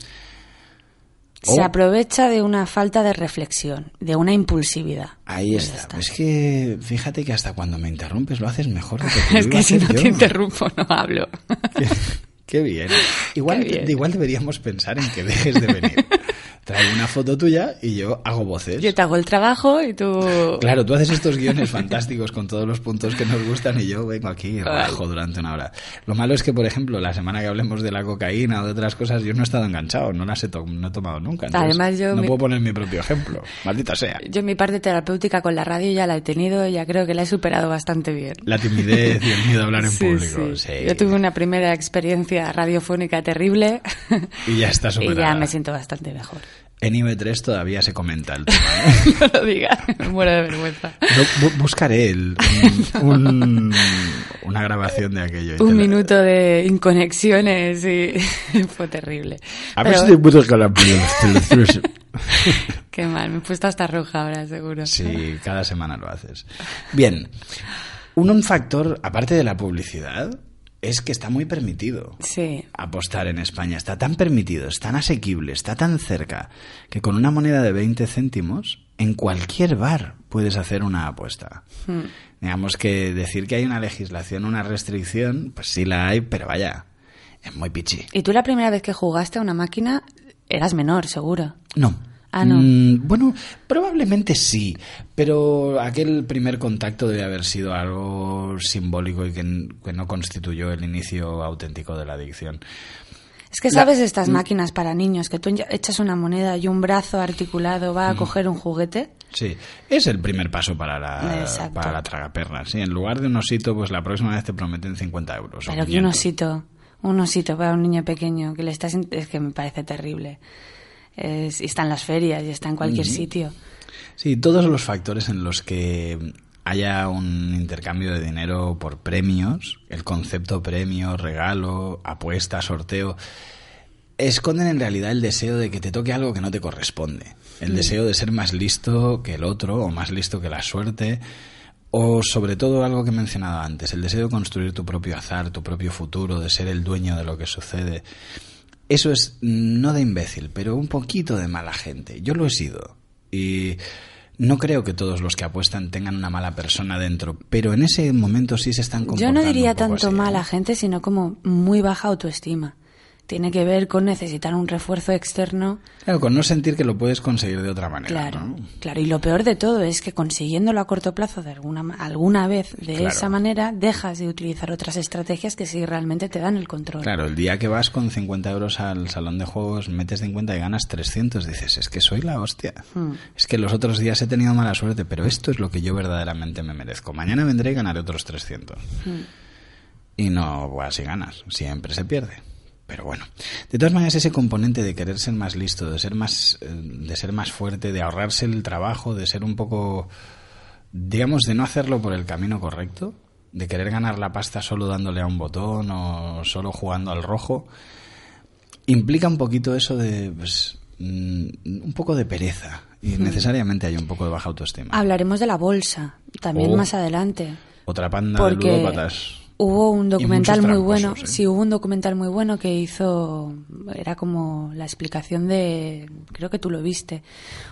Se 1.42 1.60
Oh. 1.60 1.64
aprovecha 1.64 2.28
de 2.28 2.42
una 2.42 2.66
falta 2.66 3.02
de 3.02 3.12
reflexión, 3.14 3.92
de 3.98 4.14
una 4.14 4.32
impulsividad. 4.32 5.08
Ahí 5.24 5.54
está. 5.56 5.98
Es 5.98 6.10
que 6.10 6.76
fíjate 6.82 7.24
que 7.24 7.32
hasta 7.32 7.54
cuando 7.54 7.78
me 7.78 7.88
interrumpes 7.88 8.40
lo 8.40 8.48
haces 8.48 8.68
mejor 8.68 9.02
de 9.02 9.08
que 9.08 9.38
Es 9.38 9.46
que 9.46 9.62
si 9.62 9.78
no 9.78 9.88
yo. 9.88 10.02
te 10.02 10.08
interrumpo 10.08 10.68
no 10.76 10.86
hablo. 10.88 11.28
Qué, 11.76 11.88
qué 12.46 12.62
bien. 12.62 12.88
Igual, 13.34 13.62
Qué 13.64 13.68
bien. 13.70 13.90
igual 13.90 14.12
deberíamos 14.12 14.58
pensar 14.58 14.98
en 14.98 15.08
que 15.10 15.22
dejes 15.24 15.54
de 15.60 15.66
venir. 15.66 16.06
Traigo 16.70 16.94
una 16.94 17.06
foto 17.06 17.36
tuya 17.36 17.74
y 17.82 17.96
yo 17.96 18.20
hago 18.24 18.44
voces. 18.44 18.80
Yo 18.80 18.94
te 18.94 19.02
hago 19.02 19.16
el 19.16 19.24
trabajo 19.24 19.82
y 19.82 19.92
tú... 19.94 20.58
Claro, 20.60 20.84
tú 20.86 20.94
haces 20.94 21.10
estos 21.10 21.36
guiones 21.36 21.68
fantásticos 21.70 22.30
con 22.32 22.46
todos 22.46 22.66
los 22.66 22.80
puntos 22.80 23.14
que 23.16 23.26
nos 23.26 23.42
gustan 23.46 23.80
y 23.80 23.86
yo 23.88 24.06
vengo 24.06 24.28
aquí 24.28 24.48
y 24.48 24.62
rajo 24.62 25.06
durante 25.06 25.40
una 25.40 25.54
hora. 25.54 25.72
Lo 26.06 26.14
malo 26.14 26.34
es 26.34 26.42
que, 26.42 26.52
por 26.52 26.64
ejemplo, 26.66 27.00
la 27.00 27.12
semana 27.12 27.40
que 27.40 27.46
hablemos 27.46 27.82
de 27.82 27.90
la 27.90 28.02
cocaína 28.04 28.62
o 28.62 28.66
de 28.66 28.72
otras 28.72 28.94
cosas, 28.94 29.22
yo 29.22 29.32
no 29.34 29.40
he 29.40 29.42
estado 29.42 29.64
enganchado, 29.64 30.12
no 30.12 30.24
las 30.24 30.42
he, 30.44 30.48
to- 30.48 30.64
no 30.66 30.88
he 30.88 30.90
tomado 30.90 31.18
nunca. 31.20 31.46
Entonces, 31.46 31.70
Además, 31.78 31.98
yo 31.98 32.14
no 32.14 32.22
mi- 32.22 32.28
puedo 32.28 32.38
poner 32.38 32.60
mi 32.60 32.72
propio 32.72 33.00
ejemplo. 33.00 33.42
Maldita 33.64 33.94
sea. 33.96 34.18
Yo 34.28 34.42
mi 34.42 34.54
parte 34.54 34.80
terapéutica 34.80 35.40
con 35.42 35.54
la 35.54 35.64
radio 35.64 35.90
ya 35.92 36.06
la 36.06 36.16
he 36.16 36.20
tenido 36.20 36.66
y 36.66 36.72
ya 36.72 36.86
creo 36.86 37.06
que 37.06 37.14
la 37.14 37.22
he 37.22 37.26
superado 37.26 37.68
bastante 37.68 38.12
bien. 38.12 38.34
La 38.44 38.58
timidez 38.58 39.22
y 39.24 39.30
el 39.32 39.44
miedo 39.46 39.62
a 39.62 39.64
hablar 39.64 39.84
en 39.84 39.90
Sí, 40.00 40.04
público. 40.04 40.56
sí. 40.56 40.68
sí. 40.68 40.72
Yo 40.86 40.96
tuve 40.96 41.14
una 41.14 41.32
primera 41.34 41.72
experiencia 41.74 42.52
radiofónica 42.52 43.22
terrible 43.22 43.80
Y 44.46 44.58
ya 44.58 44.68
está 44.68 44.88
y 44.90 44.92
superada. 44.92 45.28
ya 45.30 45.34
me 45.34 45.46
siento 45.46 45.72
bastante 45.72 46.12
mejor. 46.12 46.38
En 46.82 46.94
IB3 46.94 47.42
todavía 47.42 47.82
se 47.82 47.92
comenta 47.92 48.34
el 48.36 48.46
tema. 48.46 48.58
¿eh? 48.58 49.14
no 49.20 49.26
lo 49.40 49.44
digas, 49.44 49.78
me 49.98 50.08
muero 50.08 50.30
de 50.30 50.42
vergüenza. 50.42 50.92
Bu- 51.00 51.40
bu- 51.50 51.56
buscaré 51.58 52.08
el, 52.10 52.34
un- 53.02 53.26
un- 53.26 53.74
una 54.44 54.62
grabación 54.62 55.14
de 55.14 55.22
aquello. 55.22 55.56
y 55.58 55.62
Un 55.62 55.76
la- 55.76 55.82
minuto 55.82 56.14
de 56.16 56.64
inconexiones 56.66 57.84
y 57.84 58.14
fue 58.76 58.88
terrible. 58.88 59.36
A 59.74 59.82
ver 59.82 59.92
si 59.98 60.06
Qué 62.90 63.06
mal, 63.06 63.30
me 63.30 63.38
he 63.38 63.40
puesto 63.40 63.66
hasta 63.66 63.86
roja 63.86 64.22
ahora, 64.22 64.46
seguro. 64.46 64.86
Sí, 64.86 65.38
cada 65.44 65.64
semana 65.64 65.96
lo 65.96 66.08
haces. 66.08 66.46
Bien, 66.92 67.28
un, 68.14 68.30
un 68.30 68.42
factor, 68.42 68.98
aparte 69.02 69.34
de 69.34 69.44
la 69.44 69.56
publicidad, 69.56 70.30
es 70.82 71.02
que 71.02 71.12
está 71.12 71.30
muy 71.30 71.44
permitido. 71.44 72.16
Sí. 72.20 72.64
Apostar 72.72 73.26
en 73.26 73.38
España 73.38 73.76
está 73.76 73.98
tan 73.98 74.14
permitido, 74.14 74.68
es 74.68 74.80
tan 74.80 74.96
asequible, 74.96 75.52
está 75.52 75.76
tan 75.76 75.98
cerca, 75.98 76.50
que 76.88 77.00
con 77.00 77.16
una 77.16 77.30
moneda 77.30 77.62
de 77.62 77.72
20 77.72 78.06
céntimos, 78.06 78.84
en 78.98 79.14
cualquier 79.14 79.76
bar 79.76 80.14
puedes 80.28 80.56
hacer 80.56 80.82
una 80.82 81.06
apuesta. 81.06 81.64
Hmm. 81.86 82.02
Digamos 82.40 82.76
que 82.76 83.12
decir 83.12 83.46
que 83.46 83.56
hay 83.56 83.64
una 83.64 83.80
legislación, 83.80 84.44
una 84.44 84.62
restricción, 84.62 85.52
pues 85.54 85.68
sí 85.68 85.84
la 85.84 86.08
hay, 86.08 86.22
pero 86.22 86.46
vaya, 86.46 86.86
es 87.42 87.54
muy 87.54 87.70
pichi. 87.70 88.06
¿Y 88.12 88.22
tú 88.22 88.32
la 88.32 88.42
primera 88.42 88.70
vez 88.70 88.82
que 88.82 88.92
jugaste 88.92 89.38
a 89.38 89.42
una 89.42 89.54
máquina 89.54 90.02
eras 90.48 90.74
menor, 90.74 91.06
seguro? 91.06 91.54
No. 91.76 92.09
Ah, 92.32 92.44
no. 92.44 92.56
Mm, 92.60 93.08
bueno, 93.08 93.34
probablemente 93.66 94.34
sí, 94.34 94.76
pero 95.14 95.80
aquel 95.80 96.24
primer 96.24 96.58
contacto 96.58 97.08
debe 97.08 97.24
haber 97.24 97.44
sido 97.44 97.74
algo 97.74 98.56
simbólico 98.60 99.26
y 99.26 99.32
que, 99.32 99.68
que 99.84 99.92
no 99.92 100.06
constituyó 100.06 100.72
el 100.72 100.84
inicio 100.84 101.42
auténtico 101.42 101.96
de 101.96 102.06
la 102.06 102.14
adicción. 102.14 102.60
Es 103.50 103.60
que 103.60 103.70
sabes 103.70 103.98
estas 103.98 104.28
máquinas 104.28 104.70
para 104.70 104.94
niños, 104.94 105.28
que 105.28 105.40
tú 105.40 105.52
echas 105.70 105.98
una 105.98 106.14
moneda 106.14 106.56
y 106.56 106.68
un 106.68 106.80
brazo 106.80 107.20
articulado 107.20 107.92
va 107.92 108.10
a 108.10 108.14
coger 108.14 108.48
un 108.48 108.54
juguete. 108.54 109.10
Sí, 109.32 109.56
es 109.88 110.06
el 110.06 110.20
primer 110.20 110.52
paso 110.52 110.76
para 110.76 111.00
la, 111.00 111.40
Exacto. 111.40 111.74
para 111.74 111.90
la 111.90 112.02
tragaperra. 112.02 112.64
Sí, 112.64 112.80
en 112.80 112.90
lugar 112.90 113.20
de 113.20 113.26
un 113.26 113.36
osito, 113.36 113.74
pues 113.74 113.90
la 113.90 114.02
próxima 114.02 114.34
vez 114.36 114.44
te 114.44 114.52
prometen 114.52 114.94
50 114.94 115.36
euros. 115.36 115.64
Pero 115.66 115.84
que 115.84 115.98
un 115.98 116.10
500. 116.10 116.16
osito, 116.16 116.64
un 117.02 117.20
osito 117.20 117.56
para 117.58 117.72
un 117.72 117.82
niño 117.82 118.04
pequeño, 118.04 118.54
que 118.54 118.62
le 118.62 118.70
estás... 118.70 118.96
Es 119.10 119.26
que 119.26 119.40
me 119.40 119.50
parece 119.50 119.82
terrible. 119.82 120.38
Es- 121.16 121.60
y 121.60 121.64
está 121.66 121.82
en 121.82 121.88
las 121.88 122.04
ferias 122.04 122.42
y 122.44 122.50
está 122.50 122.68
en 122.68 122.76
cualquier 122.76 123.06
sitio. 123.06 123.52
Sí, 124.16 124.36
todos 124.36 124.64
los 124.64 124.82
factores 124.82 125.28
en 125.28 125.44
los 125.44 125.62
que 125.62 126.18
haya 126.64 127.08
un 127.08 127.54
intercambio 127.54 128.12
de 128.12 128.20
dinero 128.20 128.78
por 128.78 128.98
premios, 128.98 129.80
el 129.88 130.04
concepto 130.04 130.62
premio, 130.62 131.16
regalo, 131.16 132.00
apuesta, 132.04 132.60
sorteo, 132.62 133.16
esconden 134.18 134.66
en 134.66 134.78
realidad 134.80 135.10
el 135.10 135.20
deseo 135.22 135.56
de 135.56 135.70
que 135.70 135.80
te 135.80 135.90
toque 135.90 136.12
algo 136.12 136.34
que 136.34 136.40
no 136.40 136.50
te 136.50 136.60
corresponde. 136.60 137.34
El 137.60 137.74
deseo 137.74 138.04
de 138.04 138.14
ser 138.14 138.32
más 138.32 138.52
listo 138.52 139.22
que 139.22 139.34
el 139.34 139.44
otro 139.44 139.76
o 139.84 139.90
más 139.90 140.10
listo 140.10 140.40
que 140.40 140.48
la 140.48 140.62
suerte. 140.62 141.20
O 141.90 142.22
sobre 142.22 142.54
todo 142.56 142.84
algo 142.84 143.02
que 143.02 143.10
he 143.10 143.12
mencionado 143.12 143.60
antes, 143.60 143.92
el 143.92 144.00
deseo 144.02 144.24
de 144.26 144.30
construir 144.30 144.72
tu 144.72 144.84
propio 144.84 145.16
azar, 145.16 145.50
tu 145.50 145.62
propio 145.62 145.90
futuro, 145.90 146.38
de 146.38 146.48
ser 146.48 146.68
el 146.68 146.84
dueño 146.84 147.16
de 147.16 147.24
lo 147.24 147.36
que 147.36 147.46
sucede. 147.46 148.04
Eso 148.90 149.12
es 149.12 149.38
no 149.40 149.92
de 149.92 150.00
imbécil, 150.00 150.50
pero 150.52 150.74
un 150.74 150.88
poquito 150.88 151.36
de 151.36 151.46
mala 151.46 151.72
gente. 151.72 152.22
Yo 152.22 152.34
lo 152.34 152.44
he 152.44 152.50
sido. 152.50 152.96
Y 153.30 153.76
no 154.36 154.58
creo 154.58 154.82
que 154.82 154.94
todos 154.94 155.20
los 155.20 155.36
que 155.36 155.44
apuestan 155.44 155.92
tengan 155.92 156.16
una 156.16 156.28
mala 156.28 156.56
persona 156.56 156.98
dentro, 156.98 157.38
pero 157.50 157.72
en 157.72 157.84
ese 157.84 158.12
momento 158.12 158.58
sí 158.58 158.72
se 158.72 158.80
están 158.80 159.02
Yo 159.02 159.06
comportando 159.06 159.40
no 159.40 159.46
diría 159.46 159.70
un 159.70 159.76
poco 159.76 159.88
tanto 159.90 160.06
así, 160.08 160.16
¿eh? 160.16 160.18
mala 160.18 160.42
gente, 160.42 160.74
sino 160.74 161.00
como 161.00 161.36
muy 161.44 161.82
baja 161.82 162.08
autoestima. 162.08 162.74
Tiene 163.30 163.52
que 163.52 163.64
ver 163.64 163.86
con 163.86 164.06
necesitar 164.06 164.56
un 164.56 164.66
refuerzo 164.66 165.12
externo. 165.12 165.78
Claro, 166.02 166.18
con 166.18 166.34
no 166.34 166.42
sentir 166.42 166.74
que 166.74 166.82
lo 166.82 166.98
puedes 166.98 167.20
conseguir 167.20 167.62
de 167.62 167.70
otra 167.70 167.88
manera. 167.88 168.08
Claro, 168.08 168.40
¿no? 168.44 168.56
claro. 168.80 169.00
Y 169.00 169.06
lo 169.06 169.20
peor 169.20 169.44
de 169.44 169.54
todo 169.54 169.82
es 169.82 170.02
que 170.02 170.10
consiguiéndolo 170.12 170.80
a 170.80 170.88
corto 170.88 171.14
plazo 171.14 171.40
de 171.40 171.52
alguna, 171.52 171.94
alguna 172.00 172.48
vez 172.48 172.74
de 172.80 172.94
Claro. 172.94 173.06
esa 173.06 173.28
manera, 173.28 173.70
dejas 173.70 174.18
de 174.18 174.26
utilizar 174.26 174.72
otras 174.72 174.96
estrategias 174.96 175.54
que 175.54 175.64
sí 175.64 175.86
realmente 175.86 176.28
te 176.28 176.40
dan 176.40 176.56
el 176.56 176.66
control. 176.66 177.04
Claro, 177.04 177.26
el 177.26 177.36
día 177.36 177.56
que 177.56 177.68
vas 177.68 177.90
con 177.90 178.10
50 178.10 178.50
euros 178.50 178.80
al 178.80 179.08
salón 179.10 179.38
de 179.38 179.44
juegos, 179.44 179.88
metes 179.88 180.18
50 180.22 180.56
y 180.56 180.58
ganas 180.58 180.88
300, 180.88 181.46
dices, 181.46 181.78
es 181.78 181.88
que 181.88 182.00
soy 182.00 182.22
la 182.22 182.40
hostia. 182.40 182.74
Hmm. 182.94 183.12
Es 183.36 183.46
que 183.46 183.58
los 183.58 183.72
otros 183.72 184.00
días 184.00 184.20
he 184.22 184.26
tenido 184.26 184.54
mala 184.54 184.74
suerte, 184.74 185.04
pero 185.04 185.24
esto 185.24 185.52
es 185.52 185.60
lo 185.60 185.70
que 185.70 185.82
yo 185.82 185.94
verdaderamente 185.94 186.64
me 186.64 186.74
merezco. 186.74 187.12
Mañana 187.12 187.44
vendré 187.44 187.70
y 187.70 187.74
ganaré 187.74 188.00
otros 188.00 188.24
300. 188.24 188.76
Hmm. 189.04 189.20
Y 190.16 190.30
no, 190.30 190.76
si 190.90 191.04
ganas, 191.04 191.44
siempre 191.48 191.94
se 191.94 192.04
pierde. 192.04 192.49
Pero 192.90 193.04
bueno, 193.04 193.24
de 193.70 193.78
todas 193.78 193.92
maneras 193.94 194.16
ese 194.16 194.32
componente 194.32 194.82
de 194.82 194.96
querer 194.96 195.20
ser 195.20 195.32
más 195.34 195.54
listo, 195.54 195.88
de 195.88 196.00
ser 196.00 196.16
más, 196.16 196.58
eh, 196.60 196.66
de 196.68 197.14
ser 197.14 197.30
más 197.32 197.52
fuerte, 197.52 197.92
de 197.92 198.02
ahorrarse 198.02 198.46
el 198.46 198.64
trabajo, 198.64 199.14
de 199.14 199.28
ser 199.28 199.44
un 199.44 199.54
poco, 199.54 200.08
digamos, 200.90 201.42
de 201.42 201.54
no 201.54 201.62
hacerlo 201.62 202.02
por 202.02 202.12
el 202.14 202.24
camino 202.24 202.58
correcto, 202.58 203.14
de 203.52 203.68
querer 203.68 203.92
ganar 203.92 204.18
la 204.18 204.32
pasta 204.32 204.60
solo 204.60 204.88
dándole 204.88 205.20
a 205.20 205.26
un 205.26 205.38
botón 205.38 205.88
o 205.92 206.42
solo 206.42 206.72
jugando 206.72 207.12
al 207.12 207.22
rojo, 207.22 207.68
implica 208.86 209.28
un 209.28 209.38
poquito 209.38 209.76
eso 209.76 209.96
de, 209.96 210.32
pues, 210.32 210.76
mm, 210.98 211.46
un 211.84 211.92
poco 211.94 212.16
de 212.16 212.24
pereza 212.24 212.82
y 213.00 213.10
necesariamente 213.18 213.86
hay 213.86 213.96
un 213.96 214.08
poco 214.08 214.24
de 214.24 214.32
baja 214.32 214.48
autoestima. 214.48 214.90
Hablaremos 214.98 215.38
de 215.38 215.46
la 215.46 215.56
bolsa 215.56 216.16
también 216.40 216.72
Oh. 216.72 216.76
más 216.76 216.92
adelante. 216.92 217.54
Otra 217.84 218.10
panda 218.10 218.40
Porque 218.40 218.68
de 218.68 218.78
ludópatas. 218.78 219.36
Hubo 219.62 219.90
un 219.90 220.08
documental 220.08 220.62
muy 220.62 220.78
bueno, 220.78 221.14
¿eh? 221.16 221.26
sí, 221.26 221.46
hubo 221.46 221.60
un 221.60 221.68
documental 221.68 222.14
muy 222.16 222.28
bueno 222.28 222.58
que 222.58 222.72
hizo, 222.74 223.52
era 223.94 224.14
como 224.16 224.72
la 224.74 224.84
explicación 224.84 225.48
de, 225.48 226.08
creo 226.32 226.48
que 226.48 226.58
tú 226.58 226.70
lo 226.70 226.80
viste, 226.82 227.22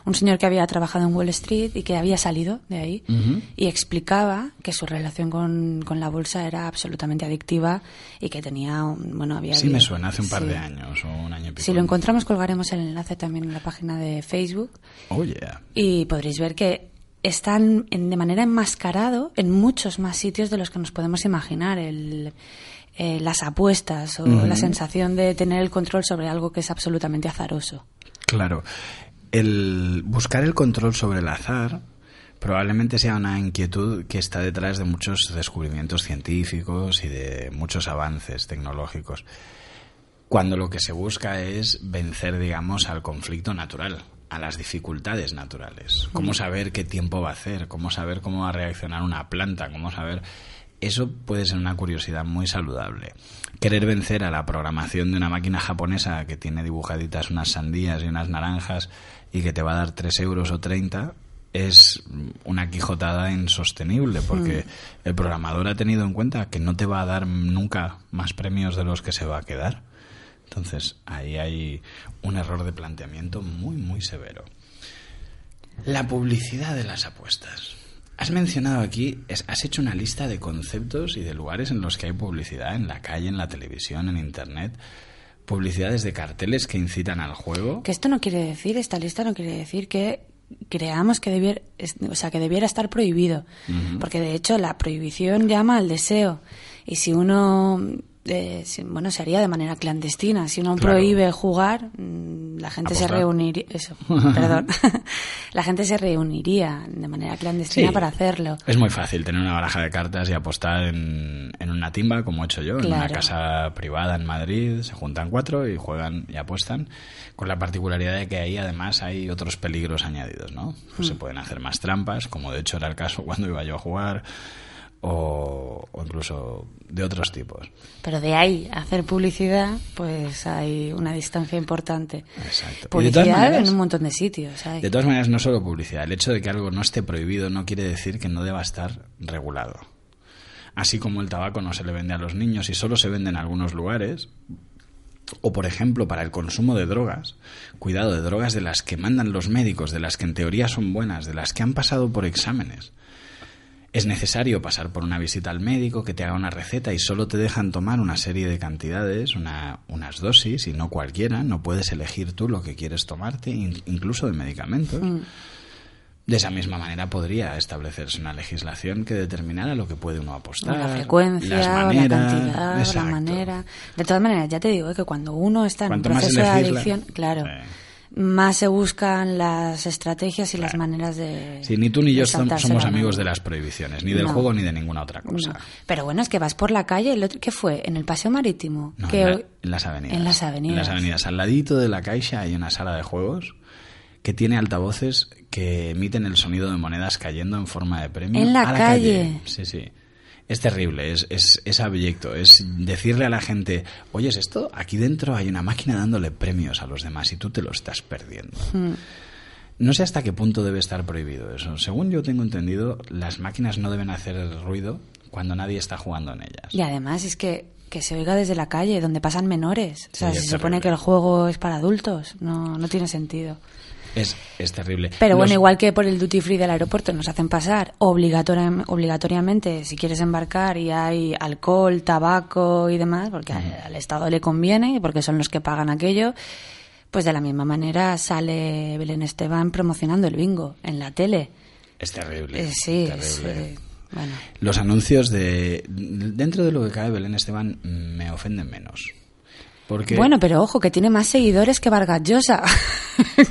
un 0.05 0.15
señor 0.15 0.37
que 0.37 0.45
había 0.45 0.67
trabajado 0.67 1.07
en 1.07 1.15
Wall 1.15 1.31
Street 1.31 1.71
y 1.75 1.83
que 1.85 1.97
había 1.97 2.19
salido 2.19 2.61
de 2.69 2.79
ahí 2.79 3.03
Ujú. 3.09 3.41
y 3.57 3.69
explicaba 3.69 4.51
que 4.63 4.73
su 4.75 4.85
relación 4.85 5.31
con, 5.31 5.83
con 5.83 5.99
la 5.99 6.11
bolsa 6.11 6.47
era 6.47 6.69
absolutamente 6.69 7.25
adictiva 7.25 7.81
y 8.21 8.29
que 8.29 8.43
tenía, 8.43 8.85
un- 8.85 9.17
bueno, 9.17 9.39
había... 9.39 9.55
Sí 9.55 9.69
me 9.71 9.81
suena, 9.81 10.09
hace 10.09 10.21
un 10.21 10.29
par 10.29 10.43
sí. 10.43 10.49
de 10.49 10.57
años 10.59 10.99
o 11.05 11.09
un 11.09 11.33
año 11.33 11.47
y 11.47 11.51
pico. 11.53 11.63
Si 11.63 11.73
lo 11.73 11.81
encontramos 11.81 12.27
colgaremos 12.27 12.71
el 12.73 12.81
enlace 12.81 13.17
también 13.17 13.45
en 13.45 13.55
la 13.55 13.61
página 13.61 13.99
de 13.99 14.21
Facebook 14.21 14.71
Oh, 15.09 15.25
yeah. 15.25 15.63
y 15.75 16.05
podréis 16.05 16.39
ver 16.39 16.55
que 16.55 16.91
están 17.23 17.87
en- 17.91 18.11
de 18.11 18.17
manera 18.17 18.43
enmascarado 18.43 19.33
en 19.37 19.51
muchos 19.51 19.99
más 19.99 20.17
sitios 20.17 20.51
de 20.51 20.59
los 20.59 20.71
que 20.71 20.79
nos 20.79 20.93
podemos 20.93 21.25
imaginar. 21.25 21.79
El, 21.79 22.33
eh, 22.97 23.21
las 23.21 23.43
apuestas 23.43 24.19
o 24.21 24.27
la 24.27 24.57
sensación 24.57 25.15
de 25.15 25.35
tener 25.35 25.63
el 25.63 25.71
control 25.71 26.05
sobre 26.05 26.29
algo 26.29 26.51
que 26.53 26.61
es 26.61 26.71
absolutamente 26.71 27.29
azaroso. 27.29 27.87
Claro. 28.27 28.63
El 29.31 30.03
buscar 30.05 30.43
el 30.43 30.55
control 30.55 30.95
sobre 30.95 31.21
el 31.21 31.29
azar 31.29 31.81
probablemente 32.41 32.99
sea 32.99 33.17
una 33.17 33.39
inquietud 33.39 34.05
que 34.07 34.19
está 34.19 34.41
detrás 34.41 34.79
de 34.79 34.85
muchos 34.85 35.33
descubrimientos 35.35 36.03
científicos 36.03 37.05
y 37.05 37.09
de 37.09 37.51
muchos 37.53 37.89
avances 37.89 38.47
tecnológicos. 38.47 39.25
Cuando 40.29 40.57
lo 40.57 40.69
que 40.71 40.79
se 40.81 40.93
busca 40.93 41.41
es 41.41 41.79
vencer, 41.83 42.39
digamos, 42.39 42.89
al 42.89 43.03
conflicto 43.03 43.55
natural, 43.55 44.03
a 44.31 44.39
las 44.39 44.59
dificultades 44.59 45.33
naturales. 45.33 46.09
Cómo 46.13 46.35
saber 46.35 46.73
qué 46.73 46.85
tiempo 46.85 47.21
va 47.21 47.31
a 47.31 47.33
hacer, 47.33 47.69
cómo 47.69 47.91
saber 47.91 48.21
cómo 48.21 48.43
va 48.43 48.51
a 48.51 48.53
reaccionar 48.53 49.03
una 49.03 49.29
planta, 49.29 49.71
cómo 49.71 49.91
saber... 49.91 50.23
Eso 50.81 51.11
puede 51.11 51.45
ser 51.45 51.59
una 51.59 51.75
curiosidad 51.75 52.25
muy 52.25 52.47
saludable. 52.47 53.13
Querer 53.59 53.85
vencer 53.85 54.23
a 54.23 54.31
la 54.31 54.47
programación 54.47 55.11
de 55.11 55.17
una 55.17 55.29
máquina 55.29 55.59
japonesa 55.59 56.25
que 56.27 56.37
tiene 56.37 56.63
dibujaditas 56.63 57.31
unas 57.31 57.49
sandías 57.49 58.05
y 58.05 58.07
unas 58.07 58.29
naranjas 58.29 58.89
y 59.33 59.43
que 59.43 59.53
te 59.53 59.63
va 59.63 59.73
a 59.73 59.77
dar 59.79 59.91
3 59.91 60.21
euros 60.21 60.53
o 60.53 60.61
30 60.61 61.15
es 61.53 62.05
una 62.45 62.71
quijotada 62.71 63.33
insostenible 63.33 64.21
porque 64.23 64.65
el 65.05 65.15
programador 65.15 65.67
ha 65.67 65.75
tenido 65.75 66.05
en 66.05 66.13
cuenta 66.13 66.51
que 66.51 66.61
no 66.61 66.77
te 66.77 66.87
va 66.87 67.03
a 67.03 67.07
dar 67.07 67.27
nunca 67.27 67.99
más 68.11 68.33
premios 68.33 68.77
de 68.77 68.85
los 68.85 69.03
que 69.03 69.13
se 69.13 69.25
va 69.25 69.39
a 69.39 69.43
quedar. 69.43 69.83
Entonces, 70.49 70.97
ahí 71.07 71.37
hay 71.37 71.83
un 72.23 72.37
error 72.37 72.65
de 72.65 72.73
planteamiento 72.73 73.43
muy, 73.43 73.77
muy 73.77 74.01
severo. 74.01 74.45
La 75.85 76.09
publicidad 76.09 76.75
de 76.75 76.85
las 76.85 77.07
apuestas. 77.07 77.75
Has 78.17 78.31
mencionado 78.33 78.81
aquí, 78.81 79.21
es- 79.29 79.45
has 79.47 79.65
hecho 79.65 79.81
una 79.81 79.95
lista 79.95 80.27
de 80.27 80.41
conceptos 80.41 81.17
y 81.17 81.21
de 81.21 81.35
lugares 81.35 81.71
en 81.71 81.81
los 81.81 81.97
que 81.97 82.07
hay 82.07 82.13
publicidad, 82.13 82.75
en 82.75 82.89
la 82.89 83.01
calle, 83.01 83.29
en 83.29 83.37
la 83.37 83.47
televisión, 83.49 84.09
en 84.09 84.17
Internet. 84.19 84.73
Publicidades 85.45 86.03
de 86.03 86.13
carteles 86.13 86.67
que 86.67 86.79
incitan 86.79 87.21
al 87.21 87.35
juego. 87.35 87.83
Que 87.83 87.93
esto 87.93 88.09
no 88.09 88.21
quiere 88.21 88.45
decir, 88.45 88.77
esta 88.77 88.99
lista 88.99 89.23
no 89.23 89.35
quiere 89.35 89.53
decir 89.57 89.87
que 89.89 90.21
creamos 90.69 91.21
que 91.21 91.31
debiera, 91.31 91.63
o 92.11 92.15
sea, 92.15 92.31
que 92.31 92.41
debiera 92.41 92.67
estar 92.67 92.91
prohibido. 92.91 93.47
Porque 94.01 94.19
de 94.21 94.35
hecho 94.35 94.59
la 94.59 94.77
prohibición 94.79 95.47
llama 95.49 95.77
al 95.79 95.89
deseo. 95.89 96.41
Y 96.87 96.97
si 96.97 97.13
uno, 97.13 97.81
eh, 98.31 98.65
bueno, 98.87 99.11
se 99.11 99.23
haría 99.23 99.41
de 99.41 99.49
manera 99.49 99.77
clandestina. 99.77 100.49
Si 100.49 100.61
uno 100.61 100.77
Claro. 100.77 100.95
prohíbe 100.97 101.31
jugar, 101.33 101.91
mm, 101.97 102.59
la 102.59 102.71
gente 102.71 102.95
se 102.95 103.07
reuniría, 103.09 103.65
eso, 103.71 103.95
perdón, 104.35 104.67
la 105.53 105.63
gente 105.63 105.85
se 105.85 105.97
reuniría 105.97 106.85
de 106.89 107.09
manera 107.09 107.37
clandestina 107.37 107.89
Sí. 107.89 107.95
para 107.95 108.09
hacerlo. 108.09 108.57
Es 108.67 108.77
muy 108.77 108.91
fácil 108.91 109.25
tener 109.25 109.41
una 109.41 109.53
baraja 109.53 109.81
de 109.83 109.91
cartas 109.91 110.29
y 110.29 110.33
apostar 110.33 110.85
en, 110.85 111.53
en 111.59 111.71
una 111.71 111.93
timba, 111.93 112.23
como 112.25 112.43
he 112.43 112.47
hecho 112.47 112.63
yo, 112.63 112.79
en 112.79 112.87
una 112.87 113.09
casa 113.09 113.73
privada 113.75 114.17
en 114.17 114.25
Madrid. 114.27 114.83
Se 114.83 114.95
juntan 114.95 115.31
cuatro 115.31 115.69
y 115.69 115.77
juegan 115.77 116.25
y 116.29 116.37
apuestan, 116.37 116.89
con 117.37 117.49
la 117.49 117.59
particularidad 117.59 118.17
de 118.17 118.27
que 118.29 118.39
ahí 118.39 118.57
además 118.59 119.03
hay 119.03 119.31
otros 119.31 119.57
peligros 119.57 120.05
añadidos, 120.05 120.53
¿no? 120.53 120.75
Pues 120.97 121.09
se 121.09 121.15
pueden 121.15 121.39
hacer 121.39 121.61
más 121.61 121.79
trampas, 121.81 122.27
como 122.29 122.53
de 122.53 122.61
hecho 122.61 122.77
era 122.79 122.89
el 122.89 122.95
caso 122.97 123.23
cuando 123.25 123.47
iba 123.49 123.63
yo 123.65 123.77
a 123.77 123.79
jugar, 123.79 124.23
o, 125.01 125.87
o 125.93 126.03
incluso 126.05 126.67
de 126.89 127.03
otros 127.05 127.31
tipos. 127.33 127.71
Pero 128.03 128.21
de 128.21 128.35
ahí 128.35 128.69
a 128.73 128.81
hacer 128.81 129.05
publicidad, 129.05 129.77
pues 129.95 130.47
hay 130.47 130.93
una 130.93 131.13
distancia 131.13 131.57
importante. 131.59 132.25
Exacto. 132.45 132.89
Publicidad 132.89 133.27
maneras- 133.27 133.63
en 133.67 133.73
un 133.73 133.77
montón 133.79 134.03
de 134.05 134.11
sitios. 134.11 134.67
hay. 134.67 134.81
De 134.81 134.91
todas 134.91 135.07
maneras, 135.07 135.29
no 135.29 135.39
solo 135.39 135.63
publicidad. 135.63 136.05
El 136.05 136.13
hecho 136.13 136.33
de 136.33 136.41
que 136.41 136.51
algo 136.51 136.71
no 136.71 136.81
esté 136.81 137.03
prohibido 137.03 137.51
no 137.51 137.65
quiere 137.67 137.85
decir 137.85 138.19
que 138.19 138.29
no 138.29 138.43
deba 138.43 138.63
estar 138.63 139.07
regulado. 139.21 139.79
Así 140.75 140.99
como 140.99 141.21
el 141.23 141.29
tabaco 141.29 141.61
no 141.61 141.73
se 141.73 141.85
le 141.85 141.93
vende 141.93 142.15
a 142.15 142.19
los 142.19 142.35
niños 142.35 142.71
y 142.71 142.75
solo 142.75 142.97
se 142.97 143.09
vende 143.09 143.31
en 143.31 143.37
algunos 143.37 143.75
lugares, 143.75 144.29
o 145.41 145.53
por 145.53 145.67
ejemplo 145.67 146.07
para 146.09 146.23
el 146.23 146.31
consumo 146.31 146.75
de 146.77 146.87
drogas, 146.87 147.35
cuidado, 147.79 148.15
de 148.15 148.21
drogas 148.23 148.53
de 148.55 148.61
las 148.61 148.83
que 148.83 148.97
mandan 148.97 149.33
los 149.33 149.49
médicos, 149.49 149.91
de 149.91 150.01
las 150.01 150.17
que 150.17 150.25
en 150.25 150.35
teoría 150.35 150.69
son 150.69 150.93
buenas, 150.93 151.27
de 151.27 151.35
las 151.35 151.53
que 151.53 151.63
han 151.65 151.75
pasado 151.75 152.11
por 152.13 152.25
exámenes. 152.25 152.93
Es 153.93 154.05
necesario 154.05 154.61
pasar 154.61 154.91
por 154.91 155.03
una 155.03 155.19
visita 155.19 155.51
al 155.51 155.61
médico 155.61 156.05
que 156.05 156.13
te 156.13 156.23
haga 156.23 156.35
una 156.35 156.51
receta 156.51 156.93
y 156.93 156.99
solo 156.99 157.27
te 157.27 157.39
dejan 157.39 157.73
tomar 157.73 158.01
una 158.01 158.17
serie 158.19 158.47
de 158.47 158.59
cantidades, 158.59 159.35
una- 159.35 159.81
unas 159.89 160.21
dosis 160.21 160.67
y 160.67 160.75
no 160.75 160.91
cualquiera. 160.91 161.43
No 161.43 161.63
puedes 161.63 161.91
elegir 161.93 162.33
tú 162.35 162.49
lo 162.51 162.63
que 162.63 162.75
quieres 162.77 163.07
tomarte, 163.07 163.51
in- 163.51 163.83
incluso 163.87 164.27
de 164.27 164.33
medicamentos. 164.35 165.01
De 166.27 166.37
esa 166.37 166.51
misma 166.51 166.77
manera 166.77 167.09
podría 167.09 167.57
establecerse 167.57 168.21
una 168.21 168.35
legislación 168.35 169.07
que 169.07 169.15
determinara 169.15 169.75
lo 169.75 169.89
que 169.89 169.97
puede 169.97 170.21
uno 170.21 170.35
apostar, 170.35 170.77
la 170.77 170.89
frecuencia, 170.89 171.57
las 171.57 171.67
o 171.67 171.71
la 171.71 171.85
maneras, 171.87 172.33
cantidad, 172.33 172.79
exacto. 172.79 172.99
la 173.01 173.11
manera. 173.11 173.65
De 173.97 174.05
todas 174.05 174.23
maneras, 174.23 174.49
ya 174.51 174.61
te 174.61 174.69
digo 174.69 174.91
eh, 174.91 174.95
que 174.95 175.05
cuando 175.05 175.33
uno 175.33 175.65
está 175.65 175.87
en 175.87 175.95
un 175.95 176.03
proceso 176.03 176.41
de 176.43 176.47
adicción, 176.47 177.01
claro. 177.15 177.45
Más 178.15 178.57
se 178.57 178.67
buscan 178.69 179.37
las 179.39 179.87
estrategias 179.87 180.55
y 180.55 180.59
las 180.59 180.75
maneras 180.77 181.17
de. 181.17 181.61
Sí, 181.63 181.77
ni 181.77 181.91
tú 181.91 182.03
ni 182.03 182.15
yo 182.15 182.27
somos 182.27 182.65
la 182.65 182.89
amigos 182.89 183.17
de 183.17 183.25
las 183.25 183.41
prohibiciones, 183.41 184.05
ni 184.05 184.13
del 184.13 184.25
No. 184.25 184.33
juego 184.33 184.53
ni 184.53 184.63
de 184.63 184.73
ninguna 184.73 185.03
otra 185.03 185.21
cosa. 185.23 185.53
No. 185.53 185.59
Pero 185.87 186.05
bueno, 186.05 186.23
es 186.23 186.29
que 186.29 186.39
vas 186.39 186.55
por 186.55 186.71
la 186.71 186.85
calle. 186.87 187.13
el 187.13 187.23
otro- 187.23 187.39
¿Qué 187.41 187.51
fue? 187.51 187.83
¿En 187.85 187.97
el 187.97 188.05
paseo 188.05 188.31
marítimo? 188.31 188.95
No, 188.97 189.09
que 189.09 189.23
en, 189.23 189.31
la- 189.31 189.41
en 189.63 189.71
las 189.71 189.87
avenidas. 189.87 190.17
En 190.17 190.25
las 190.25 190.43
avenidas. 190.43 190.73
En 190.73 190.77
las 190.79 190.89
avenidas. 190.89 191.27
Al 191.27 191.37
ladito 191.37 191.77
de 191.77 191.89
la 191.89 192.01
caixa 192.03 192.41
hay 192.41 192.55
una 192.55 192.71
sala 192.71 192.97
de 192.97 193.03
juegos 193.03 193.55
que 194.23 194.33
tiene 194.35 194.57
altavoces 194.59 195.31
que 195.51 195.91
emiten 195.91 196.27
el 196.27 196.37
sonido 196.37 196.71
de 196.71 196.77
monedas 196.77 197.19
cayendo 197.19 197.57
en 197.57 197.67
forma 197.67 198.03
de 198.03 198.11
premio. 198.11 198.41
En 198.43 198.53
la 198.53 198.69
a 198.71 198.75
calle. 198.75 199.41
Sí, 199.45 199.65
sí. 199.65 199.91
Es 200.49 200.61
terrible, 200.61 201.13
es, 201.13 201.27
es, 201.29 201.61
es 201.65 201.81
abyecto. 201.81 202.35
Es 202.35 202.65
decirle 202.67 203.27
a 203.27 203.31
la 203.31 203.41
gente, 203.41 203.85
oye, 204.13 204.29
¿es 204.29 204.37
esto? 204.37 204.71
Aquí 204.73 204.97
dentro 204.97 205.37
hay 205.37 205.49
una 205.49 205.63
máquina 205.63 205.97
dándole 205.97 206.31
premios 206.31 206.81
a 206.83 206.87
los 206.87 207.03
demás 207.03 207.33
y 207.33 207.37
tú 207.37 207.51
te 207.51 207.61
lo 207.61 207.71
estás 207.71 208.01
perdiendo. 208.01 208.57
Hmm. 208.73 208.95
No 209.79 209.93
sé 209.95 210.03
hasta 210.03 210.23
qué 210.23 210.33
punto 210.33 210.65
debe 210.65 210.79
estar 210.81 211.05
prohibido 211.05 211.55
eso. 211.55 211.77
Según 211.79 212.11
yo 212.11 212.23
tengo 212.23 212.43
entendido, 212.43 212.99
las 213.11 213.39
máquinas 213.39 213.79
no 213.79 213.91
deben 213.91 214.11
hacer 214.11 214.61
ruido 214.63 214.99
cuando 215.31 215.55
nadie 215.55 215.79
está 215.79 215.97
jugando 215.99 216.33
en 216.33 216.43
ellas. 216.43 216.73
Y 216.73 216.81
además 216.81 217.25
es 217.25 217.37
que, 217.37 217.67
que 217.89 218.03
se 218.03 218.17
oiga 218.17 218.35
desde 218.35 218.55
la 218.57 218.69
calle, 218.69 219.01
donde 219.01 219.21
pasan 219.21 219.47
menores. 219.47 220.09
O 220.13 220.17
sea, 220.17 220.33
Sí, 220.33 220.41
se 220.41 220.49
supone 220.49 220.81
que 220.81 220.89
el 220.89 220.97
juego 220.97 221.47
es 221.47 221.59
para 221.59 221.77
adultos. 221.77 222.35
No, 222.41 222.77
no 222.77 222.89
tiene 222.89 223.07
sentido. 223.07 223.59
Es, 224.19 224.37
es 224.59 224.73
terrible. 224.73 225.11
Pero 225.19 225.37
bueno, 225.37 225.53
igual 225.53 225.79
que 225.79 225.93
por 225.93 226.05
el 226.07 226.19
duty 226.19 226.41
free 226.41 226.57
del 226.57 226.71
aeropuerto 226.71 227.13
nos 227.13 227.29
hacen 227.29 227.49
pasar 227.49 227.95
obligatoriam- 227.99 228.85
obligatoriamente 228.87 229.85
si 229.85 229.97
quieres 229.97 230.21
embarcar 230.21 230.77
y 230.77 230.91
hay 230.91 231.35
alcohol, 231.39 232.03
tabaco 232.03 232.91
y 232.91 232.99
demás, 232.99 233.31
porque 233.31 233.53
al, 233.53 233.65
al 233.85 233.97
Estado 233.97 234.29
le 234.31 234.41
conviene 234.41 234.97
y 234.97 235.01
porque 235.01 235.23
son 235.23 235.39
los 235.39 235.49
que 235.49 235.61
pagan 235.61 235.91
aquello, 235.91 236.35
pues 237.11 237.25
de 237.25 237.33
la 237.33 237.41
misma 237.41 237.65
manera 237.65 238.19
sale 238.19 238.97
Belén 238.99 239.23
Esteban 239.23 239.71
promocionando 239.71 240.27
el 240.27 240.37
bingo 240.37 240.75
en 240.83 240.99
la 240.99 241.11
tele. 241.13 241.51
Es 241.99 242.13
terrible. 242.13 242.61
Eh, 242.65 242.71
sí, 242.73 243.09
es, 243.19 243.41
eh, 243.45 243.75
bueno. 244.13 244.33
Los 244.61 244.79
anuncios 244.79 245.31
de. 245.31 245.85
Dentro 245.89 246.65
de 246.65 246.73
lo 246.73 246.85
que 246.85 246.91
cabe, 246.91 247.11
Belén 247.11 247.35
Esteban 247.35 247.79
me 247.83 248.31
ofenden 248.31 248.71
menos. 248.71 249.11
Porque. 249.89 250.17
Bueno, 250.17 250.39
pero 250.39 250.63
ojo, 250.63 250.79
que 250.79 250.91
tiene 250.91 251.09
más 251.09 251.27
seguidores 251.27 251.81
que 251.81 251.89
Vargas 251.89 252.23
Llosa. 252.23 252.63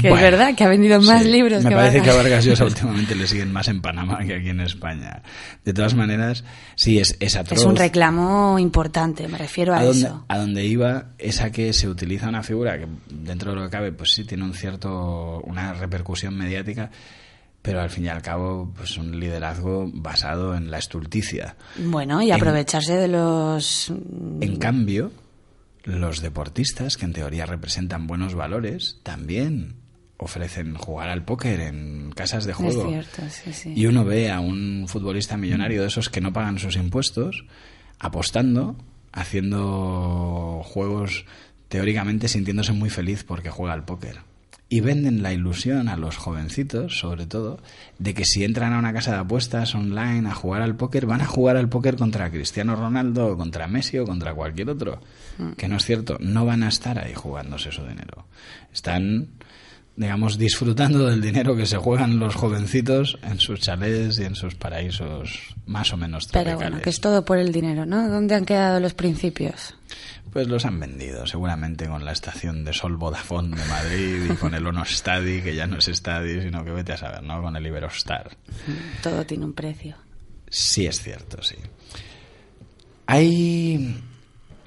que 0.00 0.08
Bueno, 0.08 0.16
es 0.16 0.22
verdad, 0.22 0.54
que 0.56 0.64
ha 0.64 0.68
vendido 0.68 1.00
más 1.00 1.22
sí, 1.22 1.30
libros 1.30 1.62
Me 1.62 1.70
que 1.70 1.76
parece 1.76 2.02
que 2.02 2.10
a 2.10 2.14
Vargas. 2.14 2.24
Vargas 2.24 2.44
Llosa 2.44 2.64
últimamente 2.66 3.14
le 3.14 3.28
siguen 3.28 3.52
más 3.52 3.68
en 3.68 3.80
Panamá 3.80 4.18
que 4.26 4.34
aquí 4.34 4.48
en 4.48 4.60
España. 4.60 5.22
De 5.64 5.72
todas 5.72 5.94
maneras, 5.94 6.42
sí, 6.74 6.98
es, 6.98 7.16
es 7.20 7.36
atroz. 7.36 7.60
Es 7.60 7.64
un 7.64 7.76
reclamo 7.76 8.58
importante, 8.58 9.28
me 9.28 9.38
refiero 9.38 9.74
a, 9.74 9.78
a 9.78 9.84
donde, 9.84 10.06
eso. 10.06 10.24
a 10.26 10.38
donde 10.38 10.64
iba 10.64 11.10
es 11.18 11.40
a 11.40 11.52
que 11.52 11.72
se 11.72 11.88
utiliza 11.88 12.28
una 12.28 12.42
figura 12.42 12.76
que 12.76 12.88
dentro 13.08 13.52
de 13.52 13.56
lo 13.58 13.64
que 13.64 13.70
cabe 13.70 13.92
pues 13.92 14.10
sí 14.12 14.24
tiene 14.24 14.42
un 14.42 14.54
cierto 14.54 15.40
una 15.44 15.72
repercusión 15.72 16.36
mediática 16.36 16.90
pero 17.66 17.80
al 17.80 17.90
fin 17.90 18.04
y 18.04 18.08
al 18.08 18.22
cabo 18.22 18.72
pues 18.76 18.96
un 18.96 19.18
liderazgo 19.18 19.90
basado 19.92 20.54
en 20.54 20.70
la 20.70 20.78
estulticia 20.78 21.56
Bueno, 21.84 22.22
y 22.22 22.30
En- 22.30 22.36
aprovecharse 22.36 22.94
de 22.94 23.08
los... 23.08 23.90
en 24.40 24.56
cambio 24.58 25.10
los 25.82 26.20
deportistas 26.20 26.96
que 26.96 27.04
en 27.06 27.12
teoría 27.12 27.44
representan 27.44 28.06
buenos 28.06 28.34
valores 28.34 29.00
también 29.02 29.74
ofrecen 30.18 30.76
jugar 30.76 31.08
al 31.10 31.24
póker 31.24 31.60
en 31.60 32.12
casas 32.14 32.44
de 32.44 32.52
Es 32.52 32.56
juego 32.56 32.88
cierto, 32.88 33.22
sí, 33.28 33.52
sí. 33.52 33.72
y 33.76 33.86
uno 33.86 34.04
ve 34.04 34.30
a 34.30 34.38
un 34.40 34.86
futbolista 34.88 35.36
millonario 35.36 35.82
de 35.82 35.88
esos 35.88 36.08
que 36.08 36.20
no 36.20 36.32
pagan 36.32 36.58
sus 36.58 36.76
impuestos 36.76 37.44
apostando, 37.98 38.76
haciendo 39.12 40.62
juegos 40.64 41.24
teóricamente 41.68 42.28
sintiéndose 42.28 42.72
muy 42.72 42.90
feliz 42.90 43.24
porque 43.24 43.50
juega 43.50 43.72
al 43.74 43.84
póker. 43.84 44.18
Y 44.68 44.80
venden 44.80 45.22
la 45.22 45.32
ilusión 45.32 45.88
a 45.88 45.96
los 45.96 46.16
jovencitos, 46.16 46.98
sobre 46.98 47.26
todo, 47.26 47.60
de 48.00 48.14
que 48.14 48.24
si 48.24 48.42
entran 48.42 48.72
a 48.72 48.78
una 48.78 48.92
casa 48.92 49.12
de 49.12 49.18
apuestas 49.18 49.74
online 49.76 50.28
a 50.28 50.34
jugar 50.34 50.62
al 50.62 50.74
póker, 50.74 51.06
van 51.06 51.20
a 51.20 51.26
jugar 51.26 51.56
al 51.56 51.68
póker 51.68 51.96
contra 51.96 52.30
Cristiano 52.30 52.74
Ronaldo, 52.74 53.28
o 53.28 53.36
contra 53.36 53.68
Messi 53.68 53.98
o 53.98 54.04
contra 54.04 54.34
cualquier 54.34 54.70
otro. 54.70 55.00
Que 55.56 55.68
no 55.68 55.76
es 55.76 55.84
cierto, 55.84 56.16
no 56.18 56.44
van 56.44 56.64
a 56.64 56.68
estar 56.68 56.98
ahí 56.98 57.14
jugándose 57.14 57.70
su 57.70 57.82
dinero. 57.82 58.26
Están 58.72 59.28
digamos, 59.96 60.38
disfrutando 60.38 61.06
del 61.06 61.20
dinero 61.20 61.56
que 61.56 61.66
se 61.66 61.78
juegan 61.78 62.18
los 62.18 62.34
jovencitos 62.34 63.18
en 63.22 63.40
sus 63.40 63.60
chalés 63.60 64.18
y 64.18 64.24
en 64.24 64.34
sus 64.34 64.54
paraísos 64.54 65.54
más 65.64 65.92
o 65.92 65.96
menos 65.96 66.26
Pero 66.26 66.44
tropicales. 66.44 66.70
bueno, 66.70 66.82
que 66.82 66.90
es 66.90 67.00
todo 67.00 67.24
por 67.24 67.38
el 67.38 67.52
dinero, 67.52 67.86
¿no? 67.86 68.08
¿Dónde 68.08 68.34
han 68.34 68.44
quedado 68.44 68.78
los 68.78 68.94
principios? 68.94 69.74
Pues 70.32 70.48
los 70.48 70.66
han 70.66 70.78
vendido, 70.78 71.26
seguramente 71.26 71.86
con 71.86 72.04
la 72.04 72.12
estación 72.12 72.62
de 72.62 72.74
Sol 72.74 72.98
Vodafone 72.98 73.56
de 73.56 73.64
Madrid 73.64 74.30
y 74.32 74.36
con 74.36 74.54
el 74.54 74.66
Ono 74.66 74.84
Stadi, 74.84 75.40
que 75.40 75.54
ya 75.54 75.66
no 75.66 75.78
es 75.78 75.86
Stadi, 75.86 76.42
sino 76.42 76.62
que 76.62 76.72
vete 76.72 76.92
a 76.92 76.98
saber, 76.98 77.22
¿no? 77.22 77.40
Con 77.40 77.56
el 77.56 77.66
Iberostar. 77.66 78.36
Todo 79.02 79.24
tiene 79.24 79.46
un 79.46 79.54
precio. 79.54 79.96
Sí, 80.50 80.86
es 80.86 81.00
cierto, 81.00 81.42
sí. 81.42 81.56
Hay, 83.06 83.98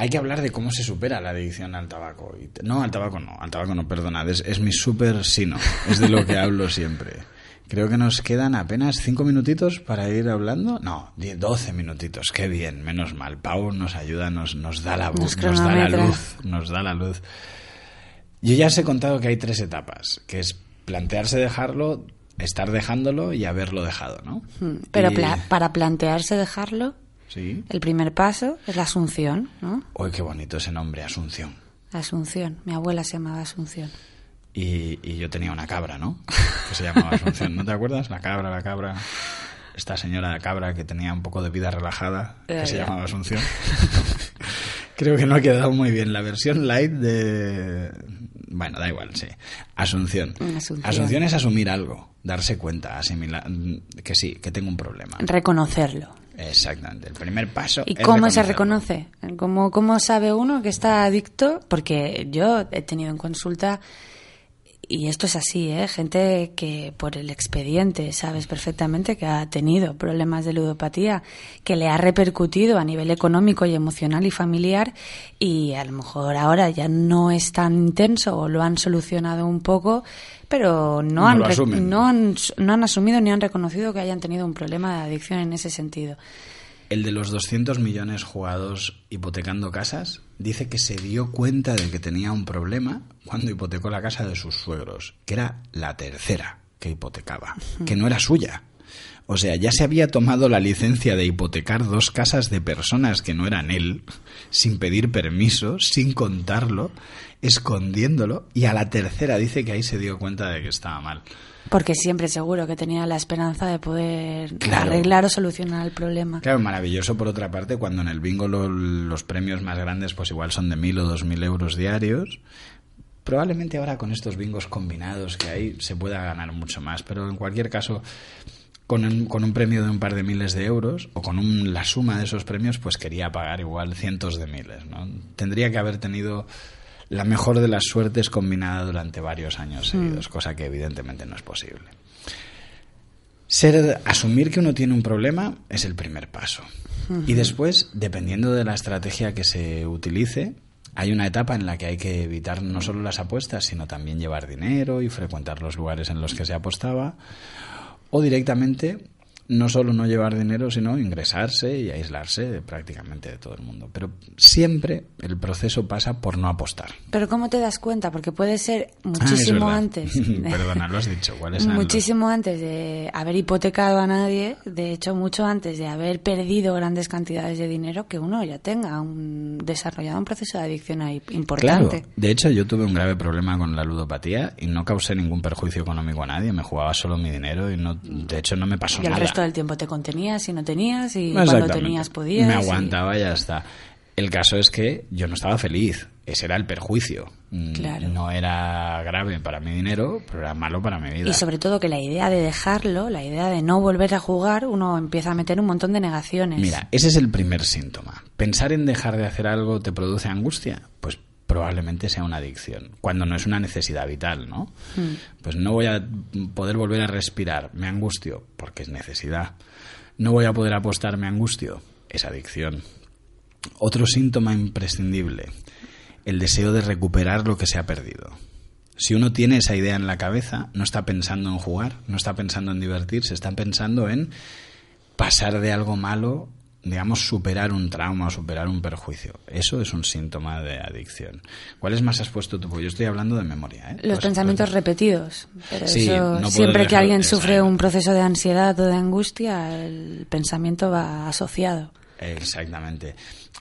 hay 0.01 0.09
que 0.09 0.17
hablar 0.17 0.41
de 0.41 0.49
cómo 0.49 0.71
se 0.71 0.81
supera 0.81 1.19
la 1.19 1.31
adicción 1.31 1.75
al 1.75 1.89
tabaco. 1.89 2.33
Y 2.41 2.49
No, 2.65 2.81
al 2.81 2.89
tabaco 2.89 3.19
no, 3.19 3.35
al 3.37 3.51
tabaco 3.51 3.75
no, 3.75 3.85
perdonad, 3.85 4.29
es, 4.29 4.41
es 4.47 4.59
mi 4.61 4.71
súper 4.71 5.25
sino, 5.25 5.57
es 5.89 5.99
de 5.99 6.07
lo 6.07 6.25
que 6.25 6.37
hablo 6.37 6.69
siempre. 6.69 7.17
Creo 7.67 7.89
que 7.89 7.97
nos 7.97 8.21
quedan 8.21 8.55
apenas 8.55 9.01
cinco 9.01 9.25
minutitos 9.25 9.79
para 9.81 10.07
ir 10.09 10.29
hablando. 10.29 10.79
No, 10.79 11.11
die- 11.17 11.35
12 11.35 11.73
minutitos, 11.73 12.29
qué 12.33 12.47
bien, 12.47 12.81
menos 12.81 13.13
mal. 13.13 13.37
Pau 13.39 13.71
nos 13.73 13.95
ayuda, 13.95 14.29
nos, 14.31 14.55
nos 14.55 14.83
da 14.83 14.95
la 14.95 15.11
Nos 15.11 15.19
luz, 15.35 15.37
nos 15.43 15.59
da 15.59 15.75
la 15.75 15.89
luz, 15.89 16.35
nos 16.45 16.69
da 16.69 16.81
la 16.81 16.93
luz. 16.93 17.21
Yo 18.41 18.55
ya 18.55 18.67
os 18.67 18.77
he 18.77 18.83
contado 18.83 19.19
que 19.19 19.27
hay 19.27 19.37
tres 19.37 19.59
etapas, 19.59 20.21
que 20.27 20.39
es 20.39 20.57
plantearse 20.85 21.37
dejarlo, 21.37 22.07
estar 22.37 22.71
dejándolo 22.71 23.33
y 23.33 23.43
haberlo 23.45 23.83
dejado, 23.83 24.21
¿no? 24.23 24.41
Mm, 24.61 24.77
Pero 24.91 25.11
Y- 25.11 25.15
pla- 25.15 25.37
para 25.49 25.73
plantearse 25.73 26.37
dejarlo, 26.37 26.95
Sí. 27.29 27.63
El 27.69 27.79
primer 27.79 28.13
paso 28.13 28.57
es 28.67 28.75
la 28.75 28.83
asunción, 28.83 29.49
¿no? 29.61 29.83
Uy, 29.93 30.11
qué 30.11 30.21
bonito 30.21 30.57
ese 30.57 30.71
nombre, 30.71 31.03
Asunción. 31.03 31.55
Asunción. 31.93 32.57
Mi 32.65 32.73
abuela 32.73 33.03
se 33.03 33.13
llamaba 33.13 33.41
Asunción. 33.41 33.89
Y, 34.53 34.99
y 35.03 35.17
yo 35.17 35.29
tenía 35.29 35.51
una 35.51 35.67
cabra, 35.67 35.97
¿no? 35.97 36.17
Que 36.69 36.75
se 36.75 36.83
llamaba 36.83 37.09
Asunción. 37.11 37.55
¿No 37.55 37.63
te 37.63 37.71
acuerdas? 37.71 38.09
La 38.09 38.19
cabra, 38.19 38.49
la 38.49 38.61
cabra. 38.61 38.95
Esta 39.75 39.95
señora 39.95 40.33
de 40.33 40.39
cabra 40.39 40.73
que 40.73 40.83
tenía 40.83 41.13
un 41.13 41.21
poco 41.21 41.41
de 41.41 41.49
vida 41.51 41.71
relajada, 41.71 42.37
que 42.47 42.55
Ya, 42.55 42.65
se 42.65 42.77
ya. 42.77 42.83
llamaba 42.85 43.05
Asunción. 43.05 43.39
Creo 44.97 45.15
que 45.15 45.25
no 45.25 45.35
ha 45.35 45.41
quedado 45.41 45.71
muy 45.71 45.91
bien. 45.91 46.11
La 46.11 46.21
versión 46.21 46.67
light 46.67 46.91
de... 46.91 47.91
Bueno, 48.51 48.79
da 48.79 48.87
igual, 48.89 49.15
sí. 49.15 49.27
Asunción. 49.75 50.31
Asunción. 50.57 50.81
Asunción 50.83 51.23
es 51.23 51.33
asumir 51.33 51.69
algo, 51.69 52.09
darse 52.23 52.57
cuenta, 52.57 52.97
asimilar 52.97 53.45
que 54.03 54.15
sí, 54.15 54.33
que 54.35 54.51
tengo 54.51 54.67
un 54.69 54.75
problema. 54.77 55.17
Reconocerlo. 55.19 56.15
Exactamente. 56.39 57.09
El 57.09 57.13
primer 57.13 57.49
paso 57.49 57.83
¿Y 57.85 57.99
es 57.99 58.05
cómo 58.05 58.29
se 58.31 58.43
reconoce? 58.43 59.07
¿Cómo, 59.37 59.71
¿Cómo 59.71 59.99
sabe 59.99 60.33
uno 60.33 60.61
que 60.61 60.69
está 60.69 61.03
adicto? 61.03 61.59
Porque 61.67 62.27
yo 62.31 62.65
he 62.71 62.81
tenido 62.81 63.11
en 63.11 63.17
consulta, 63.17 63.81
y 64.91 65.07
esto 65.07 65.27
es 65.27 65.35
así, 65.35 65.69
¿eh? 65.69 65.87
gente 65.87 66.53
que 66.55 66.93
por 66.97 67.17
el 67.17 67.29
expediente 67.29 68.11
sabes 68.11 68.47
perfectamente 68.47 69.17
que 69.17 69.27
ha 69.27 69.47
tenido 69.49 69.95
problemas 69.95 70.45
de 70.45 70.53
ludopatía, 70.53 71.21
que 71.63 71.75
le 71.75 71.87
ha 71.87 71.97
repercutido 71.97 72.79
a 72.79 72.83
nivel 72.83 73.11
económico 73.11 73.67
y 73.67 73.75
emocional 73.75 74.25
y 74.25 74.31
familiar, 74.31 74.93
y 75.37 75.73
a 75.73 75.83
lo 75.83 75.91
mejor 75.91 76.37
ahora 76.37 76.69
ya 76.71 76.87
no 76.87 77.29
es 77.29 77.51
tan 77.51 77.75
intenso 77.75 78.35
o 78.37 78.47
lo 78.47 78.63
han 78.63 78.77
solucionado 78.79 79.45
un 79.45 79.59
poco, 79.59 80.03
pero 80.49 81.01
no, 81.03 81.21
No 81.21 81.27
han, 81.27 81.89
no, 81.89 82.05
han, 82.05 82.35
no 82.57 82.73
han 82.73 82.83
asumido 82.83 83.21
ni 83.21 83.31
han 83.31 83.39
reconocido 83.39 83.93
que 83.93 83.99
hayan 83.99 84.19
tenido 84.19 84.45
un 84.45 84.53
problema 84.53 84.97
de 84.97 85.03
adicción 85.03 85.39
en 85.39 85.53
ese 85.53 85.69
sentido. 85.69 86.17
El 86.89 87.03
de 87.03 87.11
los 87.11 87.29
200 87.29 87.77
millones 87.77 88.23
jugados 88.23 89.03
hipotecando 89.11 89.71
casas 89.71 90.23
dice 90.39 90.67
que 90.67 90.79
se 90.79 90.95
dio 90.95 91.31
cuenta 91.31 91.75
de 91.75 91.91
que 91.91 91.99
tenía 91.99 92.31
un 92.31 92.45
problema 92.45 93.03
cuando 93.25 93.51
hipotecó 93.51 93.91
la 93.91 94.01
casa 94.01 94.27
de 94.27 94.35
sus 94.35 94.55
suegros, 94.55 95.13
que 95.25 95.35
era 95.35 95.61
la 95.71 95.95
tercera 95.95 96.57
que 96.79 96.89
hipotecaba, 96.89 97.55
que 97.85 97.95
no 97.95 98.07
era 98.07 98.19
suya. 98.19 98.63
O 99.27 99.37
sea, 99.37 99.55
ya 99.55 99.71
se 99.71 99.83
había 99.83 100.07
tomado 100.07 100.49
la 100.49 100.59
licencia 100.59 101.15
de 101.15 101.25
hipotecar 101.25 101.85
dos 101.85 102.09
casas 102.11 102.49
de 102.49 102.61
personas 102.61 103.21
que 103.21 103.33
no 103.35 103.45
eran 103.45 103.69
él, 103.71 104.01
sin 104.49 104.79
pedir 104.79 105.11
permiso, 105.11 105.77
sin 105.79 106.13
contarlo, 106.13 106.91
escondiéndolo, 107.41 108.47
y 108.53 108.65
a 108.65 108.73
la 108.73 108.89
tercera 108.89 109.37
dice 109.37 109.63
que 109.63 109.71
ahí 109.73 109.83
se 109.83 109.97
dio 109.97 110.17
cuenta 110.17 110.49
de 110.49 110.61
que 110.61 110.69
estaba 110.69 110.99
mal. 111.01 111.21
Porque 111.69 111.93
siempre 111.93 112.27
seguro 112.27 112.65
que 112.65 112.75
tenía 112.75 113.05
la 113.05 113.15
esperanza 113.17 113.67
de 113.67 113.77
poder 113.77 114.57
Claro. 114.57 114.89
arreglar 114.91 115.25
o 115.25 115.29
solucionar 115.29 115.85
el 115.85 115.91
problema. 115.91 116.41
Claro, 116.41 116.57
maravilloso 116.59 117.15
por 117.15 117.27
otra 117.27 117.51
parte 117.51 117.77
cuando 117.77 118.01
en 118.01 118.07
el 118.07 118.19
bingo 118.19 118.47
lo- 118.47 118.67
los 118.69 119.23
premios 119.23 119.61
más 119.61 119.77
grandes 119.77 120.13
pues 120.15 120.31
igual 120.31 120.51
son 120.51 120.69
de 120.69 120.75
mil 120.75 120.97
o 120.97 121.03
dos 121.05 121.23
mil 121.25 121.43
euros 121.43 121.75
diarios. 121.75 122.39
Probablemente 123.23 123.77
ahora 123.77 123.97
con 123.99 124.11
estos 124.11 124.35
bingos 124.37 124.65
combinados 124.67 125.37
que 125.37 125.49
hay 125.49 125.75
se 125.79 125.95
pueda 125.95 126.23
ganar 126.23 126.51
mucho 126.53 126.81
más, 126.81 127.03
pero 127.03 127.29
en 127.29 127.35
cualquier 127.35 127.69
caso 127.69 128.01
con 128.89 129.05
un, 129.05 129.25
con 129.27 129.43
un 129.43 129.53
premio 129.53 129.83
de 129.83 129.89
un 129.91 129.99
par 129.99 130.15
de 130.15 130.23
miles 130.23 130.53
de 130.53 130.65
euros 130.65 131.09
o 131.13 131.21
con 131.21 131.37
un- 131.37 131.75
la 131.75 131.83
suma 131.83 132.17
de 132.17 132.23
esos 132.23 132.43
premios 132.43 132.79
pues 132.79 132.97
quería 132.97 133.31
pagar 133.31 133.59
igual 133.59 133.93
cientos 133.93 134.39
de 134.39 134.47
miles. 134.47 134.83
¿no? 134.87 135.07
Tendría 135.35 135.69
que 135.69 135.77
haber 135.77 135.99
tenido 135.99 136.47
la 137.09 137.23
mejor 137.23 137.59
de 137.59 137.67
las 137.67 137.83
suertes 137.83 138.31
combinada 138.31 138.83
durante 138.85 139.21
varios 139.21 139.59
años 139.59 139.89
seguidos, 139.89 140.27
cosa 140.27 140.55
que 140.55 140.65
evidentemente 140.65 141.27
no 141.27 141.35
es 141.35 141.43
posible. 141.43 141.85
Ser, 143.47 143.99
asumir 144.05 144.49
que 144.51 144.59
uno 144.59 144.73
tiene 144.73 144.93
un 144.95 145.01
problema 145.03 145.55
es 145.69 145.85
el 145.85 145.93
primer 145.95 146.27
paso. 146.29 146.63
Y 147.27 147.33
después, 147.33 147.89
dependiendo 147.93 148.51
de 148.53 148.63
la 148.63 148.73
estrategia 148.75 149.33
que 149.35 149.43
se 149.43 149.85
utilice, 149.87 150.53
hay 150.95 151.11
una 151.11 151.25
etapa 151.27 151.55
en 151.55 151.65
la 151.65 151.77
que 151.77 151.87
hay 151.87 151.97
que 151.97 152.23
evitar 152.23 152.61
no 152.61 152.81
solo 152.81 153.01
las 153.01 153.19
apuestas, 153.19 153.65
sino 153.65 153.87
también 153.87 154.19
llevar 154.19 154.47
dinero 154.47 155.01
y 155.01 155.09
frecuentar 155.09 155.61
los 155.61 155.75
lugares 155.77 156.09
en 156.09 156.21
los 156.21 156.33
que 156.35 156.45
se 156.45 156.53
apostaba. 156.53 157.15
O 158.11 158.21
directamente, 158.21 158.97
no 159.49 159.67
solo 159.67 159.93
no 159.93 160.05
llevar 160.05 160.37
dinero, 160.37 160.71
sino 160.71 160.97
ingresarse 160.97 161.77
y 161.77 161.89
aislarse 161.91 162.49
de 162.49 162.61
prácticamente 162.61 163.29
de 163.31 163.37
todo 163.37 163.55
el 163.55 163.61
mundo. 163.63 163.89
Pero 163.91 164.11
siempre 164.37 165.05
el 165.21 165.37
proceso 165.37 165.87
pasa 165.87 166.21
por 166.21 166.37
no 166.37 166.47
apostar. 166.47 166.89
Pero 167.09 167.27
¿cómo 167.27 167.49
te 167.49 167.59
das 167.59 167.79
cuenta? 167.79 168.11
Porque 168.11 168.31
puede 168.31 168.57
ser 168.57 168.89
Ah, 169.03 169.07
muchísimo 169.09 169.69
antes. 169.69 170.11
Perdona, 170.43 170.87
lo 170.87 170.97
has 170.99 171.09
dicho. 171.09 171.35
¿Cuáles 171.39 171.63
eran 171.63 171.75
los- 171.75 171.83
Muchísimo 171.83 172.29
antes 172.29 172.59
de 172.59 173.09
haber 173.13 173.35
hipotecado 173.35 173.99
a 173.99 174.07
nadie, 174.07 174.55
de 174.65 174.91
hecho 174.91 175.15
mucho 175.15 175.45
antes 175.45 175.77
de 175.77 175.87
haber 175.87 176.21
perdido 176.21 176.73
grandes 176.75 177.09
cantidades 177.09 177.57
de 177.57 177.67
dinero, 177.67 178.07
que 178.07 178.19
uno 178.19 178.43
ya 178.43 178.59
tenga 178.59 179.01
un, 179.01 179.57
desarrollado 179.63 180.19
un 180.19 180.25
proceso 180.25 180.57
de 180.59 180.65
adicción 180.65 181.01
ahí 181.01 181.21
importante. 181.31 181.97
Claro. 182.01 182.11
De 182.15 182.29
hecho, 182.31 182.49
yo 182.49 182.65
tuve 182.67 182.85
un 182.85 182.93
grave 182.93 183.15
problema 183.15 183.57
con 183.57 183.75
la 183.75 183.83
ludopatía 183.83 184.53
y 184.57 184.67
no 184.67 184.85
causé 184.85 185.15
ningún 185.15 185.41
perjuicio 185.41 185.81
económico 185.81 186.23
a 186.23 186.27
nadie. 186.27 186.53
Me 186.53 186.63
jugaba 186.63 186.93
solo 186.93 187.17
mi 187.17 187.31
dinero 187.31 187.71
y 187.71 187.77
no, 187.77 187.95
de 187.95 188.37
hecho 188.39 188.55
no 188.55 188.65
me 188.67 188.77
pasó 188.77 189.01
nada. 189.01 189.15
Resto 189.39 189.41
del 189.41 189.53
tiempo 189.53 189.77
te 189.77 189.87
contenías 189.87 190.47
y 190.49 190.53
no 190.53 190.63
tenías 190.63 191.15
y 191.15 191.33
cuando 191.33 191.67
tenías 191.67 192.09
podías. 192.09 192.47
Me 192.47 192.53
aguantaba 192.55 193.15
y 193.17 193.21
ya 193.21 193.33
está. 193.33 193.63
El 194.15 194.29
caso 194.29 194.57
es 194.57 194.69
que 194.69 195.05
yo 195.11 195.27
no 195.27 195.35
estaba 195.35 195.57
feliz. 195.57 196.07
Ese 196.25 196.45
era 196.45 196.55
el 196.57 196.65
perjuicio. 196.65 197.31
Mm, 197.51 197.71
Claro. 197.73 198.07
No 198.09 198.29
era 198.29 199.01
grave 199.03 199.39
para 199.39 199.59
mi 199.59 199.71
dinero, 199.71 200.21
pero 200.27 200.39
era 200.41 200.53
malo 200.53 200.81
para 200.81 200.99
mi 200.99 201.09
vida. 201.09 201.29
Y 201.29 201.33
sobre 201.33 201.57
todo 201.57 201.79
que 201.79 201.87
la 201.89 201.99
idea 201.99 202.29
de 202.29 202.41
dejarlo, 202.41 203.09
la 203.09 203.23
idea 203.23 203.47
de 203.47 203.61
no 203.63 203.79
volver 203.81 204.13
a 204.13 204.19
jugar, 204.19 204.67
uno 204.67 204.97
empieza 204.97 205.31
a 205.31 205.33
meter 205.35 205.59
un 205.59 205.65
montón 205.65 205.93
de 205.93 205.99
negaciones. 206.01 206.59
Mira, 206.59 206.87
ese 206.91 207.07
es 207.07 207.15
el 207.15 207.29
primer 207.31 207.63
síntoma. 207.63 208.23
¿Pensar 208.37 208.71
en 208.73 208.85
dejar 208.85 209.17
de 209.17 209.25
hacer 209.25 209.47
algo 209.47 209.79
te 209.79 209.91
produce 209.91 210.27
angustia? 210.27 210.83
Pues 210.99 211.17
probablemente 211.49 212.09
sea 212.09 212.23
una 212.23 212.37
adicción, 212.37 212.91
cuando 213.01 213.25
no 213.25 213.35
es 213.35 213.47
una 213.47 213.59
necesidad 213.59 214.07
vital, 214.07 214.47
¿no? 214.47 214.71
Pues 215.41 215.55
no 215.55 215.73
voy 215.73 215.87
a 215.87 216.07
poder 216.53 216.77
volver 216.77 217.01
a 217.01 217.07
respirar, 217.07 217.71
me 217.73 217.87
angustio, 217.87 218.45
porque 218.55 218.83
es 218.83 218.89
necesidad. 218.89 219.55
No 220.19 220.31
voy 220.31 220.45
a 220.45 220.53
poder 220.53 220.75
apostar, 220.75 221.17
me 221.17 221.25
angustio, 221.25 221.81
es 222.07 222.23
adicción. 222.23 222.83
Otro 223.79 224.05
síntoma 224.05 224.53
imprescindible, 224.53 225.49
el 226.23 226.37
deseo 226.37 226.71
de 226.71 226.81
recuperar 226.81 227.47
lo 227.47 227.57
que 227.57 227.65
se 227.65 227.79
ha 227.79 227.87
perdido. 227.87 228.29
Si 228.95 229.15
uno 229.15 229.33
tiene 229.33 229.57
esa 229.57 229.75
idea 229.75 229.95
en 229.95 230.05
la 230.05 230.19
cabeza, 230.19 230.69
no 230.75 230.83
está 230.83 231.03
pensando 231.03 231.49
en 231.49 231.57
jugar, 231.57 231.95
no 232.05 232.17
está 232.17 232.35
pensando 232.35 232.71
en 232.71 232.79
divertirse, 232.79 233.33
está 233.33 233.51
pensando 233.53 234.07
en 234.07 234.29
pasar 235.15 235.61
de 235.61 235.71
algo 235.71 235.95
malo, 235.95 236.47
digamos, 236.83 237.27
superar 237.27 237.73
un 237.73 237.89
trauma 237.89 238.27
o 238.27 238.29
superar 238.29 238.67
un 238.67 238.81
perjuicio. 238.81 239.39
Eso 239.47 239.81
es 239.81 239.93
un 239.93 240.03
síntoma 240.05 240.61
de 240.61 240.79
adicción. 240.79 241.41
¿Cuáles 241.79 242.01
más 242.01 242.21
has 242.21 242.29
puesto 242.29 242.59
tú? 242.59 242.69
Porque 242.69 242.83
yo 242.83 242.89
estoy 242.89 243.05
hablando 243.05 243.35
de 243.35 243.43
memoria. 243.43 243.91
¿eh? 243.91 243.95
Los 244.03 244.17
Pues- 244.17 244.25
pensamientos 244.25 244.65
pues- 244.69 244.73
repetidos. 244.73 245.47
Pero 245.69 245.87
Sí, 245.87 246.09
eso, 246.09 246.39
no 246.39 246.49
siempre 246.49 246.87
que 246.87 246.95
alguien 246.95 247.23
sufre 247.23 247.61
un 247.61 247.77
proceso 247.77 248.13
de 248.13 248.21
ansiedad 248.21 248.79
o 248.79 248.85
de 248.85 248.93
angustia, 248.95 249.83
el 249.85 250.25
pensamiento 250.29 250.89
va 250.89 251.27
asociado. 251.27 251.91
Exactamente. 252.19 253.15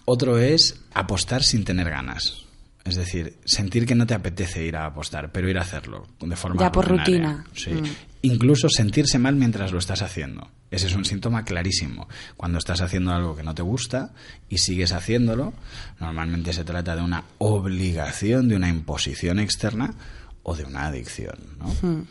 Otro 0.05 0.39
es 0.39 0.81
apostar 0.95 1.43
sin 1.43 1.65
tener 1.65 1.91
ganas. 1.91 2.45
Es 2.85 2.97
decir, 2.97 3.37
sentir 3.45 3.85
que 3.85 3.95
no 3.95 4.07
te 4.07 4.15
apetece 4.15 4.65
ir 4.65 4.77
a 4.77 4.87
apostar, 4.87 5.31
pero 5.31 5.51
ir 5.51 5.59
a 5.59 5.63
hacerlo 5.63 6.07
de 6.21 6.37
forma 6.37 6.63
Ya 6.63 6.73
por 6.73 6.87
rutinaria. 6.89 7.29
rutina. 7.33 7.45
Sí. 7.55 7.71
Mm. 7.73 8.08
Incluso 8.23 8.69
sentirse 8.69 9.19
mal 9.19 9.37
mientras 9.37 9.73
lo 9.73 9.79
estás 9.79 10.03
haciendo. 10.03 10.51
Ese 10.71 10.87
es 10.89 10.95
un 10.95 11.05
síntoma 11.05 11.45
clarísimo. 11.45 12.09
Cuando 12.37 12.59
estás 12.59 12.81
haciendo 12.81 13.13
algo 13.13 13.37
que 13.37 13.43
no 13.43 13.55
te 13.55 13.63
gusta 13.63 14.13
y 14.49 14.59
sigues 14.59 14.93
haciéndolo, 14.93 15.55
normalmente 16.01 16.53
se 16.53 16.65
trata 16.65 16.97
de 16.97 17.03
una 17.03 17.25
obligación, 17.39 18.49
de 18.49 18.57
una 18.57 18.69
imposición 18.69 19.39
externa 19.39 19.95
o 20.43 20.57
de 20.57 20.65
una 20.65 20.87
adicción. 20.87 21.39
¿no? 21.59 22.07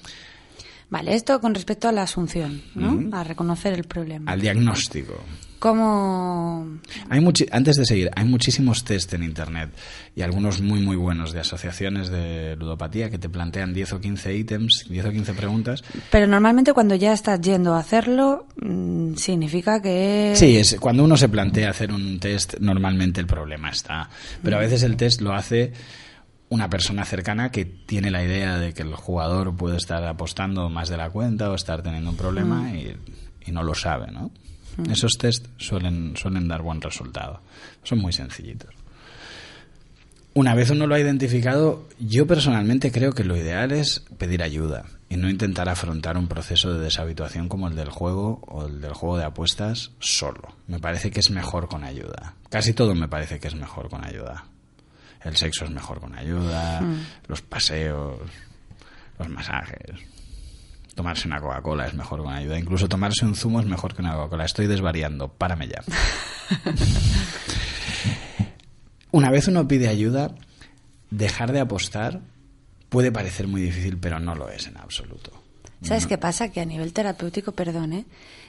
Vale, 0.90 1.14
esto 1.16 1.40
con 1.42 1.54
respecto 1.54 1.88
a 1.90 1.92
la 1.92 2.04
asunción, 2.04 2.62
¿no? 2.76 2.94
Ujú. 2.94 3.10
A 3.16 3.24
reconocer 3.24 3.74
el 3.74 3.84
problema. 3.84 4.32
Al 4.32 4.40
diagnóstico. 4.42 5.22
¿Cómo...? 5.60 6.80
Hay 7.10 7.20
muchi- 7.20 7.48
antes 7.52 7.76
de 7.78 7.86
seguir, 7.86 8.12
hay 8.16 8.26
muchísimos 8.26 8.84
test 8.84 9.14
en 9.14 9.24
Internet 9.24 9.72
y 10.16 10.22
algunos 10.22 10.62
muy 10.62 10.80
muy 10.80 10.96
buenos 10.96 11.34
de 11.34 11.40
asociaciones 11.40 12.10
de 12.10 12.56
ludopatía 12.58 13.10
que 13.10 13.18
te 13.18 13.28
plantean 13.28 13.74
10 13.74 13.94
o 13.94 14.00
15 14.00 14.36
ítems, 14.36 14.86
10 14.90 15.06
o 15.06 15.12
15 15.12 15.34
preguntas. 15.34 15.84
Pero 16.12 16.28
normalmente 16.28 16.74
cuando 16.74 16.96
ya 16.96 17.12
estás 17.12 17.42
yendo 17.42 17.74
a 17.74 17.80
hacerlo, 17.80 18.46
mm, 18.62 19.16
significa 19.16 19.82
que... 19.82 20.34
Sí, 20.36 20.58
es, 20.58 20.78
cuando 20.80 21.04
uno 21.04 21.18
se 21.18 21.28
plantea 21.28 21.70
hacer 21.72 21.92
un 21.92 22.20
test, 22.20 22.56
normalmente 22.60 23.20
el 23.20 23.28
problema 23.28 23.70
está. 23.72 24.10
Pero 24.44 24.58
a 24.58 24.60
veces 24.60 24.84
el 24.84 24.96
test 24.96 25.22
lo 25.22 25.34
hace 25.34 25.74
una 26.50 26.70
persona 26.70 27.04
cercana 27.06 27.52
que 27.52 27.66
tiene 27.66 28.12
la 28.12 28.24
idea 28.24 28.58
de 28.58 28.74
que 28.74 28.84
el 28.84 28.96
jugador 28.96 29.56
puede 29.56 29.78
estar 29.78 30.04
apostando 30.06 30.70
más 30.70 30.90
de 30.90 30.98
la 30.98 31.10
cuenta 31.10 31.52
o 31.52 31.56
estar 31.56 31.82
teniendo 31.82 32.10
un 32.10 32.18
problema 32.18 32.74
y, 32.74 32.96
y 33.46 33.52
no 33.52 33.64
lo 33.64 33.76
sabe, 33.76 34.12
¿no? 34.12 34.32
Esos 34.92 35.18
test 35.18 35.48
suelen, 35.58 36.16
suelen 36.16 36.48
dar 36.48 36.62
buen 36.62 36.82
resultado. 36.82 37.42
Son 37.84 37.98
muy 38.00 38.14
sencillitos. 38.14 38.70
Una 40.36 40.54
vez 40.54 40.70
uno 40.70 40.86
lo 40.86 40.94
ha 40.94 41.00
identificado, 41.00 41.88
yo 41.98 42.28
personalmente 42.28 42.92
creo 42.92 43.12
que 43.14 43.24
lo 43.24 43.36
ideal 43.36 43.72
es 43.72 44.06
pedir 44.20 44.44
ayuda 44.44 44.86
y 45.10 45.18
no 45.18 45.32
intentar 45.32 45.68
afrontar 45.68 46.16
un 46.16 46.28
proceso 46.28 46.72
de 46.72 46.84
deshabituación 46.84 47.50
como 47.50 47.68
el 47.68 47.76
del 47.76 47.90
juego 47.90 48.42
o 48.46 48.68
el 48.68 48.80
del 48.80 48.94
juego 48.94 49.18
de 49.18 49.24
apuestas 49.24 49.92
solo. 50.00 50.56
Me 50.68 50.80
parece 50.80 51.10
que 51.10 51.22
es 51.22 51.32
mejor 51.32 51.68
con 51.68 51.84
ayuda. 51.84 52.36
Casi 52.50 52.74
todo 52.74 52.94
me 52.94 53.08
parece 53.08 53.40
que 53.40 53.48
es 53.48 53.56
mejor 53.56 53.90
con 53.90 54.06
ayuda. 54.06 54.46
El 55.28 55.36
sexo 55.36 55.66
es 55.66 55.72
mejor 55.72 56.00
con 56.00 56.16
ayuda, 56.16 56.82
los 57.28 57.42
paseos, 57.42 58.20
los 59.20 59.30
masajes. 59.30 60.00
Tomarse 60.96 61.28
una 61.28 61.40
Coca-Cola 61.40 61.86
es 61.86 61.94
mejor 61.94 62.24
con 62.24 62.34
ayuda. 62.34 62.58
Incluso 62.58 62.88
tomarse 62.88 63.26
un 63.26 63.36
zumo 63.36 63.60
es 63.60 63.66
mejor 63.66 63.94
que 63.94 64.02
una 64.02 64.14
Coca-Cola. 64.14 64.46
Estoy 64.46 64.68
desvariando. 64.68 65.28
Párame 65.28 65.68
ya. 65.68 65.84
Una 69.12 69.32
vez 69.32 69.48
uno 69.48 69.68
pide 69.68 69.88
ayuda, 69.88 70.36
dejar 71.10 71.52
de 71.52 71.62
apostar 71.62 72.22
puede 72.90 73.12
parecer 73.12 73.48
muy 73.48 73.62
difícil, 73.62 73.98
pero 73.98 74.20
no 74.20 74.36
lo 74.36 74.50
es 74.50 74.68
en 74.68 74.78
absoluto. 74.78 75.32
¿Sabes 75.82 76.08
qué 76.08 76.18
pasa? 76.18 76.50
Que 76.50 76.60
a 76.60 76.66
nivel 76.66 76.92
terapéutico, 76.94 77.52
perdón, 77.52 77.94
¿eh? 77.94 78.06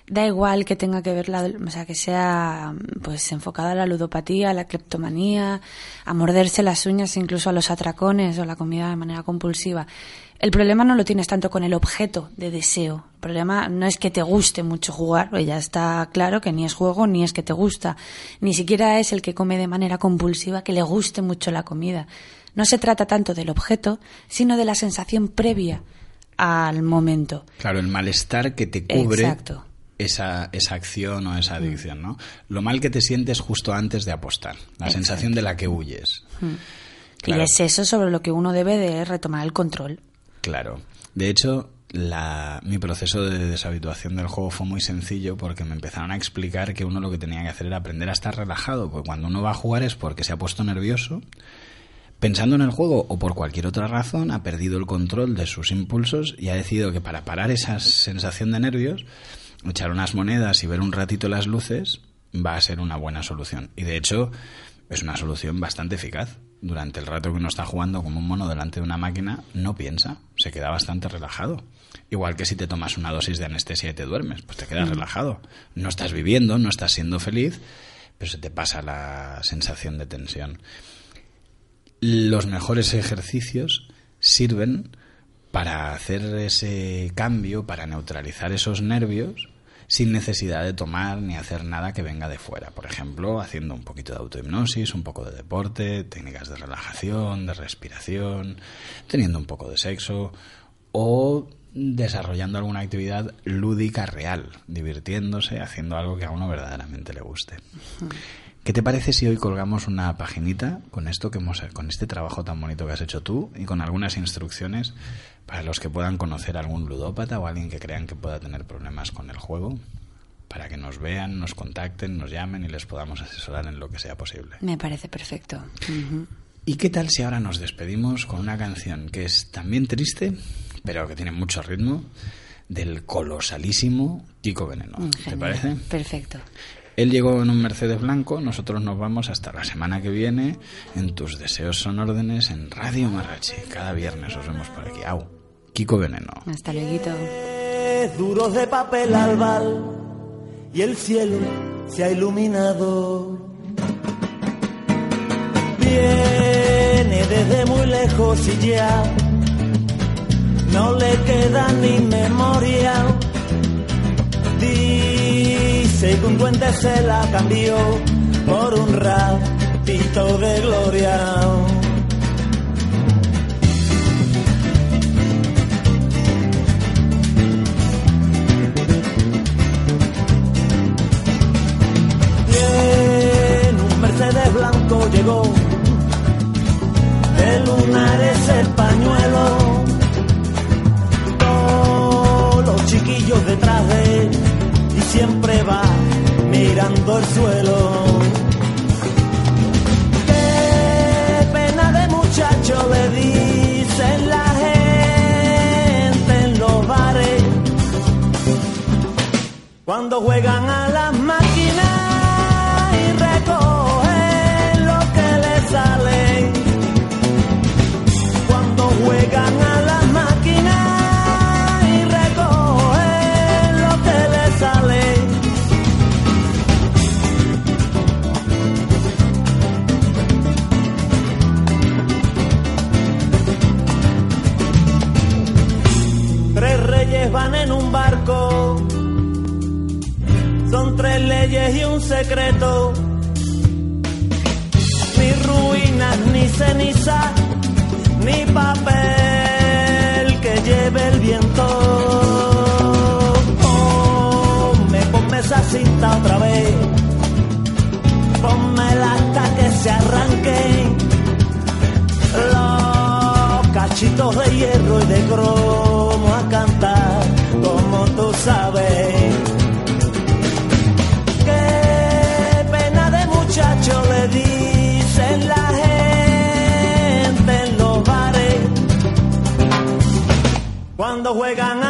Da 0.08 0.26
igual 0.26 0.64
que 0.64 0.76
tenga 0.76 1.02
que 1.02 1.12
ver, 1.12 1.28
la, 1.28 1.42
o 1.44 1.70
sea, 1.70 1.84
que 1.86 1.94
sea 1.94 2.74
pues 3.02 3.30
enfocada 3.32 3.72
a 3.72 3.74
la 3.74 3.86
ludopatía, 3.86 4.50
a 4.50 4.54
la 4.54 4.64
cleptomanía, 4.64 5.60
a 6.04 6.14
morderse 6.14 6.62
las 6.62 6.86
uñas, 6.86 7.16
incluso 7.16 7.50
a 7.50 7.52
los 7.52 7.70
atracones 7.70 8.38
o 8.38 8.44
la 8.44 8.56
comida 8.56 8.88
de 8.88 8.96
manera 8.96 9.22
compulsiva. 9.22 9.86
El 10.38 10.52
problema 10.52 10.84
no 10.84 10.94
lo 10.94 11.04
tienes 11.04 11.26
tanto 11.26 11.50
con 11.50 11.64
el 11.64 11.74
objeto 11.74 12.30
de 12.36 12.50
deseo. 12.50 13.04
El 13.14 13.20
problema 13.20 13.68
no 13.68 13.86
es 13.86 13.98
que 13.98 14.10
te 14.10 14.22
guste 14.22 14.62
mucho 14.62 14.92
jugar, 14.92 15.30
pues 15.30 15.44
ya 15.44 15.58
está 15.58 16.08
claro 16.12 16.40
que 16.40 16.52
ni 16.52 16.64
es 16.64 16.74
juego 16.74 17.06
ni 17.06 17.24
es 17.24 17.32
que 17.32 17.42
te 17.42 17.52
gusta. 17.52 17.96
Ni 18.40 18.54
siquiera 18.54 19.00
es 19.00 19.12
el 19.12 19.20
que 19.20 19.34
come 19.34 19.58
de 19.58 19.66
manera 19.66 19.98
compulsiva 19.98 20.62
que 20.62 20.72
le 20.72 20.82
guste 20.82 21.22
mucho 21.22 21.50
la 21.50 21.64
comida. 21.64 22.06
No 22.54 22.64
se 22.64 22.78
trata 22.78 23.06
tanto 23.06 23.34
del 23.34 23.50
objeto, 23.50 23.98
sino 24.28 24.56
de 24.56 24.64
la 24.64 24.76
sensación 24.76 25.28
previa 25.28 25.82
al 26.36 26.82
momento. 26.82 27.44
Claro, 27.58 27.80
el 27.80 27.88
malestar 27.88 28.54
que 28.54 28.68
te 28.68 28.84
cubre 28.86 29.24
Exacto. 29.24 29.64
Esa, 29.98 30.48
esa 30.52 30.74
acción 30.74 31.26
o 31.26 31.36
esa 31.36 31.56
adicción, 31.56 32.00
¿no? 32.00 32.16
Lo 32.48 32.62
mal 32.62 32.80
que 32.80 32.90
te 32.90 33.00
sientes 33.00 33.40
justo 33.40 33.72
antes 33.72 34.04
de 34.04 34.12
apostar, 34.12 34.56
la 34.78 34.90
sensación 34.90 35.32
de 35.32 35.42
la 35.42 35.56
que 35.56 35.68
huyes. 35.68 36.24
Claro. 37.22 37.42
Y 37.42 37.44
es 37.44 37.60
eso 37.60 37.84
sobre 37.84 38.10
lo 38.10 38.22
que 38.22 38.30
uno 38.30 38.52
debe 38.52 38.76
de 38.78 39.04
retomar 39.04 39.44
el 39.44 39.52
control. 39.52 40.00
Claro. 40.40 40.80
De 41.14 41.28
hecho, 41.28 41.70
la, 41.90 42.60
mi 42.64 42.78
proceso 42.78 43.24
de 43.24 43.38
deshabituación 43.46 44.16
del 44.16 44.26
juego 44.26 44.50
fue 44.50 44.66
muy 44.66 44.80
sencillo 44.80 45.36
porque 45.36 45.64
me 45.64 45.74
empezaron 45.74 46.12
a 46.12 46.16
explicar 46.16 46.74
que 46.74 46.84
uno 46.84 47.00
lo 47.00 47.10
que 47.10 47.18
tenía 47.18 47.42
que 47.42 47.48
hacer 47.48 47.66
era 47.66 47.78
aprender 47.78 48.08
a 48.08 48.12
estar 48.12 48.36
relajado, 48.36 48.90
porque 48.90 49.06
cuando 49.06 49.28
uno 49.28 49.42
va 49.42 49.50
a 49.50 49.54
jugar 49.54 49.82
es 49.82 49.94
porque 49.94 50.24
se 50.24 50.32
ha 50.32 50.36
puesto 50.36 50.62
nervioso, 50.64 51.22
pensando 52.20 52.56
en 52.56 52.62
el 52.62 52.70
juego 52.70 53.06
o 53.08 53.18
por 53.18 53.34
cualquier 53.34 53.66
otra 53.66 53.88
razón, 53.88 54.30
ha 54.30 54.42
perdido 54.42 54.78
el 54.78 54.86
control 54.86 55.34
de 55.34 55.46
sus 55.46 55.70
impulsos 55.70 56.34
y 56.38 56.50
ha 56.50 56.54
decidido 56.54 56.92
que 56.92 57.00
para 57.00 57.24
parar 57.24 57.50
esa 57.50 57.80
sensación 57.80 58.50
de 58.52 58.60
nervios, 58.60 59.04
echar 59.64 59.90
unas 59.90 60.14
monedas 60.14 60.62
y 60.62 60.66
ver 60.66 60.80
un 60.80 60.92
ratito 60.92 61.28
las 61.28 61.46
luces 61.46 62.00
va 62.34 62.56
a 62.56 62.60
ser 62.60 62.80
una 62.80 62.96
buena 62.96 63.22
solución. 63.22 63.70
Y 63.76 63.84
de 63.84 63.96
hecho, 63.96 64.30
es 64.90 65.02
una 65.02 65.16
solución 65.16 65.60
bastante 65.60 65.96
eficaz. 65.96 66.38
Durante 66.60 66.98
el 66.98 67.06
rato 67.06 67.30
que 67.30 67.36
uno 67.36 67.48
está 67.48 67.64
jugando 67.64 68.02
como 68.02 68.18
un 68.18 68.26
mono 68.26 68.48
delante 68.48 68.80
de 68.80 68.84
una 68.84 68.96
máquina, 68.96 69.44
no 69.54 69.76
piensa, 69.76 70.18
se 70.36 70.50
queda 70.50 70.70
bastante 70.70 71.08
relajado. 71.08 71.62
Igual 72.10 72.34
que 72.34 72.46
si 72.46 72.56
te 72.56 72.66
tomas 72.66 72.96
una 72.96 73.12
dosis 73.12 73.38
de 73.38 73.44
anestesia 73.44 73.90
y 73.90 73.94
te 73.94 74.04
duermes, 74.04 74.42
pues 74.42 74.58
te 74.58 74.66
quedas 74.66 74.88
relajado. 74.88 75.40
No 75.74 75.88
estás 75.88 76.12
viviendo, 76.12 76.58
no 76.58 76.68
estás 76.68 76.92
siendo 76.92 77.20
feliz, 77.20 77.60
pero 78.18 78.30
se 78.30 78.38
te 78.38 78.50
pasa 78.50 78.82
la 78.82 79.40
sensación 79.42 79.98
de 79.98 80.06
tensión. 80.06 80.58
Los 82.00 82.46
mejores 82.46 82.92
ejercicios 82.94 83.88
sirven 84.18 84.96
para 85.58 85.92
hacer 85.92 86.22
ese 86.36 87.10
cambio, 87.16 87.66
para 87.66 87.84
neutralizar 87.84 88.52
esos 88.52 88.80
nervios 88.80 89.48
sin 89.88 90.12
necesidad 90.12 90.62
de 90.62 90.72
tomar 90.72 91.20
ni 91.20 91.34
hacer 91.34 91.64
nada 91.64 91.92
que 91.92 92.00
venga 92.00 92.28
de 92.28 92.38
fuera. 92.38 92.70
Por 92.70 92.86
ejemplo, 92.86 93.40
haciendo 93.40 93.74
un 93.74 93.82
poquito 93.82 94.12
de 94.12 94.20
autohipnosis, 94.20 94.94
un 94.94 95.02
poco 95.02 95.24
de 95.24 95.32
deporte, 95.32 96.04
técnicas 96.04 96.48
de 96.48 96.54
relajación, 96.54 97.46
de 97.46 97.54
respiración, 97.54 98.60
teniendo 99.08 99.36
un 99.36 99.46
poco 99.46 99.68
de 99.68 99.78
sexo 99.78 100.32
o 100.92 101.48
desarrollando 101.74 102.58
alguna 102.58 102.78
actividad 102.78 103.34
lúdica 103.42 104.06
real, 104.06 104.50
divirtiéndose, 104.68 105.58
haciendo 105.58 105.96
algo 105.96 106.16
que 106.18 106.26
a 106.26 106.30
uno 106.30 106.46
verdaderamente 106.46 107.12
le 107.12 107.22
guste. 107.22 107.56
¿Qué 108.62 108.72
te 108.72 108.82
parece 108.82 109.12
si 109.12 109.26
hoy 109.26 109.36
colgamos 109.36 109.88
una 109.88 110.16
paginita 110.18 110.80
con 110.90 111.08
esto 111.08 111.30
que 111.30 111.38
hemos, 111.38 111.62
con 111.72 111.88
este 111.88 112.06
trabajo 112.06 112.44
tan 112.44 112.60
bonito 112.60 112.86
que 112.86 112.92
has 112.92 113.00
hecho 113.00 113.22
tú 113.22 113.50
y 113.56 113.64
con 113.64 113.80
algunas 113.80 114.18
instrucciones 114.18 114.94
para 115.48 115.62
los 115.62 115.80
que 115.80 115.88
puedan 115.88 116.18
conocer 116.18 116.58
algún 116.58 116.84
ludópata 116.90 117.38
o 117.38 117.46
alguien 117.46 117.70
que 117.70 117.78
crean 117.80 118.06
que 118.06 118.14
pueda 118.14 118.38
tener 118.38 118.64
problemas 118.66 119.10
con 119.10 119.30
el 119.30 119.38
juego? 119.38 119.78
Para 120.46 120.68
que 120.68 120.76
nos 120.76 120.98
vean, 120.98 121.40
nos 121.40 121.54
contacten, 121.54 122.18
nos 122.18 122.30
llamen 122.30 122.64
y 122.64 122.68
les 122.68 122.84
podamos 122.84 123.22
asesorar 123.22 123.66
en 123.66 123.80
lo 123.80 123.88
que 123.88 123.98
sea 123.98 124.14
posible. 124.14 124.56
Me 124.60 124.76
parece 124.76 125.08
perfecto. 125.08 125.64
Ujú. 125.88 126.26
¿Y 126.66 126.74
qué 126.76 126.90
tal 126.90 127.08
si 127.08 127.22
ahora 127.22 127.40
nos 127.40 127.58
despedimos 127.58 128.26
con 128.26 128.40
una 128.40 128.58
canción 128.58 129.08
que 129.08 129.24
es 129.24 129.50
también 129.50 129.86
triste, 129.86 130.34
pero 130.84 131.08
que 131.08 131.16
tiene 131.16 131.32
mucho 131.32 131.62
ritmo, 131.62 132.04
del 132.68 133.04
colosalísimo 133.06 134.26
Kiko 134.42 134.66
Veneno? 134.66 134.98
Mm, 134.98 135.10
¿Te 135.10 135.18
genial. 135.22 135.38
parece? 135.38 135.76
Perfecto. 135.88 136.38
Él 136.96 137.10
llegó 137.10 137.42
en 137.42 137.48
un 137.48 137.62
Mercedes 137.62 138.00
blanco, 138.00 138.38
nosotros 138.42 138.82
nos 138.82 138.98
vamos 138.98 139.30
hasta 139.30 139.50
la 139.52 139.64
semana 139.64 140.02
que 140.02 140.10
viene 140.10 140.58
en 140.94 141.14
Tus 141.14 141.38
Deseos 141.38 141.78
son 141.78 141.98
órdenes 142.00 142.50
en 142.50 142.70
Radio 142.70 143.08
Marrachi. 143.08 143.54
Cada 143.72 143.92
viernes 143.94 144.36
os 144.36 144.46
vemos 144.46 144.68
por 144.68 144.86
aquí. 144.86 145.00
Au. 145.06 145.37
Kiko 145.78 145.96
Veneno. 145.96 146.32
Hasta 146.52 146.72
luego. 146.72 147.12
duros 148.18 148.52
de 148.52 148.66
papel 148.66 149.14
albal 149.14 149.84
y 150.74 150.82
el 150.82 150.96
cielo 150.96 151.38
se 151.86 152.02
ha 152.02 152.10
iluminado. 152.10 153.38
Viene 155.78 157.26
desde 157.28 157.64
muy 157.66 157.86
lejos 157.86 158.40
y 158.48 158.66
ya 158.66 159.04
no 160.72 160.94
le 160.94 161.12
queda 161.22 161.68
ni 161.74 162.00
memoria. 162.00 162.94
Dice 164.58 166.18
que 166.18 166.26
un 166.26 166.38
duende 166.38 166.72
se 166.72 167.02
la 167.02 167.20
cambió 167.30 167.76
por 168.48 168.74
un 168.74 168.94
ratito 168.94 170.38
de 170.38 170.60
gloria. 170.60 171.87
Blanco 184.58 185.08
llegó. 185.12 185.42
De 187.38 187.50
lunares 187.66 188.48
el 188.60 188.66
pañuelo. 188.80 189.44
Todos 191.38 192.66
los 192.66 192.86
chiquillos 192.86 193.46
detrás 193.46 193.88
de 193.88 194.20
él. 194.20 194.30
Y 194.98 195.00
siempre 195.00 195.62
va 195.62 195.82
mirando 196.50 197.18
el 197.18 197.24
suelo. 197.36 197.76
Qué 200.26 201.46
pena 201.52 201.92
de 201.98 202.08
muchacho 202.16 202.74
le 202.92 203.02
dicen 203.20 204.28
la 204.28 204.46
gente 204.64 206.34
en 206.44 206.58
los 206.58 206.88
bares. 206.88 207.42
Cuando 209.84 210.20
juegan 210.20 210.68
a 210.68 210.87
en 237.68 237.72
un 237.72 237.92
barco 237.92 238.76
son 240.70 240.96
tres 240.96 241.20
leyes 241.20 241.76
y 241.76 241.84
un 241.84 242.00
secreto. 242.00 242.92
Ni 245.18 245.32
ruinas, 245.48 246.18
ni 246.32 246.48
ceniza, 246.48 247.20
ni 248.24 248.52
papel 248.52 250.40
que 250.40 250.54
lleve 250.68 251.08
el 251.08 251.20
viento. 251.20 251.66
Ponme, 253.62 255.00
ponme 255.12 255.38
esa 255.38 255.60
cinta 255.62 256.16
otra 256.18 256.38
vez. 256.38 256.74
Ponme 258.42 258.88
hasta 259.12 259.54
que 259.56 259.70
se 259.82 259.90
arranque. 259.90 260.60
los 262.52 263.68
cachitos 263.74 264.36
de 264.38 264.56
hierro 264.56 265.00
y 265.00 265.06
de 265.06 265.20
cromo 265.26 266.34
a 266.34 266.48
cantar, 266.48 267.17
sabes. 268.38 269.34
Qué 271.46 272.64
pena 272.72 273.10
de 273.10 273.26
muchacho 273.26 274.02
le 274.12 274.28
dicen 274.28 275.48
la 275.48 275.66
gente 275.80 277.52
en 277.64 277.78
los 277.78 278.04
bares 278.04 278.60
cuando 280.96 281.34
juegan 281.34 281.82